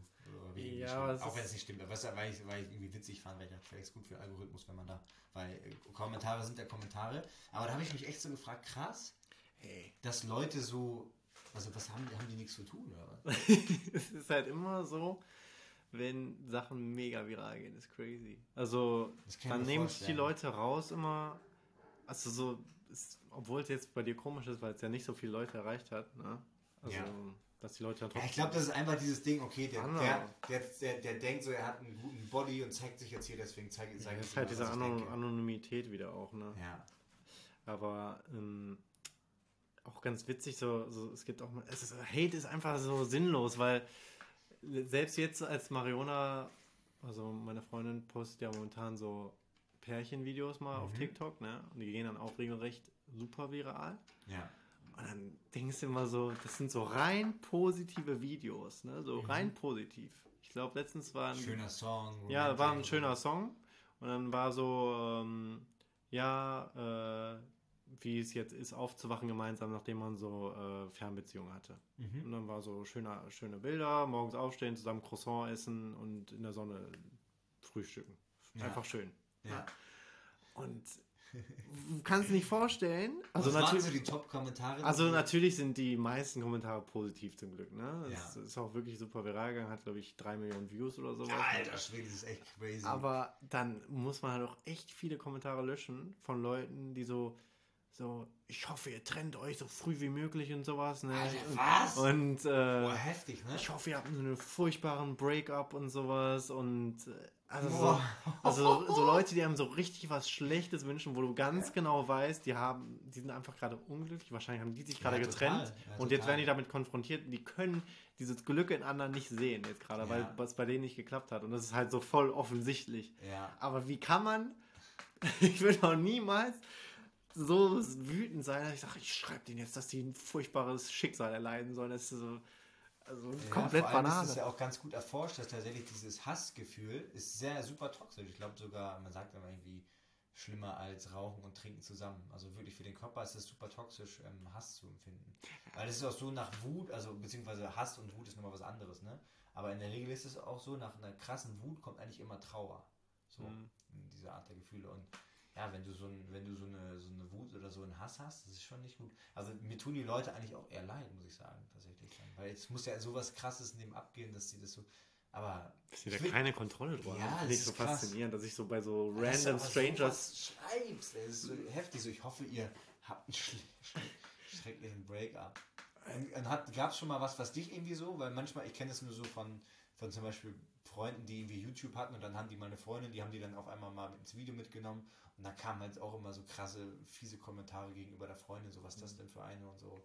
[0.57, 3.47] Ja, auch wenn es nicht stimmt, aber weil ich, weil ich irgendwie witzig fand, weil
[3.47, 6.65] ich dachte, vielleicht ist gut für Algorithmus, wenn man da, weil äh, Kommentare sind ja
[6.65, 7.23] Kommentare.
[7.53, 9.15] Aber da habe ich mich echt so gefragt, krass,
[9.59, 9.95] hey.
[10.03, 11.13] dass Leute so
[11.57, 13.33] also was haben, haben die nichts zu tun, oder?
[13.95, 15.21] es ist halt immer so,
[15.91, 18.39] wenn Sachen mega viral gehen, ist crazy.
[18.55, 19.17] Also
[19.49, 21.41] dann nehmen sich die Leute raus immer,
[22.07, 22.59] also so,
[22.91, 25.59] ist, obwohl es jetzt bei dir komisch ist, weil es ja nicht so viele Leute
[25.59, 26.41] erreicht hat, ne?
[26.83, 27.05] Also, ja.
[27.61, 28.21] dass die Leute dann trotzdem.
[28.21, 31.45] Ja, ich glaube, das ist einfach dieses Ding, okay, der, der, der, der, der denkt
[31.45, 34.19] so, er hat einen guten Body und zeigt sich jetzt hier, deswegen zeigt er ja,
[34.19, 36.55] Das ist halt diese Anonymität wieder auch, ne?
[36.61, 36.85] Ja.
[37.65, 38.79] Aber ähm,
[39.87, 43.59] auch ganz witzig, so, so es gibt auch es ist, Hate ist einfach so sinnlos,
[43.59, 43.87] weil
[44.63, 46.51] selbst jetzt als Mariona,
[47.03, 49.33] also meine Freundin postet ja momentan so
[49.81, 50.85] Pärchenvideos mal mhm.
[50.85, 51.63] auf TikTok, ne?
[51.73, 53.97] Und die gehen dann auch regelrecht super viral.
[54.27, 54.49] Ja.
[54.97, 59.03] Und dann denkst du immer so, das sind so rein positive Videos, ne?
[59.03, 59.31] So mhm.
[59.31, 60.11] rein positiv.
[60.43, 61.37] Ich glaube, letztens war ein.
[61.37, 62.29] Schöner Song.
[62.29, 63.55] Ja, war ein schöner Song.
[64.01, 65.67] Und dann war so, ähm,
[66.11, 67.41] ja, äh,
[68.01, 71.79] wie es jetzt ist, aufzuwachen gemeinsam, nachdem man so äh, Fernbeziehungen hatte.
[71.97, 72.25] Mhm.
[72.25, 76.53] Und dann war so schöner, schöne Bilder, morgens aufstehen, zusammen Croissant essen und in der
[76.53, 76.89] Sonne
[77.61, 78.17] frühstücken.
[78.55, 78.67] Ja.
[78.67, 79.11] Einfach schön.
[79.45, 79.67] Ja.
[80.55, 80.83] Und
[81.89, 83.13] du kannst nicht vorstellen.
[83.33, 84.85] Also Was natürlich, waren so die Top-Kommentare?
[84.85, 87.73] Also natürlich sind die meisten Kommentare positiv zum Glück.
[87.73, 88.07] Ne?
[88.11, 88.43] Das ja.
[88.43, 91.35] ist auch wirklich super viral gegangen, hat glaube ich drei Millionen Views oder sowas.
[91.53, 92.87] Alter Schwede, das ist echt crazy.
[92.87, 97.37] Aber dann muss man halt auch echt viele Kommentare löschen von Leuten, die so
[97.97, 101.03] so, ich hoffe, ihr trennt euch so früh wie möglich und sowas.
[101.03, 101.15] Ne?
[101.15, 101.97] Alter, was?
[101.97, 103.57] Und äh, Boah, heftig, ne?
[103.57, 106.51] ich hoffe, ihr habt so einen furchtbaren Breakup und sowas.
[106.51, 107.13] Und äh,
[107.49, 108.01] also, so,
[108.43, 112.45] also so Leute, die einem so richtig was Schlechtes wünschen, wo du ganz genau weißt,
[112.45, 114.31] die haben, die sind einfach gerade unglücklich.
[114.31, 117.25] Wahrscheinlich haben die sich gerade ja, getrennt ja, und jetzt werden die damit konfrontiert.
[117.25, 117.83] Und die können
[118.19, 120.09] dieses Glück in anderen nicht sehen jetzt gerade, ja.
[120.11, 121.45] weil was bei denen nicht geklappt hat.
[121.45, 123.15] Und das ist halt so voll offensichtlich.
[123.59, 124.55] Aber wie kann man?
[125.41, 126.55] ich will doch niemals
[127.37, 131.33] so wütend sein, dass ich sage, ich schreibe denen jetzt, dass die ein furchtbares Schicksal
[131.35, 131.91] erleiden sollen.
[131.91, 132.41] Das ist so
[133.05, 134.25] also ja, komplett vor allem Banane.
[134.25, 138.27] ist es ja auch ganz gut erforscht, dass tatsächlich dieses Hassgefühl ist sehr super toxisch.
[138.27, 139.87] Ich glaube sogar, man sagt immer irgendwie
[140.33, 142.29] schlimmer als Rauchen und Trinken zusammen.
[142.33, 145.35] Also wirklich für den Körper ist es super toxisch, ähm, Hass zu empfinden.
[145.75, 148.63] Weil es ist auch so nach Wut, also beziehungsweise Hass und Wut ist nochmal was
[148.63, 149.19] anderes, ne?
[149.55, 152.39] Aber in der Regel ist es auch so, nach einer krassen Wut kommt eigentlich immer
[152.41, 152.87] Trauer.
[153.29, 153.71] So, mhm.
[154.11, 154.91] diese Art der Gefühle.
[154.91, 155.07] Und
[155.57, 157.99] ja, wenn du so ein, wenn du so eine, so eine Wut oder so einen
[157.99, 159.11] Hass hast, das ist schon nicht gut.
[159.35, 161.97] Also mir tun die Leute eigentlich auch eher leid, muss ich sagen, tatsächlich.
[162.37, 164.85] Weil es muss ja sowas krasses in dem abgehen, dass sie das so.
[165.33, 165.75] Aber.
[165.91, 167.49] Dass sie da keine Kontrolle drüber ja, haben.
[167.49, 168.01] Das ist so krass.
[168.01, 170.53] faszinierend, dass ich so bei so random Strangers.
[170.53, 172.03] schreibst, das ist so heftig.
[172.03, 172.71] So, ich hoffe, ihr
[173.05, 173.61] habt einen
[174.49, 175.59] schrecklichen Break-up.
[176.15, 178.91] Und, und gab es schon mal was, was dich irgendwie so, weil manchmal, ich kenne
[178.91, 179.61] das nur so von
[179.97, 180.55] von zum Beispiel
[180.97, 183.55] Freunden, die irgendwie YouTube hatten und dann haben die meine Freundin, die haben die dann
[183.55, 187.37] auf einmal mal ins Video mitgenommen und da kamen halt auch immer so krasse, fiese
[187.37, 190.03] Kommentare gegenüber der Freundin, so was ist das denn für eine und so.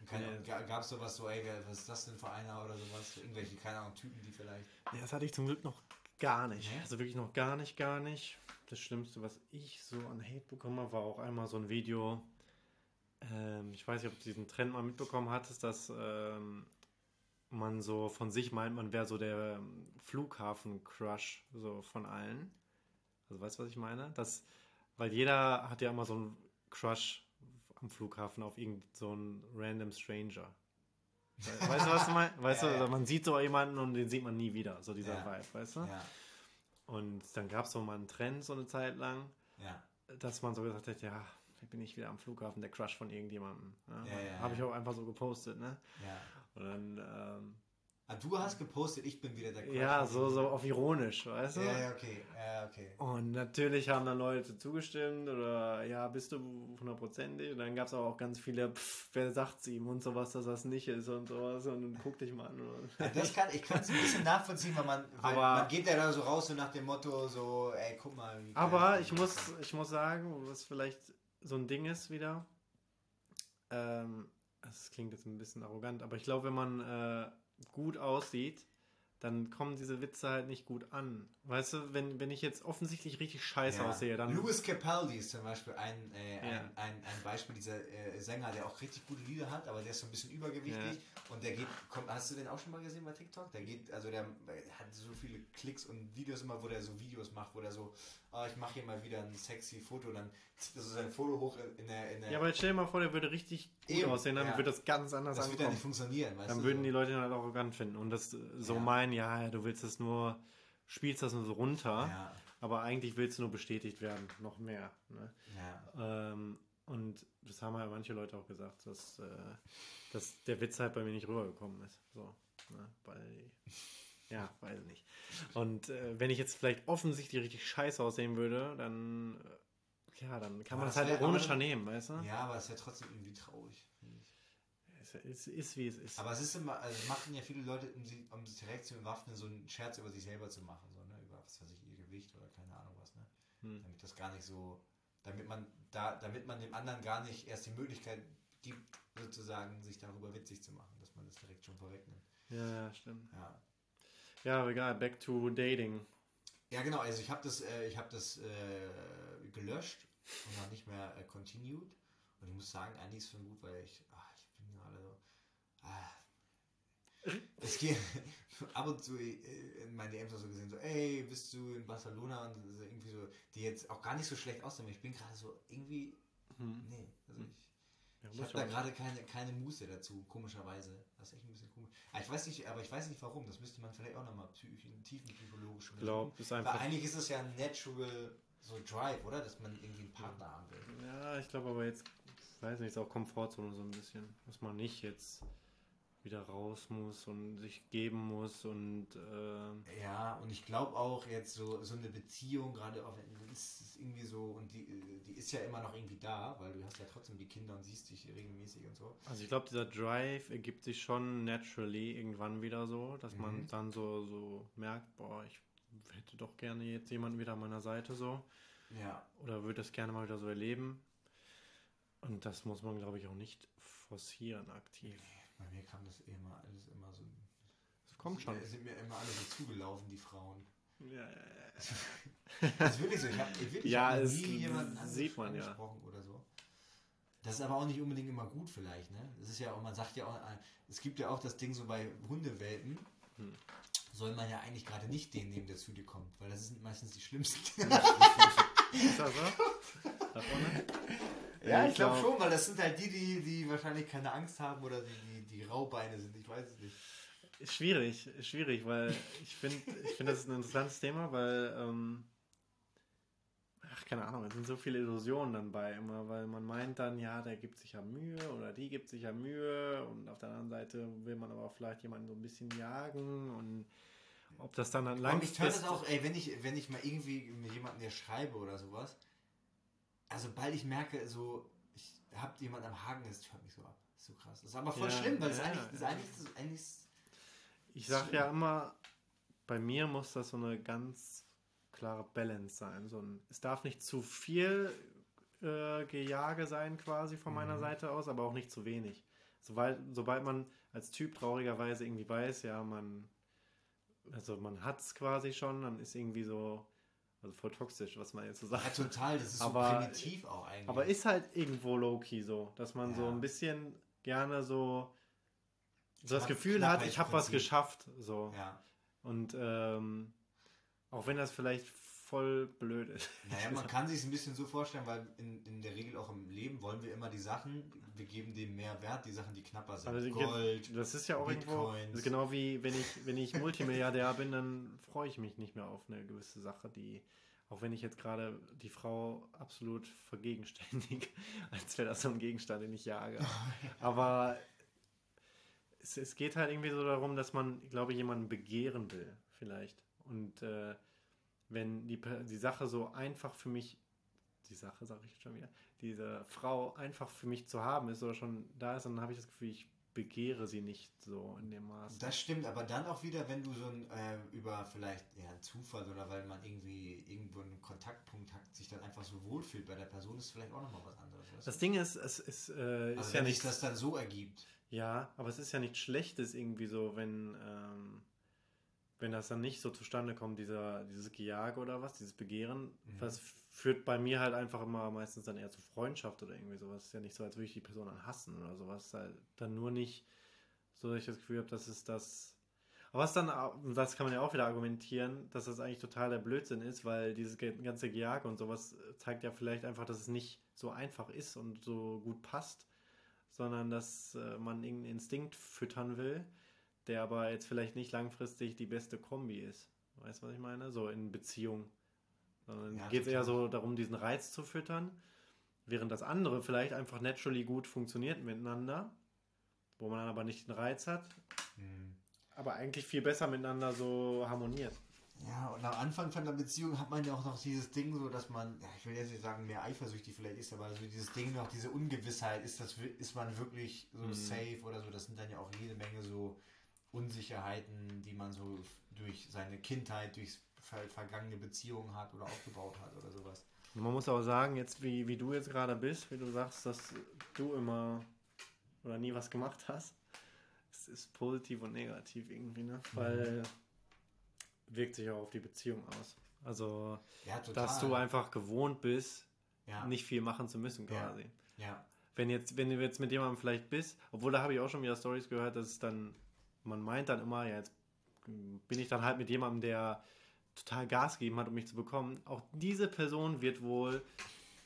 [0.00, 0.60] Und keine, ja.
[0.60, 3.16] Gab es sowas so, ey, was ist das denn für einer oder sowas?
[3.16, 4.66] Irgendwelche, keine Ahnung, Typen, die vielleicht.
[4.92, 5.80] Ja, das hatte ich zum Glück noch
[6.18, 6.70] gar nicht.
[6.70, 6.82] Ja?
[6.82, 8.38] Also wirklich noch gar nicht, gar nicht.
[8.66, 12.22] Das Schlimmste, was ich so an Hate bekommen habe, war auch einmal so ein Video.
[13.32, 16.66] Ähm, ich weiß nicht, ob du diesen Trend mal mitbekommen hattest, dass ähm,
[17.50, 19.60] man so von sich meint, man wäre so der
[20.02, 22.50] Flughafen-Crush so von allen.
[23.28, 24.10] Also weißt du, was ich meine?
[24.14, 24.44] Das,
[24.96, 26.36] weil jeder hat ja immer so einen
[26.70, 27.26] Crush
[27.76, 29.16] am Flughafen auf irgendeinen so
[29.54, 30.54] random Stranger.
[31.38, 32.34] Weißt du, was du meinst?
[32.42, 32.88] Weißt ja, du, ja.
[32.88, 35.24] man sieht so jemanden und den sieht man nie wieder, so dieser ja.
[35.24, 35.80] Vibe, weißt du?
[35.80, 36.04] Ja.
[36.86, 39.80] Und dann gab es so mal einen Trend so eine Zeit lang, ja.
[40.18, 41.24] dass man so gesagt hat, ja,
[41.70, 43.72] bin ich wieder am Flughafen, der Crush von irgendjemandem.
[43.86, 44.04] Ne?
[44.06, 45.76] Ja, Habe ich auch einfach so gepostet, ne?
[46.54, 47.56] Und dann ähm,
[48.10, 49.76] Ah, du hast gepostet, ich bin wieder der Crush.
[49.76, 51.60] Ja, so, so auf ironisch, weißt du?
[51.60, 52.24] Ja, ja, okay.
[52.34, 52.88] Ja, okay.
[52.96, 56.38] Und natürlich haben dann Leute zugestimmt oder ja, bist du
[56.80, 57.52] hundertprozentig?
[57.52, 60.64] Und dann gab es auch ganz viele, pff, wer sagt's ihm und sowas, dass das
[60.64, 62.88] nicht ist und sowas und guck dich mal an.
[62.98, 65.86] Ja, das kann, ich kann es ein bisschen nachvollziehen, weil man, weil aber, man geht
[65.86, 68.42] ja da so raus so nach dem Motto so, ey, guck mal.
[68.54, 72.46] aber ich muss, ich muss sagen, was vielleicht so ein Ding ist wieder,
[73.68, 74.30] ähm,
[74.62, 77.30] das klingt jetzt ein bisschen arrogant, aber ich glaube, wenn man äh,
[77.72, 78.66] gut aussieht,
[79.20, 81.28] dann kommen diese Witze halt nicht gut an.
[81.48, 83.88] Weißt du, wenn, wenn ich jetzt offensichtlich richtig scheiße ja.
[83.88, 84.34] aussehe, dann.
[84.34, 86.42] Louis Capaldi ist zum Beispiel ein, äh, ja.
[86.42, 89.92] ein, ein, ein, Beispiel dieser äh, Sänger, der auch richtig gute Lieder hat, aber der
[89.92, 91.32] ist so ein bisschen übergewichtig ja.
[91.32, 93.50] und der geht, kommt, hast du den auch schon mal gesehen bei TikTok?
[93.52, 94.26] Der geht, also der,
[94.78, 97.94] hat so viele Klicks und Videos immer, wo der so Videos macht, wo der so,
[98.32, 100.28] oh, ich mache hier mal wieder ein sexy Foto, dann
[100.58, 102.86] zieht er so sein Foto hoch in der, in der Ja, aber stell dir mal
[102.86, 105.58] vor, der würde richtig gut Eben, aussehen, dann würde das ganz anders das ankommen.
[105.60, 106.64] Würde ja nicht funktionieren, weißt Dann du?
[106.64, 109.98] würden die Leute ihn halt arrogant finden und das so meinen, ja, du willst das
[109.98, 110.38] nur,
[110.88, 112.36] spielst das nur so runter, ja.
[112.60, 114.90] aber eigentlich willst du nur bestätigt werden, noch mehr.
[115.10, 115.32] Ne?
[115.56, 116.32] Ja.
[116.32, 119.28] Ähm, und das haben ja manche Leute auch gesagt, dass, äh,
[120.12, 122.00] dass der Witz halt bei mir nicht rübergekommen ist.
[122.14, 122.34] So,
[122.70, 122.90] ne?
[123.04, 123.50] Weil,
[124.30, 125.04] ja, weiß nicht.
[125.52, 130.64] Und äh, wenn ich jetzt vielleicht offensichtlich richtig scheiße aussehen würde, dann, äh, ja, dann
[130.64, 132.14] kann aber man das halt ironischer nehmen, weißt du?
[132.24, 133.87] Ja, aber es wäre trotzdem irgendwie traurig.
[135.14, 136.18] Es ist, wie es ist.
[136.18, 138.94] Aber es ist immer, also machen ja viele Leute, um, sie, um sich direkt zu
[138.94, 141.20] bewaffnen, so einen Scherz über sich selber zu machen, so, ne?
[141.22, 143.26] über was weiß ich, ihr Gewicht oder keine Ahnung was, ne?
[143.62, 143.82] Hm.
[143.82, 144.82] Damit das gar nicht so,
[145.22, 148.22] damit man da, damit man dem anderen gar nicht erst die Möglichkeit
[148.62, 152.24] gibt, sozusagen sich darüber witzig zu machen, dass man das direkt schon vorwegnimmt.
[152.50, 153.32] Ja, stimmt.
[153.32, 153.62] Ja.
[154.44, 156.06] Ja, aber egal, back to dating.
[156.70, 158.88] Ja, genau, also ich habe das, äh, ich habe das äh,
[159.52, 160.06] gelöscht
[160.46, 161.90] und dann nicht mehr äh, continued.
[162.40, 165.00] Und ich muss sagen, eigentlich ist es schon gut, weil ich, ach, ich bin gerade
[165.00, 165.18] so.
[167.68, 167.96] Ah, es geht
[168.74, 171.86] ab und zu äh, in meinen DMs auch so gesehen, so, ey, bist du in
[171.86, 174.88] Barcelona und irgendwie so, die jetzt auch gar nicht so schlecht aussehen.
[174.88, 176.16] Ich bin gerade so irgendwie,
[176.56, 176.86] hm.
[176.88, 177.48] nee, also ich,
[178.22, 181.04] ja, ich habe da gerade keine, keine Muße dazu, komischerweise.
[181.18, 181.90] Das ist echt ein bisschen komisch.
[182.12, 183.46] Aber ich weiß nicht, aber ich weiß nicht warum.
[183.46, 184.48] Das müsste man vielleicht auch nochmal
[185.04, 186.32] tiefenpsychologisch untersuchen.
[186.50, 189.40] Weil eigentlich ist es ja ein natural so Drive, oder?
[189.40, 191.06] Dass man irgendwie einen Partner haben will.
[191.06, 192.04] Ja, ich glaube aber jetzt
[192.60, 195.42] weiß nicht, ist auch Komfortzone so ein bisschen, dass man nicht jetzt
[196.24, 201.54] wieder raus muss und sich geben muss und äh ja und ich glaube auch jetzt
[201.54, 203.16] so so eine Beziehung gerade auch
[203.50, 204.86] ist irgendwie so und die
[205.26, 207.82] die ist ja immer noch irgendwie da weil du hast ja trotzdem die Kinder und
[207.84, 212.62] siehst dich regelmäßig und so also ich glaube dieser Drive ergibt sich schon naturally irgendwann
[212.62, 213.42] wieder so dass mhm.
[213.42, 215.60] man dann so so merkt boah ich
[216.12, 218.44] hätte doch gerne jetzt jemanden wieder an meiner Seite so
[218.90, 221.00] ja oder würde das gerne mal wieder so erleben
[222.20, 225.20] und das muss man, glaube ich, auch nicht forcieren aktiv.
[225.58, 227.24] Bei mir kam das immer alles immer so.
[228.08, 228.54] Das kommt schon.
[228.66, 230.64] Sind mir immer alle so zugelaufen, die Frauen.
[231.00, 232.70] Ja, ja, ja.
[232.78, 233.28] das ist wirklich so.
[233.28, 235.76] Ich habe wirklich ja, hab nie jemanden sieht man ja.
[235.78, 236.44] oder so.
[237.42, 239.32] Das ist aber auch nicht unbedingt immer gut vielleicht, ne?
[239.38, 240.38] Das ist ja auch, man sagt ja auch,
[240.88, 242.98] es gibt ja auch das Ding so bei Hundewelpen,
[243.36, 243.54] hm.
[244.12, 246.82] soll man ja eigentlich gerade nicht den nehmen, der zu dir kommt, weil das sind
[246.82, 247.80] meistens die schlimmsten.
[247.82, 250.10] ist das so?
[250.34, 250.84] Da vorne?
[251.64, 254.60] Ja, ich glaube glaub, schon, weil das sind halt die, die, die wahrscheinlich keine Angst
[254.60, 256.36] haben oder die, die, die Raubeine sind.
[256.36, 256.94] Ich weiß es nicht.
[257.58, 261.74] Ist schwierig, ist schwierig, weil ich finde, ich finde, das ist ein interessantes Thema, weil,
[261.76, 262.24] ähm,
[263.82, 267.18] ach, keine Ahnung, es sind so viele Illusionen dann bei immer, weil man meint dann,
[267.18, 270.50] ja, der gibt sich ja Mühe oder die gibt sich ja Mühe und auf der
[270.50, 273.86] anderen Seite will man aber vielleicht jemanden so ein bisschen jagen und
[274.58, 275.60] ob das dann dann langfristig...
[275.60, 278.10] Und ich höre das auch, ey, wenn ich, wenn ich mal irgendwie mit jemandem hier
[278.10, 279.16] schreibe oder sowas,
[280.28, 282.02] also bald ich merke, so, ich
[282.34, 283.96] habe jemand am Haken, das hört mich so ab.
[284.12, 284.60] Das ist so krass.
[284.60, 286.08] Das ist aber voll ja, schlimm, weil ja, es eigentlich, ja.
[286.08, 286.86] eigentlich, eigentlich
[287.94, 288.94] Ich sag ja immer,
[289.66, 291.44] bei mir muss das so eine ganz
[291.92, 293.08] klare Balance sein.
[293.08, 294.92] So ein, es darf nicht zu viel
[295.62, 297.80] äh, Gejage sein quasi von meiner Mhm.
[297.80, 299.24] Seite aus, aber auch nicht zu wenig.
[299.60, 303.28] Sobald, sobald man als Typ traurigerweise irgendwie weiß, ja, man,
[304.32, 306.86] also man hat es quasi schon, dann ist irgendwie so,
[307.42, 308.96] also voll toxisch, was man jetzt so Ja, sagt.
[308.96, 310.88] total, das ist Aber- so primitiv auch eigentlich.
[310.88, 313.28] Aber ist halt irgendwo low-key so, dass man so Ja.
[313.30, 315.12] ein bisschen gerne so,
[316.24, 318.06] so das Gefühl hat, ich habe was geschafft.
[318.18, 318.52] So.
[318.56, 318.82] ja.
[319.22, 320.32] Und ähm,
[321.10, 321.86] auch wenn das vielleicht
[322.28, 323.28] voll blöd ist.
[323.50, 326.30] Naja, man kann sich es ein bisschen so vorstellen, weil in, in der Regel auch
[326.30, 327.82] im Leben wollen wir immer die Sachen,
[328.16, 330.14] wir geben dem mehr Wert, die Sachen, die knapper sind.
[330.14, 330.94] Also, Gold.
[330.94, 331.92] Das ist ja auch irgendwo.
[331.92, 332.16] Bitcoins.
[332.16, 335.86] Ist genau wie wenn ich, wenn ich Multimilliardär bin, dann freue ich mich nicht mehr
[335.86, 337.22] auf eine gewisse Sache, die,
[337.70, 341.28] auch wenn ich jetzt gerade die Frau absolut vergegenständige,
[341.70, 343.38] als wäre das so ein Gegenstand, den ich jage.
[344.00, 344.58] Aber
[346.00, 350.02] es, es geht halt irgendwie so darum, dass man, glaube ich, jemanden begehren will, vielleicht.
[350.24, 350.94] Und äh,
[351.68, 353.98] wenn die, die Sache so einfach für mich,
[354.68, 355.68] die Sache sage ich jetzt schon wieder,
[356.00, 359.38] diese Frau einfach für mich zu haben ist oder schon da ist, dann habe ich
[359.38, 362.18] das Gefühl, ich begehre sie nicht so in dem Maß.
[362.18, 366.10] Das stimmt, aber dann auch wieder, wenn du so ein, äh, über vielleicht ja, Zufall
[366.10, 370.06] oder weil man irgendwie irgendwo einen Kontaktpunkt hat, sich dann einfach so wohlfühlt bei der
[370.06, 371.46] Person, ist vielleicht auch nochmal was anderes.
[371.48, 371.56] du?
[371.64, 373.64] Das Ding ist, es ist, äh, ist also ja wenn sich nicht.
[373.64, 374.66] das dann so ergibt.
[374.90, 378.22] Ja, aber es ist ja nichts Schlechtes irgendwie so, wenn, ähm,
[379.20, 382.84] wenn das dann nicht so zustande kommt, dieser, dieses Gejage oder was, dieses Begehren.
[383.04, 383.18] Mhm.
[383.18, 383.40] Das
[383.70, 387.04] führt bei mir halt einfach immer meistens dann eher zu Freundschaft oder irgendwie sowas.
[387.04, 389.12] ist ja nicht so, als würde ich die Person dann hassen oder sowas.
[389.14, 390.26] Halt dann nur nicht
[390.94, 392.56] so, dass ich das Gefühl habe, das ist das.
[393.12, 393.50] Aber was dann,
[393.94, 397.34] das kann man ja auch wieder argumentieren, dass das eigentlich total der Blödsinn ist, weil
[397.34, 401.56] dieses ganze Gejage und sowas zeigt ja vielleicht einfach, dass es nicht so einfach ist
[401.56, 402.88] und so gut passt
[403.50, 406.44] sondern dass äh, man irgendeinen Instinkt füttern will,
[407.08, 409.90] der aber jetzt vielleicht nicht langfristig die beste Kombi ist.
[410.16, 410.90] Weißt du, was ich meine?
[410.90, 411.90] So in Beziehung.
[412.66, 415.10] Sondern Ja, geht es eher so darum, diesen Reiz zu füttern,
[415.86, 419.10] während das andere vielleicht einfach naturally gut funktioniert miteinander,
[419.98, 421.24] wo man dann aber nicht den Reiz hat,
[421.76, 422.14] Hm.
[422.56, 424.92] aber eigentlich viel besser miteinander so harmoniert.
[425.46, 428.28] Ja, und am Anfang von der Beziehung hat man ja auch noch dieses Ding so,
[428.28, 431.54] dass man, ich will jetzt nicht sagen, mehr eifersüchtig vielleicht ist, aber so dieses Ding
[431.54, 434.34] noch, diese Ungewissheit, ist das ist man wirklich so Mhm.
[434.34, 436.60] safe oder so, das sind dann ja auch jede Menge so
[437.12, 438.78] Unsicherheiten, die man so
[439.10, 443.66] durch seine Kindheit, durch ver vergangene Beziehungen hat oder aufgebaut hat oder sowas.
[443.94, 446.86] Und man muss auch sagen, jetzt wie, wie du jetzt gerade bist, wie du sagst,
[446.86, 447.12] dass
[447.54, 448.24] du immer
[449.04, 450.14] oder nie was gemacht hast,
[450.90, 453.00] es ist positiv und negativ irgendwie, ne?
[453.12, 453.62] Weil
[454.88, 456.36] wirkt sich auch auf die Beziehung aus.
[456.64, 459.46] Also, Ja, dass du einfach gewohnt bist,
[459.86, 461.28] ja, nicht viel machen zu müssen Ja.
[461.28, 461.50] quasi.
[461.76, 462.04] ja,
[462.34, 465.02] Wenn jetzt, wenn du jetzt mit jemandem vielleicht bist, obwohl da habe ich auch schon
[465.02, 466.34] wieder Stories gehört, dass es dann,
[466.88, 467.92] man meint dann immer, ja, jetzt
[468.46, 470.22] bin ich dann halt mit jemandem, der
[470.74, 472.40] total Gas gegeben hat, um mich zu bekommen.
[472.44, 474.22] Auch diese Person wird wohl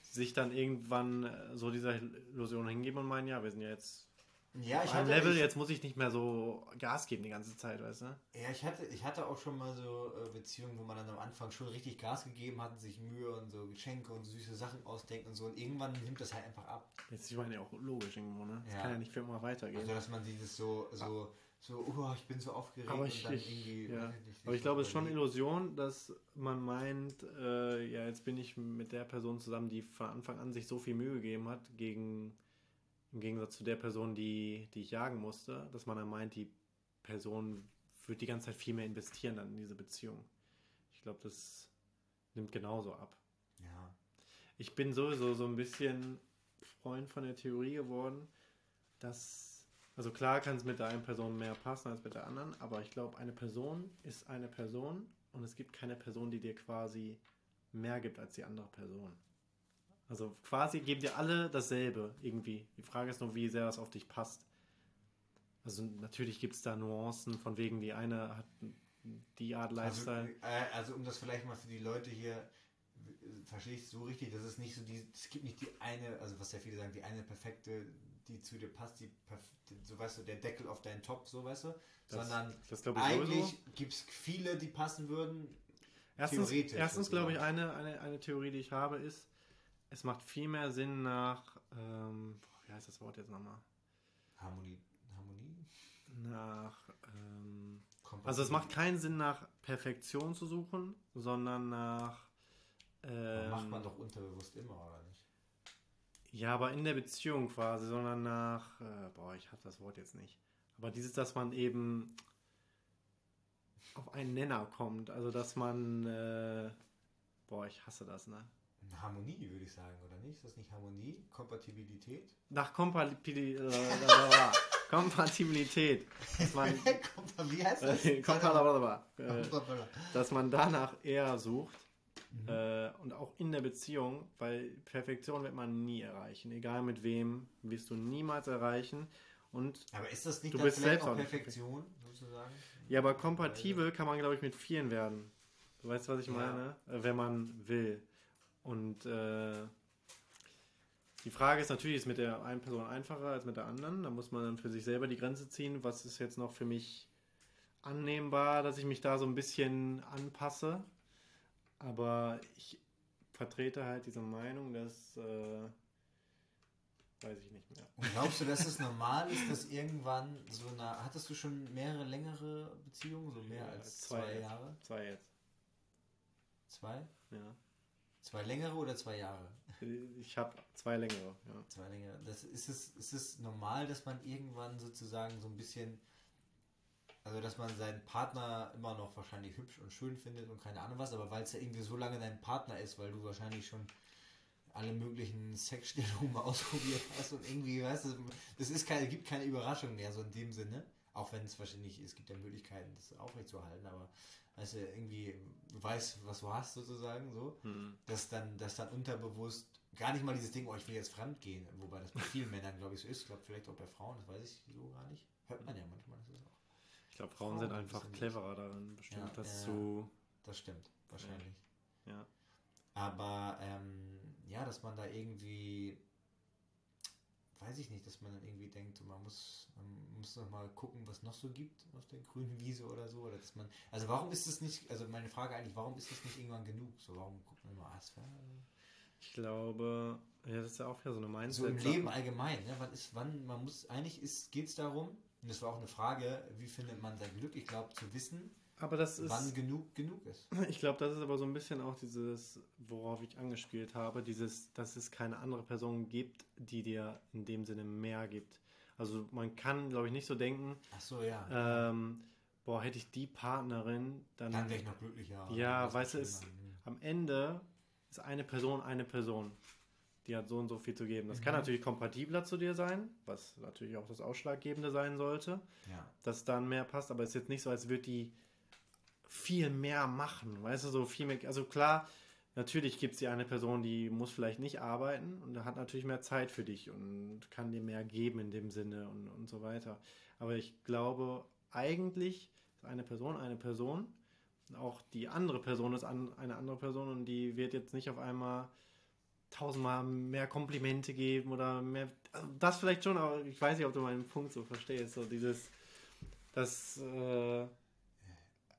[0.01, 1.95] sich dann irgendwann äh, so dieser
[2.35, 4.09] Illusion hingeben und meinen, ja, wir sind ja jetzt
[4.55, 7.57] ja, ich hatte, Level, ich, jetzt muss ich nicht mehr so Gas geben die ganze
[7.57, 8.05] Zeit, weißt du?
[8.35, 11.19] Ja, ich hatte, ich hatte auch schon mal so äh, Beziehungen, wo man dann am
[11.19, 15.27] Anfang schon richtig Gas gegeben hat, sich Mühe und so Geschenke und süße Sachen ausdenkt
[15.27, 15.47] und so.
[15.47, 16.93] Und irgendwann nimmt das halt einfach ab.
[17.11, 18.61] Jetzt, ich meine ja auch logisch irgendwo, ne?
[18.67, 18.83] Das Ja.
[18.83, 19.81] kann ja nicht für immer weitergehen.
[19.81, 23.89] Also, dass man dieses so, so, so, oh, ich bin so aufgeregt Aber ich, ich,
[23.89, 24.13] ja.
[24.45, 25.07] Aber ich glaube, es ist schon.
[25.07, 30.09] Illusion, dass man meint, äh, ja, jetzt bin ich mit der Person zusammen, die von
[30.09, 32.37] Anfang an sich so viel Mühe gegeben hat, gegen,
[33.13, 36.51] im Gegensatz zu der Person, die, die ich jagen musste, dass man dann meint, die
[37.03, 37.69] Person
[38.07, 40.25] wird die ganze Zeit viel mehr investieren dann in diese Beziehung.
[40.93, 41.69] Ich glaube, das
[42.35, 43.17] nimmt genauso ab.
[43.63, 43.95] Ja.
[44.59, 46.19] Ich bin sowieso so ein bisschen
[46.83, 48.29] Freund von der Theorie geworden,
[49.01, 49.52] dass,
[49.97, 52.81] also klar kann es mit der einen Person mehr passen als mit der anderen, aber
[52.83, 57.19] ich glaube, eine Person ist eine Person und es gibt keine Person, die dir quasi
[57.73, 59.13] mehr gibt als die andere Person.
[60.09, 62.67] Also quasi geben dir alle dasselbe irgendwie.
[62.77, 64.47] Die Frage ist nur, wie sehr das auf dich passt.
[65.65, 68.45] Also natürlich gibt es da Nuancen, von wegen die eine hat
[69.39, 70.29] die Art Also, Lifestyle.
[70.43, 72.49] äh, also, um das vielleicht mal für die Leute hier,
[73.45, 76.39] verstehe ich so richtig, dass es nicht so die, es gibt nicht die eine, also
[76.41, 77.87] was ja viele sagen, die eine perfekte,
[78.29, 79.11] die zu dir passt, die,
[79.83, 81.69] so weißt du, der Deckel auf deinen Top, so weißt du,
[82.09, 85.49] Das- sondern das eigentlich gibt es viele, die passen würden.
[86.17, 89.29] Erstens, Theoretisch erstens glaube ich, eine, eine, eine Theorie, die ich habe, ist,
[89.91, 93.59] es macht viel mehr Sinn nach, ähm, wie heißt das Wort jetzt nochmal?
[94.37, 94.79] Harmonie,
[95.17, 95.67] Harmonie?
[96.09, 97.83] Nach, ähm,
[98.25, 102.29] also es macht keinen Sinn nach Perfektion zu suchen, sondern nach,
[103.05, 105.13] ähm, macht man doch unterbewusst immer, oder nicht?
[106.33, 110.15] ja, aber in der Beziehung quasi, sondern nach, äh, boah, ich habe das Wort jetzt
[110.15, 110.39] nicht.
[110.79, 112.17] Aber dieses, dass man eben,
[113.95, 115.11] auf einen Nenner kommt.
[115.11, 116.71] Also dass man, äh,
[117.47, 118.45] boah, ich hasse das, ne?
[119.01, 120.37] Harmonie, würde ich sagen, oder nicht?
[120.37, 121.25] Ist das nicht Harmonie?
[121.31, 122.35] Kompatibilität?
[122.51, 123.61] Nach Kompatibilität.
[123.61, 126.07] Äh, Kompatibilität.
[126.39, 126.75] Dass man,
[127.45, 128.05] Wie heißt das?
[128.05, 128.23] äh,
[130.13, 131.82] dass man danach eher sucht.
[132.33, 132.49] Mhm.
[132.49, 136.51] Äh, und auch in der Beziehung, weil Perfektion wird man nie erreichen.
[136.53, 139.09] Egal mit wem, wirst du niemals erreichen.
[139.53, 142.51] Und aber ist das nicht du bist selbst auch Perfektion, sozusagen?
[142.89, 145.31] Ja, aber kompatibel kann man, glaube ich, mit vielen werden.
[145.83, 146.33] Du weißt, was ich ja.
[146.33, 146.77] meine?
[146.89, 148.03] Äh, wenn man will.
[148.63, 149.65] Und äh,
[151.25, 154.03] die Frage ist natürlich, ist mit der einen Person einfacher als mit der anderen.
[154.03, 155.85] Da muss man dann für sich selber die Grenze ziehen.
[155.85, 157.09] Was ist jetzt noch für mich
[157.83, 160.83] annehmbar, dass ich mich da so ein bisschen anpasse?
[161.85, 162.79] Aber ich
[163.33, 165.69] vertrete halt diese Meinung, dass äh,
[167.23, 167.87] weiß ich nicht mehr.
[167.97, 171.05] Und glaubst du, dass es normal ist, dass irgendwann so eine.
[171.05, 174.77] Hattest du schon mehrere längere Beziehungen, so mehr ja, als zwei, zwei Jahre?
[174.83, 175.33] Zwei jetzt.
[176.69, 177.07] Zwei?
[177.31, 177.57] Ja.
[178.23, 179.49] Zwei längere oder zwei Jahre?
[180.21, 181.65] Ich habe zwei längere, ja.
[181.69, 182.21] Zwei längere.
[182.25, 186.01] Das, ist, es, ist es normal, dass man irgendwann sozusagen so ein bisschen,
[187.25, 190.99] also dass man seinen Partner immer noch wahrscheinlich hübsch und schön findet und keine Ahnung
[190.99, 193.87] was, aber weil es ja irgendwie so lange dein Partner ist, weil du wahrscheinlich schon
[194.75, 199.45] alle möglichen Sexstellungen mal ausprobiert hast und irgendwie, weißt du, das ist keine, gibt keine
[199.45, 200.85] Überraschung mehr, so in dem Sinne.
[201.15, 204.09] Auch wenn es wahrscheinlich, es gibt ja Möglichkeiten, das aufrechtzuerhalten, aber
[204.57, 205.35] weißt du, irgendwie,
[205.71, 207.99] du weißt, was du hast sozusagen, so, mhm.
[208.07, 211.41] dass dann, dass dann unterbewusst gar nicht mal dieses Ding, oh, ich will jetzt fremd
[211.41, 213.21] gehen, wobei das bei vielen Männern, glaube ich, so ist.
[213.21, 215.27] Ich glaube, vielleicht auch bei Frauen, das weiß ich so gar nicht.
[215.49, 216.52] Hört man ja manchmal, das ist auch.
[217.23, 220.11] Glaube, Frauen, Frauen, sind einfach cleverer darin, bestimmt ja, das ja, zu.
[220.43, 221.55] Das stimmt, wahrscheinlich.
[222.05, 222.27] Ja.
[222.95, 224.19] Aber, ähm,
[224.49, 225.97] ja, dass man da irgendwie
[227.61, 231.07] weiß ich nicht, dass man dann irgendwie denkt, man muss, man muss noch mal gucken,
[231.07, 233.21] was noch so gibt auf der grünen Wiese oder so.
[233.21, 236.25] Oder dass man, also warum ist es nicht, also meine Frage eigentlich, warum ist es
[236.25, 237.01] nicht irgendwann genug?
[237.01, 238.27] So, warum guckt man immer Asphalt?
[239.21, 241.65] Ich glaube, ja, das ist ja auch wieder so eine Mindset.
[241.65, 242.75] So im Leben allgemein, ne?
[242.79, 246.43] Wann ist, wann, man muss, eigentlich geht es darum, und das war auch eine Frage,
[246.59, 247.55] wie findet man sein Glück?
[247.57, 248.51] Ich glaube, zu wissen,
[248.83, 250.49] aber das ist, wann genug genug ist.
[250.69, 254.73] Ich glaube, das ist aber so ein bisschen auch dieses, worauf ich angespielt habe, dieses,
[254.73, 258.61] dass es keine andere Person gibt, die dir in dem Sinne mehr gibt.
[258.99, 260.77] Also man kann, glaube ich, nicht so denken.
[260.91, 261.91] Ach so, ja.
[261.91, 262.25] Ähm,
[262.65, 264.53] boah, hätte ich die Partnerin, dann.
[264.53, 265.49] Dann wäre ich noch glücklicher.
[265.53, 266.45] Ja, weißt du, ist,
[266.85, 267.61] am Ende
[268.11, 269.53] ist eine Person eine Person.
[270.27, 271.29] Die hat so und so viel zu geben.
[271.29, 271.45] Das mhm.
[271.45, 275.61] kann natürlich kompatibler zu dir sein, was natürlich auch das Ausschlaggebende sein sollte,
[275.91, 276.09] ja.
[276.23, 278.33] dass dann mehr passt, aber es ist jetzt nicht so, als würde die
[279.33, 280.63] viel mehr machen.
[280.63, 281.39] Weißt du, so viel mehr.
[281.47, 282.09] Also klar,
[282.55, 286.21] natürlich gibt es die eine Person, die muss vielleicht nicht arbeiten und hat natürlich mehr
[286.21, 289.99] Zeit für dich und kann dir mehr geben in dem Sinne und, und so weiter.
[290.39, 292.51] Aber ich glaube, eigentlich
[292.83, 294.07] ist eine Person eine Person.
[294.77, 298.19] Auch die andere Person ist an, eine andere Person und die wird jetzt nicht auf
[298.19, 298.69] einmal
[299.53, 302.11] tausendmal mehr Komplimente geben oder mehr.
[302.33, 305.15] Also das vielleicht schon, aber ich weiß nicht, ob du meinen Punkt so verstehst.
[305.15, 305.71] So dieses,
[306.53, 306.99] dass.
[306.99, 307.67] Äh,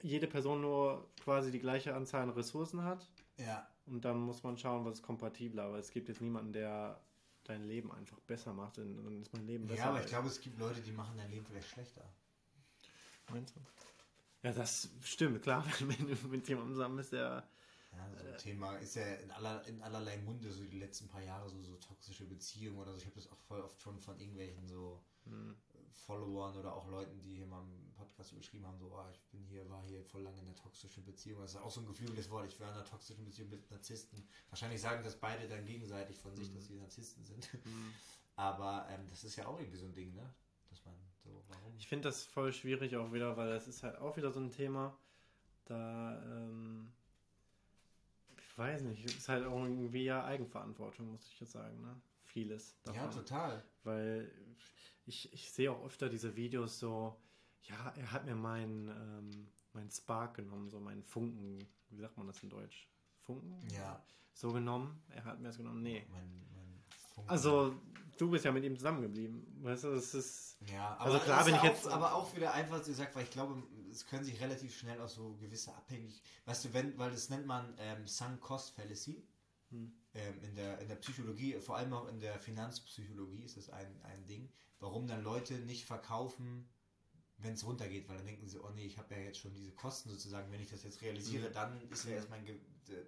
[0.03, 3.09] jede Person nur quasi die gleiche Anzahl an Ressourcen hat.
[3.37, 3.67] Ja.
[3.85, 5.63] Und dann muss man schauen, was ist kompatibler.
[5.63, 6.99] Aber es gibt jetzt niemanden, der
[7.45, 8.77] dein Leben einfach besser macht.
[8.77, 9.79] Dann ist mein Leben besser.
[9.79, 12.03] Ja, aber ich glaube, es gibt Leute, die machen dein Leben vielleicht schlechter.
[13.31, 13.61] Meinst du?
[14.43, 17.47] Ja, das stimmt, klar, wenn du mit jemandem zusammen bist, der.
[17.95, 21.07] Ja, so ein äh, Thema ist ja in, aller, in allerlei Munde, so die letzten
[21.07, 22.97] paar Jahre, so, so toxische Beziehungen oder so.
[22.97, 25.55] Ich habe das auch voll oft schon von irgendwelchen so hm.
[25.91, 29.43] Followern oder auch Leuten, die hier mal im Podcast überschrieben haben, so, oh, ich bin
[29.45, 31.41] hier, war hier voll lange in einer toxischen Beziehung.
[31.41, 32.45] Das ist auch so ein geflügeltes Wort.
[32.47, 34.27] Ich war in einer toxischen Beziehung mit Narzissten.
[34.49, 36.55] Wahrscheinlich sagen das beide dann gegenseitig von sich, mhm.
[36.55, 37.53] dass sie Narzissten sind.
[37.65, 37.93] Mhm.
[38.35, 40.33] Aber ähm, das ist ja auch irgendwie so ein Ding, ne?
[40.69, 41.75] Dass man so, warum?
[41.77, 44.51] Ich finde das voll schwierig auch wieder, weil das ist halt auch wieder so ein
[44.51, 44.97] Thema,
[45.65, 46.91] da, ähm,
[48.57, 51.99] weiß nicht, ist halt auch irgendwie ja Eigenverantwortung, muss ich jetzt sagen, ne?
[52.25, 53.01] Vieles davon.
[53.01, 53.63] Ja, total.
[53.83, 54.31] Weil
[55.05, 57.15] ich, ich sehe auch öfter diese Videos so,
[57.63, 61.59] ja, er hat mir meinen ähm, mein Spark genommen, so meinen Funken,
[61.89, 62.87] wie sagt man das in Deutsch?
[63.21, 63.57] Funken?
[63.71, 64.03] Ja.
[64.33, 66.05] So genommen, er hat mir das genommen, nee.
[66.09, 67.79] Mein, mein also,
[68.17, 70.57] du bist ja mit ihm zusammengeblieben, weißt du, das ist...
[70.71, 71.87] Ja, aber, also klar, wenn ich jetzt...
[71.87, 73.61] Aber auch wieder einfach, gesagt, weil ich glaube,
[73.91, 77.45] es können sich relativ schnell auch so gewisse abhängig, weißt du, wenn, weil das nennt
[77.45, 79.23] man ähm, Sunk Cost Fallacy.
[79.69, 79.91] Hm.
[80.13, 83.87] Ähm, in, der, in der Psychologie, vor allem auch in der Finanzpsychologie ist das ein,
[84.03, 86.69] ein Ding, warum dann Leute nicht verkaufen,
[87.43, 89.71] wenn es runtergeht, weil dann denken sie, oh nee, ich habe ja jetzt schon diese
[89.71, 91.53] Kosten sozusagen, wenn ich das jetzt realisiere, mhm.
[91.53, 92.55] dann ist ja erst mein Ge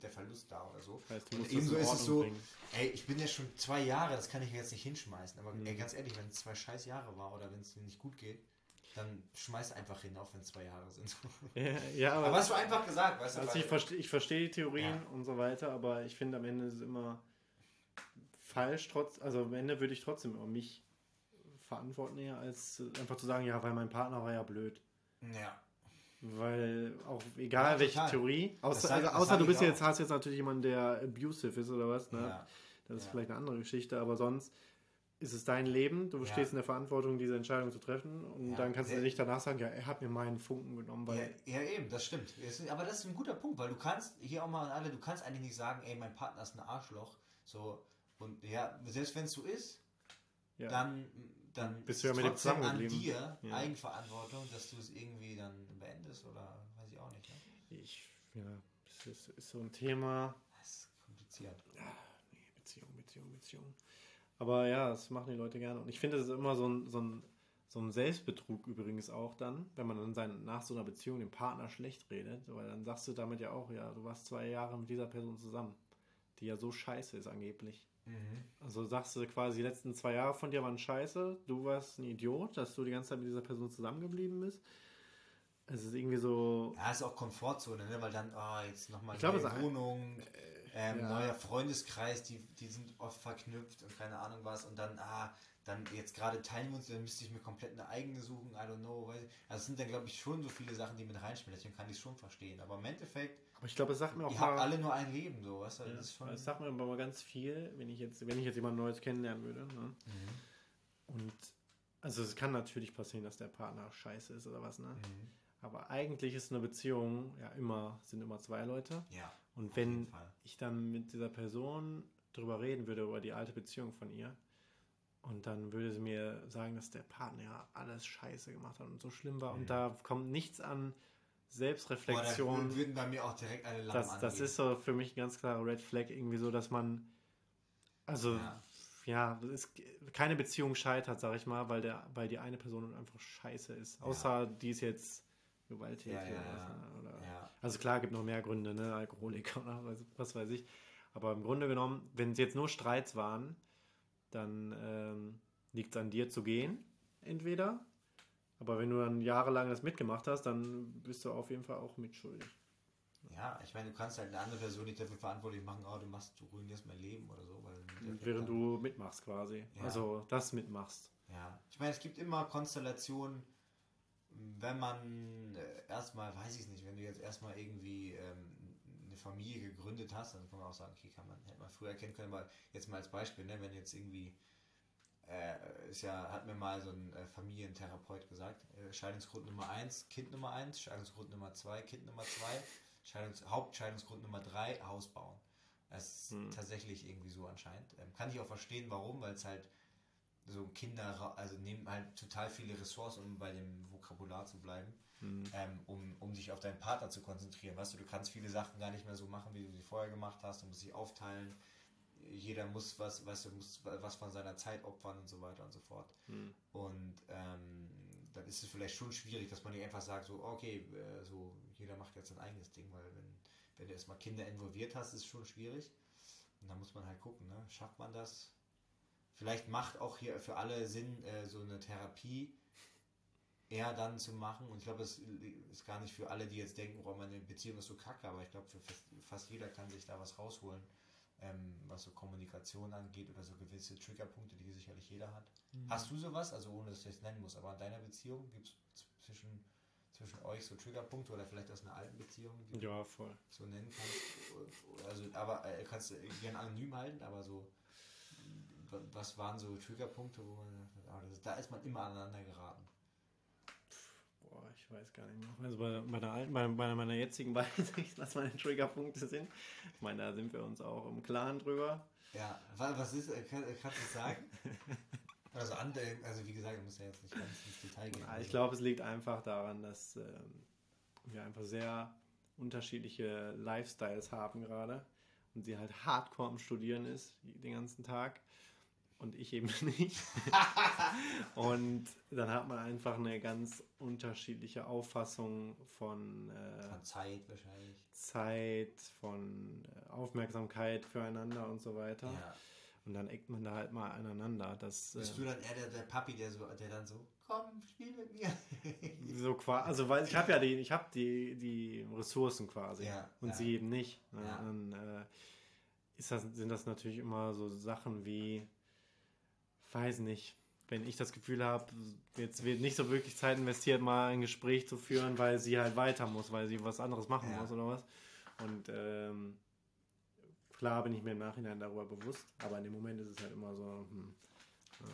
[0.01, 0.99] der Verlust da oder so.
[1.01, 2.41] Das heißt, und ebenso ist es so, bringen.
[2.77, 5.65] ey, ich bin ja schon zwei Jahre, das kann ich jetzt nicht hinschmeißen, aber mhm.
[5.65, 8.17] ey, ganz ehrlich, wenn es zwei scheiß Jahre war oder wenn es mir nicht gut
[8.17, 8.41] geht,
[8.95, 11.15] dann schmeiß einfach hin, auch wenn es zwei Jahre sind.
[11.55, 13.41] Ja, ja aber, aber hast du einfach gesagt, weißt du?
[13.41, 15.09] Also ich verstehe ich versteh die Theorien ja.
[15.09, 17.21] und so weiter, aber ich finde am Ende ist es immer
[18.39, 20.85] falsch, trotz, also am Ende würde ich trotzdem immer mich
[21.75, 24.81] verantworten eher, als einfach zu sagen, ja, weil mein Partner war ja blöd.
[25.21, 25.61] Ja.
[26.21, 30.37] Weil auch egal ja, welche Theorie, außer, also, außer du bist jetzt, hast jetzt natürlich
[30.37, 32.21] jemanden, der abusive ist oder was, ne?
[32.21, 32.47] Ja.
[32.87, 33.11] Das ist ja.
[33.11, 34.53] vielleicht eine andere Geschichte, aber sonst
[35.19, 38.73] ist es dein Leben, du stehst in der Verantwortung, diese Entscheidung zu treffen und dann
[38.73, 41.07] kannst du nicht danach sagen, ja, er hat mir meinen Funken genommen.
[41.07, 42.33] Weil ja, eben, das stimmt.
[42.69, 44.99] Aber das ist ein guter Punkt, weil du kannst, hier auch mal an alle, du
[44.99, 47.85] kannst eigentlich nicht sagen, ey, mein Partner ist ein Arschloch, so,
[48.17, 49.81] und ja, selbst wenn es so ist,
[50.57, 51.05] dann
[51.55, 52.95] dann bist du ja mit dem zusammengeblieben.
[52.95, 53.55] an dir ja.
[53.55, 57.29] Eigenverantwortung, dass du es irgendwie dann beendest oder weiß ich auch nicht.
[57.29, 57.77] Ne?
[57.81, 58.61] Ich, ja,
[59.05, 60.35] das ist, ist, so ein Thema.
[60.57, 61.57] Das ist kompliziert.
[61.75, 61.83] Ja,
[62.33, 63.75] nee, Beziehung, Beziehung, Beziehung.
[64.37, 65.79] Aber ja, das machen die Leute gerne.
[65.79, 67.23] Und ich finde, das ist immer so ein, so ein,
[67.69, 71.31] so ein Selbstbetrug übrigens auch dann, wenn man dann sein, nach so einer Beziehung dem
[71.31, 74.77] Partner schlecht redet, weil dann sagst du damit ja auch, ja, du warst zwei Jahre
[74.77, 75.73] mit dieser Person zusammen,
[76.39, 77.87] die ja so scheiße ist angeblich.
[78.05, 78.43] Mhm.
[78.59, 82.05] Also sagst du quasi, die letzten zwei Jahre von dir waren scheiße, du warst ein
[82.05, 84.61] Idiot, dass du die ganze Zeit mit dieser Person zusammengeblieben bist.
[85.67, 86.75] Es ist irgendwie so.
[86.77, 87.99] Ja, ist auch Komfortzone, ne?
[87.99, 90.25] weil dann, oh, jetzt nochmal neue glaube, Wohnung, äh,
[90.75, 91.09] ähm, ja.
[91.09, 95.33] neuer Freundeskreis, die, die sind oft verknüpft und keine Ahnung was und dann, ah,
[95.65, 98.69] dann jetzt gerade teilen wir uns, dann müsste ich mir komplett eine eigene suchen, I
[98.69, 99.07] don't know.
[99.07, 99.29] Weiß ich.
[99.49, 101.89] Also es sind dann, glaube ich, schon so viele Sachen, die mit reinspielen, deswegen kann
[101.89, 102.59] ich es schon verstehen.
[102.61, 104.47] Aber im Endeffekt aber ich glaube, es sagt mir auch Ihr mal.
[104.51, 105.83] habt alle nur ein Leben, so, weißt du?
[105.85, 108.55] Ja, das, das sagt mir aber mal ganz viel, wenn ich jetzt, wenn ich jetzt
[108.55, 109.61] jemand Neues kennenlernen würde.
[109.61, 109.95] Ne?
[110.05, 111.15] Mhm.
[111.15, 111.33] Und
[112.01, 114.89] also es kann natürlich passieren, dass der Partner scheiße ist oder was, ne?
[114.89, 115.29] Mhm.
[115.61, 119.03] Aber eigentlich ist eine Beziehung ja immer, sind immer zwei Leute.
[119.09, 119.33] Ja.
[119.55, 120.13] Und wenn
[120.43, 124.35] ich dann mit dieser Person drüber reden würde, über die alte Beziehung von ihr,
[125.29, 129.01] und dann würde sie mir sagen, dass der Partner ja alles scheiße gemacht hat und
[129.01, 129.53] so schlimm war.
[129.53, 129.61] Mhm.
[129.61, 130.93] Und da kommt nichts an
[131.49, 132.69] Selbstreflexion.
[132.69, 135.15] Boah, würden bei mir auch direkt alle Lampen das, das ist so für mich ein
[135.15, 137.07] ganz klarer Red Flag, irgendwie so, dass man,
[138.05, 138.63] also, ja,
[139.05, 139.71] ja ist,
[140.13, 144.01] keine Beziehung scheitert, sag ich mal, weil, der, weil die eine Person einfach scheiße ist.
[144.03, 144.45] Außer ja.
[144.45, 145.25] die ist jetzt
[145.67, 149.97] gewalttätig ja, oder, was, oder Also klar, gibt noch mehr Gründe, ne, Alkoholiker oder was,
[150.17, 150.67] was weiß ich.
[151.13, 153.55] Aber im Grunde genommen, wenn es jetzt nur Streits waren,
[154.35, 155.39] dann ähm,
[155.71, 156.83] liegt es an dir zu gehen,
[157.21, 157.85] entweder
[158.59, 161.97] aber wenn du dann jahrelang das mitgemacht hast, dann bist du auf jeden Fall auch
[161.97, 162.47] mitschuldig.
[163.31, 166.05] Ja, ich meine, du kannst halt eine andere Person nicht dafür verantwortlich machen, oh, du
[166.05, 167.63] machst, du ruinierst mein Leben oder so.
[168.21, 169.65] Während du mitmachst quasi.
[169.75, 169.83] Ja.
[169.83, 171.11] Also das mitmachst.
[171.27, 173.43] Ja, ich meine, es gibt immer Konstellationen,
[174.29, 178.54] wenn man äh, erstmal, weiß ich nicht, wenn du jetzt erstmal irgendwie ähm,
[179.15, 181.89] eine Familie gegründet hast, dann kann man auch sagen, okay, kann man, hätte man früher
[181.89, 184.35] erkennen können, weil jetzt mal als Beispiel, ne, wenn jetzt irgendwie
[185.27, 190.07] äh, ist ja, hat mir mal so ein äh, Familientherapeut gesagt, äh, Scheidungsgrund Nummer 1,
[190.09, 192.63] Kind Nummer 1, Scheidungsgrund Nummer 2, Kind Nummer 2,
[193.03, 195.39] Scheidungs Hauptscheidungsgrund Nummer 3, Haus bauen.
[195.89, 196.51] Das ist hm.
[196.51, 197.95] tatsächlich irgendwie so anscheinend.
[197.99, 199.67] Ähm, kann ich auch verstehen, warum, weil es halt
[200.45, 205.43] so Kinder, also nehmen halt total viele Ressourcen, um bei dem Vokabular zu bleiben, hm.
[205.53, 207.75] ähm, um, um sich auf deinen Partner zu konzentrieren.
[207.75, 210.09] Weißt du, du kannst viele Sachen gar nicht mehr so machen, wie du sie vorher
[210.09, 211.55] gemacht hast, du musst sie aufteilen
[212.33, 215.73] jeder muss was, weißt du, muss was von seiner Zeit opfern und so weiter und
[215.73, 216.13] so fort.
[216.27, 216.53] Hm.
[216.71, 217.89] Und ähm,
[218.33, 221.55] dann ist es vielleicht schon schwierig, dass man nicht einfach sagt, so, okay, äh, so,
[221.77, 223.35] jeder macht jetzt sein eigenes Ding, weil wenn,
[223.77, 225.91] wenn du erstmal Kinder involviert hast, ist es schon schwierig.
[226.61, 227.65] Und da muss man halt gucken, ne?
[227.69, 228.51] schafft man das?
[229.35, 232.57] Vielleicht macht auch hier für alle Sinn, äh, so eine Therapie
[233.69, 234.67] eher dann zu machen.
[234.69, 237.77] Und ich glaube, es ist gar nicht für alle, die jetzt denken, oh, meine Beziehung
[237.77, 238.79] ist so kacke, aber ich glaube, für
[239.23, 240.81] fast jeder kann sich da was rausholen
[241.41, 245.45] ähm, was so Kommunikation angeht oder so gewisse Triggerpunkte, die sicherlich jeder hat.
[245.71, 245.89] Mhm.
[245.89, 248.67] Hast du sowas, also ohne dass ich es nennen muss, aber in deiner Beziehung gibt
[248.67, 249.63] es zwischen,
[250.11, 253.31] zwischen euch so Triggerpunkte oder vielleicht aus einer alten Beziehung, die ja, voll.
[253.31, 255.07] du so nennen kannst?
[255.07, 257.69] Also, aber äh, kannst du gerne anonym halten, aber so,
[259.13, 260.89] was waren so Triggerpunkte, wo man,
[261.43, 262.87] da ist man immer aneinander geraten?
[264.41, 265.65] Boah, ich weiß gar nicht mehr.
[265.65, 269.49] Also bei meiner alten, bei, bei meiner jetzigen weiß ich, was meine Triggerpunkte sind.
[269.93, 272.05] Ich meine, da sind wir uns auch im Klaren drüber.
[272.33, 274.43] Ja, was ist, äh, kann, kannst du sagen?
[275.55, 278.25] Also, also wie gesagt, ich muss ja jetzt nicht ganz ins Detail gehen.
[278.41, 280.65] Ich glaube, es liegt einfach daran, dass ähm,
[281.23, 282.13] wir einfach sehr
[282.57, 285.05] unterschiedliche Lifestyles haben gerade
[285.53, 288.41] und sie halt hardcore am Studieren ist den ganzen Tag
[289.19, 289.67] und ich eben
[289.97, 290.17] nicht.
[291.55, 297.97] und dann hat man einfach eine ganz unterschiedliche Auffassung von, äh, von Zeit wahrscheinlich.
[298.11, 302.31] Zeit, von äh, Aufmerksamkeit füreinander und so weiter.
[302.31, 302.55] Ja.
[303.05, 304.75] Und dann eckt man da halt mal aneinander.
[304.79, 307.83] Das, Bist äh, du dann eher der, der Papi, der, so, der dann so, komm,
[307.87, 308.51] spiel mit mir?
[309.35, 313.29] so quasi, also weil ich habe ja die, ich habe die, die Ressourcen quasi Ja,
[313.41, 313.55] und ja.
[313.55, 314.19] sie eben nicht.
[314.33, 314.41] Ne?
[314.43, 315.25] Dann äh,
[316.17, 318.67] ist das, sind das natürlich immer so Sachen wie,
[319.95, 320.55] weiß nicht,
[320.89, 321.85] wenn ich das Gefühl habe,
[322.37, 325.95] jetzt wird nicht so wirklich Zeit investiert, mal ein Gespräch zu führen, weil sie halt
[325.95, 327.61] weiter muss, weil sie was anderes machen Ja.
[327.61, 328.03] muss oder was.
[328.63, 329.57] Und ähm,
[330.77, 333.53] klar bin ich mir im Nachhinein darüber bewusst, aber in dem Moment ist es halt
[333.53, 334.33] immer so, hm,
[334.99, 335.05] ja.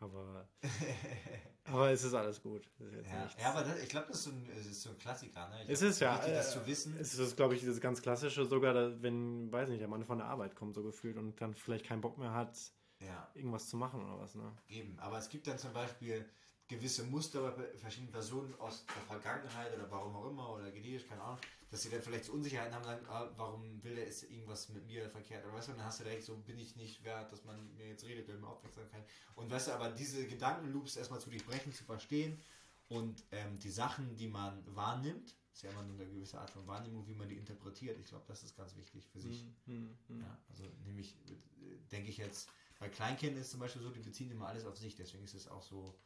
[0.00, 0.48] aber,
[1.64, 2.66] aber es ist alles gut.
[2.78, 4.98] Ist Ja, ja aber das, ich glaube, das ist so ein, es ist so ein
[4.98, 5.48] Klassiker.
[5.48, 5.64] Ne?
[5.68, 6.96] Es ist ja, Wichtig, das äh, zu wissen.
[6.98, 10.26] Es ist, glaube ich, das ganz klassische, sogar wenn, weiß nicht, der Mann von der
[10.26, 12.58] Arbeit kommt, so gefühlt und dann vielleicht keinen Bock mehr hat,
[13.00, 14.52] ja, irgendwas zu machen oder was, ne?
[14.68, 14.98] eben.
[14.98, 16.28] Aber es gibt dann zum Beispiel
[16.68, 21.22] gewisse Muster bei verschiedenen Personen aus der Vergangenheit oder warum auch immer oder genetisch, keine
[21.22, 21.40] Ahnung,
[21.70, 24.86] dass sie dann vielleicht so Unsicherheiten haben, sagen, ah, warum will der ist irgendwas mit
[24.86, 27.32] mir verkehrt oder weißt du, und dann hast du direkt so, bin ich nicht wert,
[27.32, 29.04] dass man mit mir jetzt redet, will mir Aufmerksamkeit.
[29.34, 32.40] Und weißt du, aber diese Gedankenloops erstmal zu durchbrechen, zu verstehen
[32.88, 36.66] und ähm, die Sachen, die man wahrnimmt, ist ja immer nur eine gewisse Art von
[36.66, 37.98] Wahrnehmung, wie man die interpretiert.
[37.98, 39.44] Ich glaube, das ist ganz wichtig für sich.
[39.66, 42.48] Hm, hm, Ja, also nämlich äh, denke ich jetzt,
[42.80, 45.46] bei Kleinkindern ist zum Beispiel so, die beziehen immer alles auf sich, deswegen ist es
[45.48, 45.96] auch so,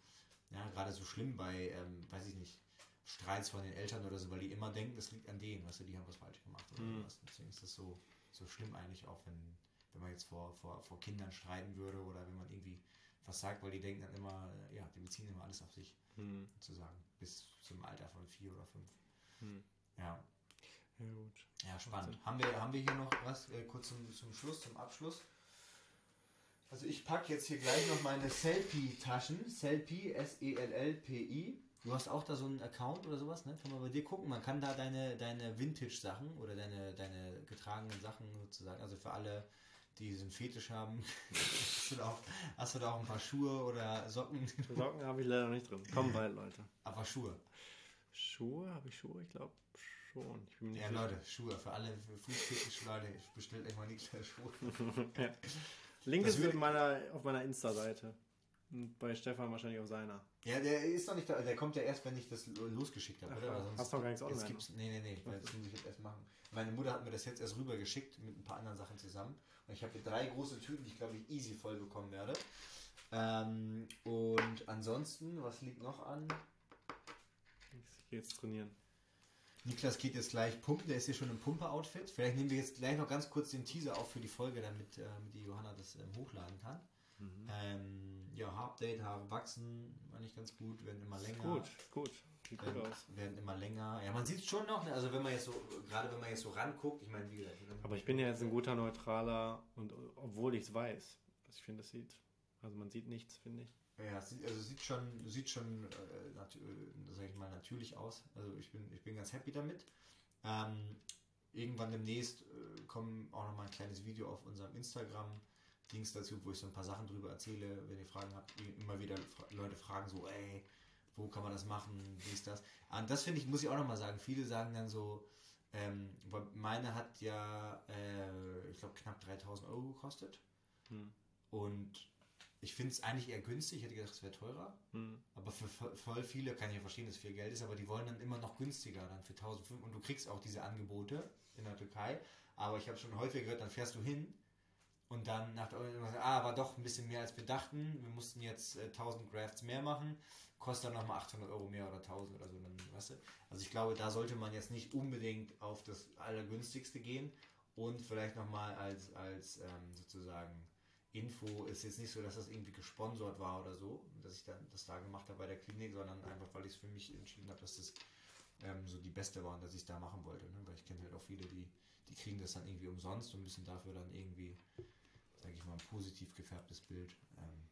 [0.51, 2.61] ja, gerade so schlimm bei, ähm, weiß ich nicht,
[3.07, 5.81] Streits von den Eltern oder so, weil die immer denken, das liegt an denen, weißt
[5.81, 6.99] du, die haben was falsch gemacht oder Mhm.
[6.99, 7.19] sowas.
[7.23, 9.59] Deswegen ist das so, so schlimm eigentlich auch, wenn,
[9.93, 12.81] wenn man jetzt vor, vor, vor Kindern streiten würde oder wenn man irgendwie
[13.27, 16.49] was sagt, weil die denken dann immer, ja, die beziehen immer alles auf sich, hm,
[16.55, 18.89] sozusagen, bis zum Alter von vier oder fünf.
[19.41, 19.63] hm.
[19.99, 20.19] Ja,
[20.99, 21.33] Ja, gut.
[21.65, 22.19] ja, spannend.
[22.25, 25.23] Haben wir, haben wir hier noch was äh, kurz zum, zum Schluss, zum Abschluss?
[26.75, 29.49] Also ich packe jetzt hier gleich noch meine Selfie-Taschen.
[29.49, 31.57] Selfie, S-E-L-L-P-I.
[31.85, 33.57] Du hast auch da so einen Account oder sowas, ne?
[33.63, 34.29] Kann man bei dir gucken.
[34.29, 39.47] Man kann da deine, deine Vintage-Sachen oder deine, deine getragenen Sachen sozusagen, also für alle,
[39.99, 41.01] die diesen Fetisch haben,
[41.33, 42.19] hast, du da auch,
[42.57, 44.45] hast du da auch ein paar Schuhe oder Socken?
[44.67, 45.81] Socken habe ich leider nicht drin.
[45.95, 46.59] Kommen bald, Leute.
[46.83, 47.39] Aber Schuhe.
[48.11, 49.23] Schuhe, habe ich Schuhe?
[49.23, 49.55] Ich glaube
[50.13, 50.45] schon.
[50.73, 51.57] Ich Ja, Leute, Schuhe.
[51.57, 53.07] Für alle für Fußfetisch-Leute,
[53.37, 54.51] bestellt euch mal nichts für Schuhe.
[55.19, 55.33] ja.
[56.05, 58.15] Link Das ist in meiner, auf meiner Insta-Seite.
[58.71, 60.25] Und bei Stefan wahrscheinlich auf seiner.
[60.45, 61.41] Ja, der ist noch nicht da.
[61.41, 63.63] Der kommt ja erst, wenn ich das losgeschickt habe, Ach, oder?
[63.63, 64.49] sonst- Hast du noch gar nichts jetzt online?
[64.49, 65.23] gibt's, Nee, nee, nee.
[65.25, 66.25] Das muss ich jetzt erst machen.
[66.51, 69.35] Meine Mutter hat mir das jetzt erst rübergeschickt mit ein paar anderen Sachen zusammen.
[69.67, 72.33] Und ich habe hier drei große Tüten, die ich glaube ich easy voll bekommen werde.
[73.13, 76.27] Ähm, und ansonsten, was liegt noch an?
[77.73, 78.71] Ich gehe jetzt trainieren.
[79.65, 82.11] Niklas geht jetzt gleich pumpen, der ist hier schon im Pumper-Outfit.
[82.11, 84.99] Vielleicht nehmen wir jetzt gleich noch ganz kurz den Teaser auf für die Folge, damit
[84.99, 86.81] ähm, die Johanna das ähm, hochladen kann.
[87.19, 87.49] Mhm.
[87.49, 91.43] Ähm, ja, Haarupdate, Haare wachsen, war nicht ganz gut, werden immer länger.
[91.43, 92.11] Gut, gut.
[92.49, 93.07] Sieht gut aus.
[93.17, 94.03] werden immer länger.
[94.05, 94.93] Ja, man sieht es schon noch, ne?
[94.93, 95.55] also wenn man jetzt so,
[95.89, 97.57] gerade wenn man jetzt so ranguckt, ich meine, wie gesagt.
[97.83, 101.19] Aber ich bin ja jetzt ein guter Neutraler und obwohl ich es weiß.
[101.47, 102.15] Also ich finde, das sieht.
[102.61, 103.75] Also man sieht nichts, finde ich.
[103.99, 107.97] Ja, es sieht, also sieht schon, sieht schon äh, nat äh, sag ich mal, natürlich
[107.97, 108.25] aus.
[108.35, 109.87] Also ich bin, ich bin ganz happy damit.
[110.43, 110.97] Ähm,
[111.53, 115.41] irgendwann demnächst äh, kommen auch noch mal ein kleines Video auf unserem Instagram.
[115.93, 118.99] Dings dazu, wo ich so ein paar Sachen drüber erzähle, wenn ihr Fragen habt, immer
[118.99, 120.65] wieder fra Leute fragen so, ey,
[121.15, 122.63] wo kann man das machen, dies, das.
[122.89, 125.25] Und das finde ich, muss ich auch nochmal sagen, viele sagen dann so,
[125.73, 126.17] ähm,
[126.55, 130.41] meine hat ja, äh, ich glaube, knapp 3000 Euro gekostet.
[130.89, 131.13] Hm.
[131.51, 132.09] Und
[132.65, 133.79] ich finde es eigentlich eher günstig.
[133.79, 134.77] Ich hätte gedacht, es wäre teurer.
[134.93, 135.23] Hm.
[135.35, 137.87] Aber für vo- voll viele kann ich ja verstehen, dass viel Geld ist, aber die
[137.87, 139.85] wollen dann immer noch günstiger, dann für 1500.
[139.85, 142.19] Und du kriegst auch diese Angebote in der Türkei.
[142.57, 144.33] Aber ich habe schon häufig gehört, dann fährst du hin
[145.09, 145.79] und dann nach der
[146.23, 147.99] ah, war doch ein bisschen mehr als wir dachten.
[148.01, 150.19] Wir mussten jetzt äh, 1000 Grafts mehr machen.
[150.59, 152.59] Kostet dann nochmal 800 Euro mehr oder 1000 oder so.
[152.61, 153.15] Dann, weißt du?
[153.51, 157.33] Also ich glaube, da sollte man jetzt nicht unbedingt auf das Allergünstigste gehen.
[157.77, 160.65] Und vielleicht nochmal als, als ähm, sozusagen
[161.15, 164.67] Info ist jetzt nicht so, dass das irgendwie gesponsert war oder so, dass ich dann
[164.73, 167.49] das da gemacht habe bei der Klinik, sondern einfach, weil ich es für mich entschieden
[167.49, 167.95] habe, dass das
[168.65, 170.45] ähm, so die beste war und dass ich es da machen wollte.
[170.47, 170.61] Ne?
[170.65, 171.69] Weil ich kenne halt auch viele, die,
[172.09, 174.57] die kriegen das dann irgendwie umsonst und müssen dafür dann irgendwie,
[175.39, 177.65] sage ich mal, ein positiv gefärbtes Bild ähm,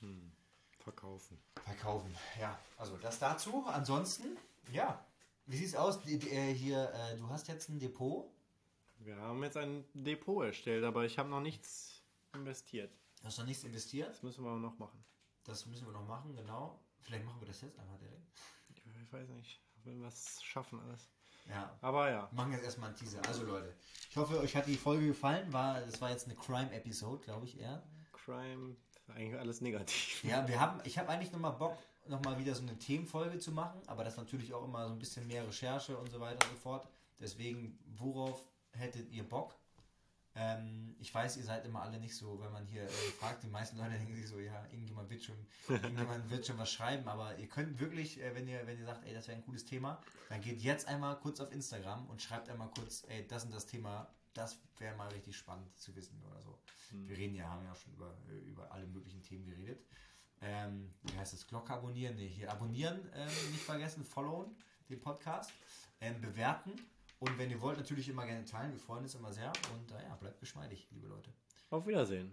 [0.00, 0.32] Hm.
[0.78, 1.38] Verkaufen.
[1.62, 2.14] verkaufen.
[2.40, 3.64] Ja, also das dazu.
[3.66, 4.36] Ansonsten,
[4.72, 5.04] ja.
[5.46, 6.00] Wie sieht's aus?
[6.02, 8.30] Die, die, äh, hier, äh, du hast jetzt ein Depot.
[8.98, 11.99] Wir haben jetzt ein Depot erstellt, aber ich habe noch nichts
[12.34, 12.92] investiert.
[13.24, 14.10] Hast noch nichts investiert?
[14.10, 15.04] Das müssen wir aber noch machen.
[15.44, 16.80] Das müssen wir noch machen, genau.
[17.00, 18.26] Vielleicht machen wir das jetzt einfach direkt.
[19.02, 21.08] Ich weiß nicht, wenn wir es schaffen alles.
[21.48, 22.28] Ja, Aber ja.
[22.30, 23.20] Wir machen jetzt erstmal einen Teaser.
[23.26, 23.74] Also Leute,
[24.08, 25.52] ich hoffe, euch hat die Folge gefallen.
[25.52, 27.82] War, das war jetzt eine Crime-Episode, glaube ich eher.
[28.12, 28.76] Crime,
[29.08, 30.22] eigentlich alles negativ.
[30.22, 31.76] Ja, wir haben, ich habe eigentlich nochmal Bock,
[32.06, 34.98] nochmal wieder so eine Themenfolge zu machen, aber das ist natürlich auch immer so ein
[34.98, 36.88] bisschen mehr Recherche und so weiter und so fort.
[37.18, 39.59] Deswegen, worauf hättet ihr Bock?
[40.36, 42.88] Ähm, ich weiß, ihr seid immer alle nicht so, wenn man hier äh,
[43.18, 45.36] fragt, die meisten Leute denken sich so, ja, irgendjemand wird schon,
[45.68, 49.04] irgendjemand wird schon was schreiben, aber ihr könnt wirklich, äh, wenn ihr, wenn ihr sagt,
[49.04, 52.48] ey, das wäre ein cooles Thema, dann geht jetzt einmal kurz auf Instagram und schreibt
[52.48, 56.40] einmal kurz, ey, das und das Thema, das wäre mal richtig spannend zu wissen oder
[56.40, 56.58] so.
[56.90, 57.08] Hm.
[57.08, 59.84] Wir reden ja, haben ja auch schon über, äh, über alle möglichen Themen geredet.
[60.42, 61.46] Ähm, wie heißt das?
[61.46, 62.14] Glocke abonnieren?
[62.14, 64.56] Nee, hier abonnieren ähm, nicht vergessen, followen
[64.88, 65.52] den Podcast,
[66.00, 66.72] ähm, bewerten
[67.20, 68.72] und wenn ihr wollt, natürlich immer gerne teilen.
[68.72, 71.30] Wir freuen uns immer sehr und äh, ja, bleibt geschmeidig, liebe Leute.
[71.70, 72.32] Auf Wiedersehen.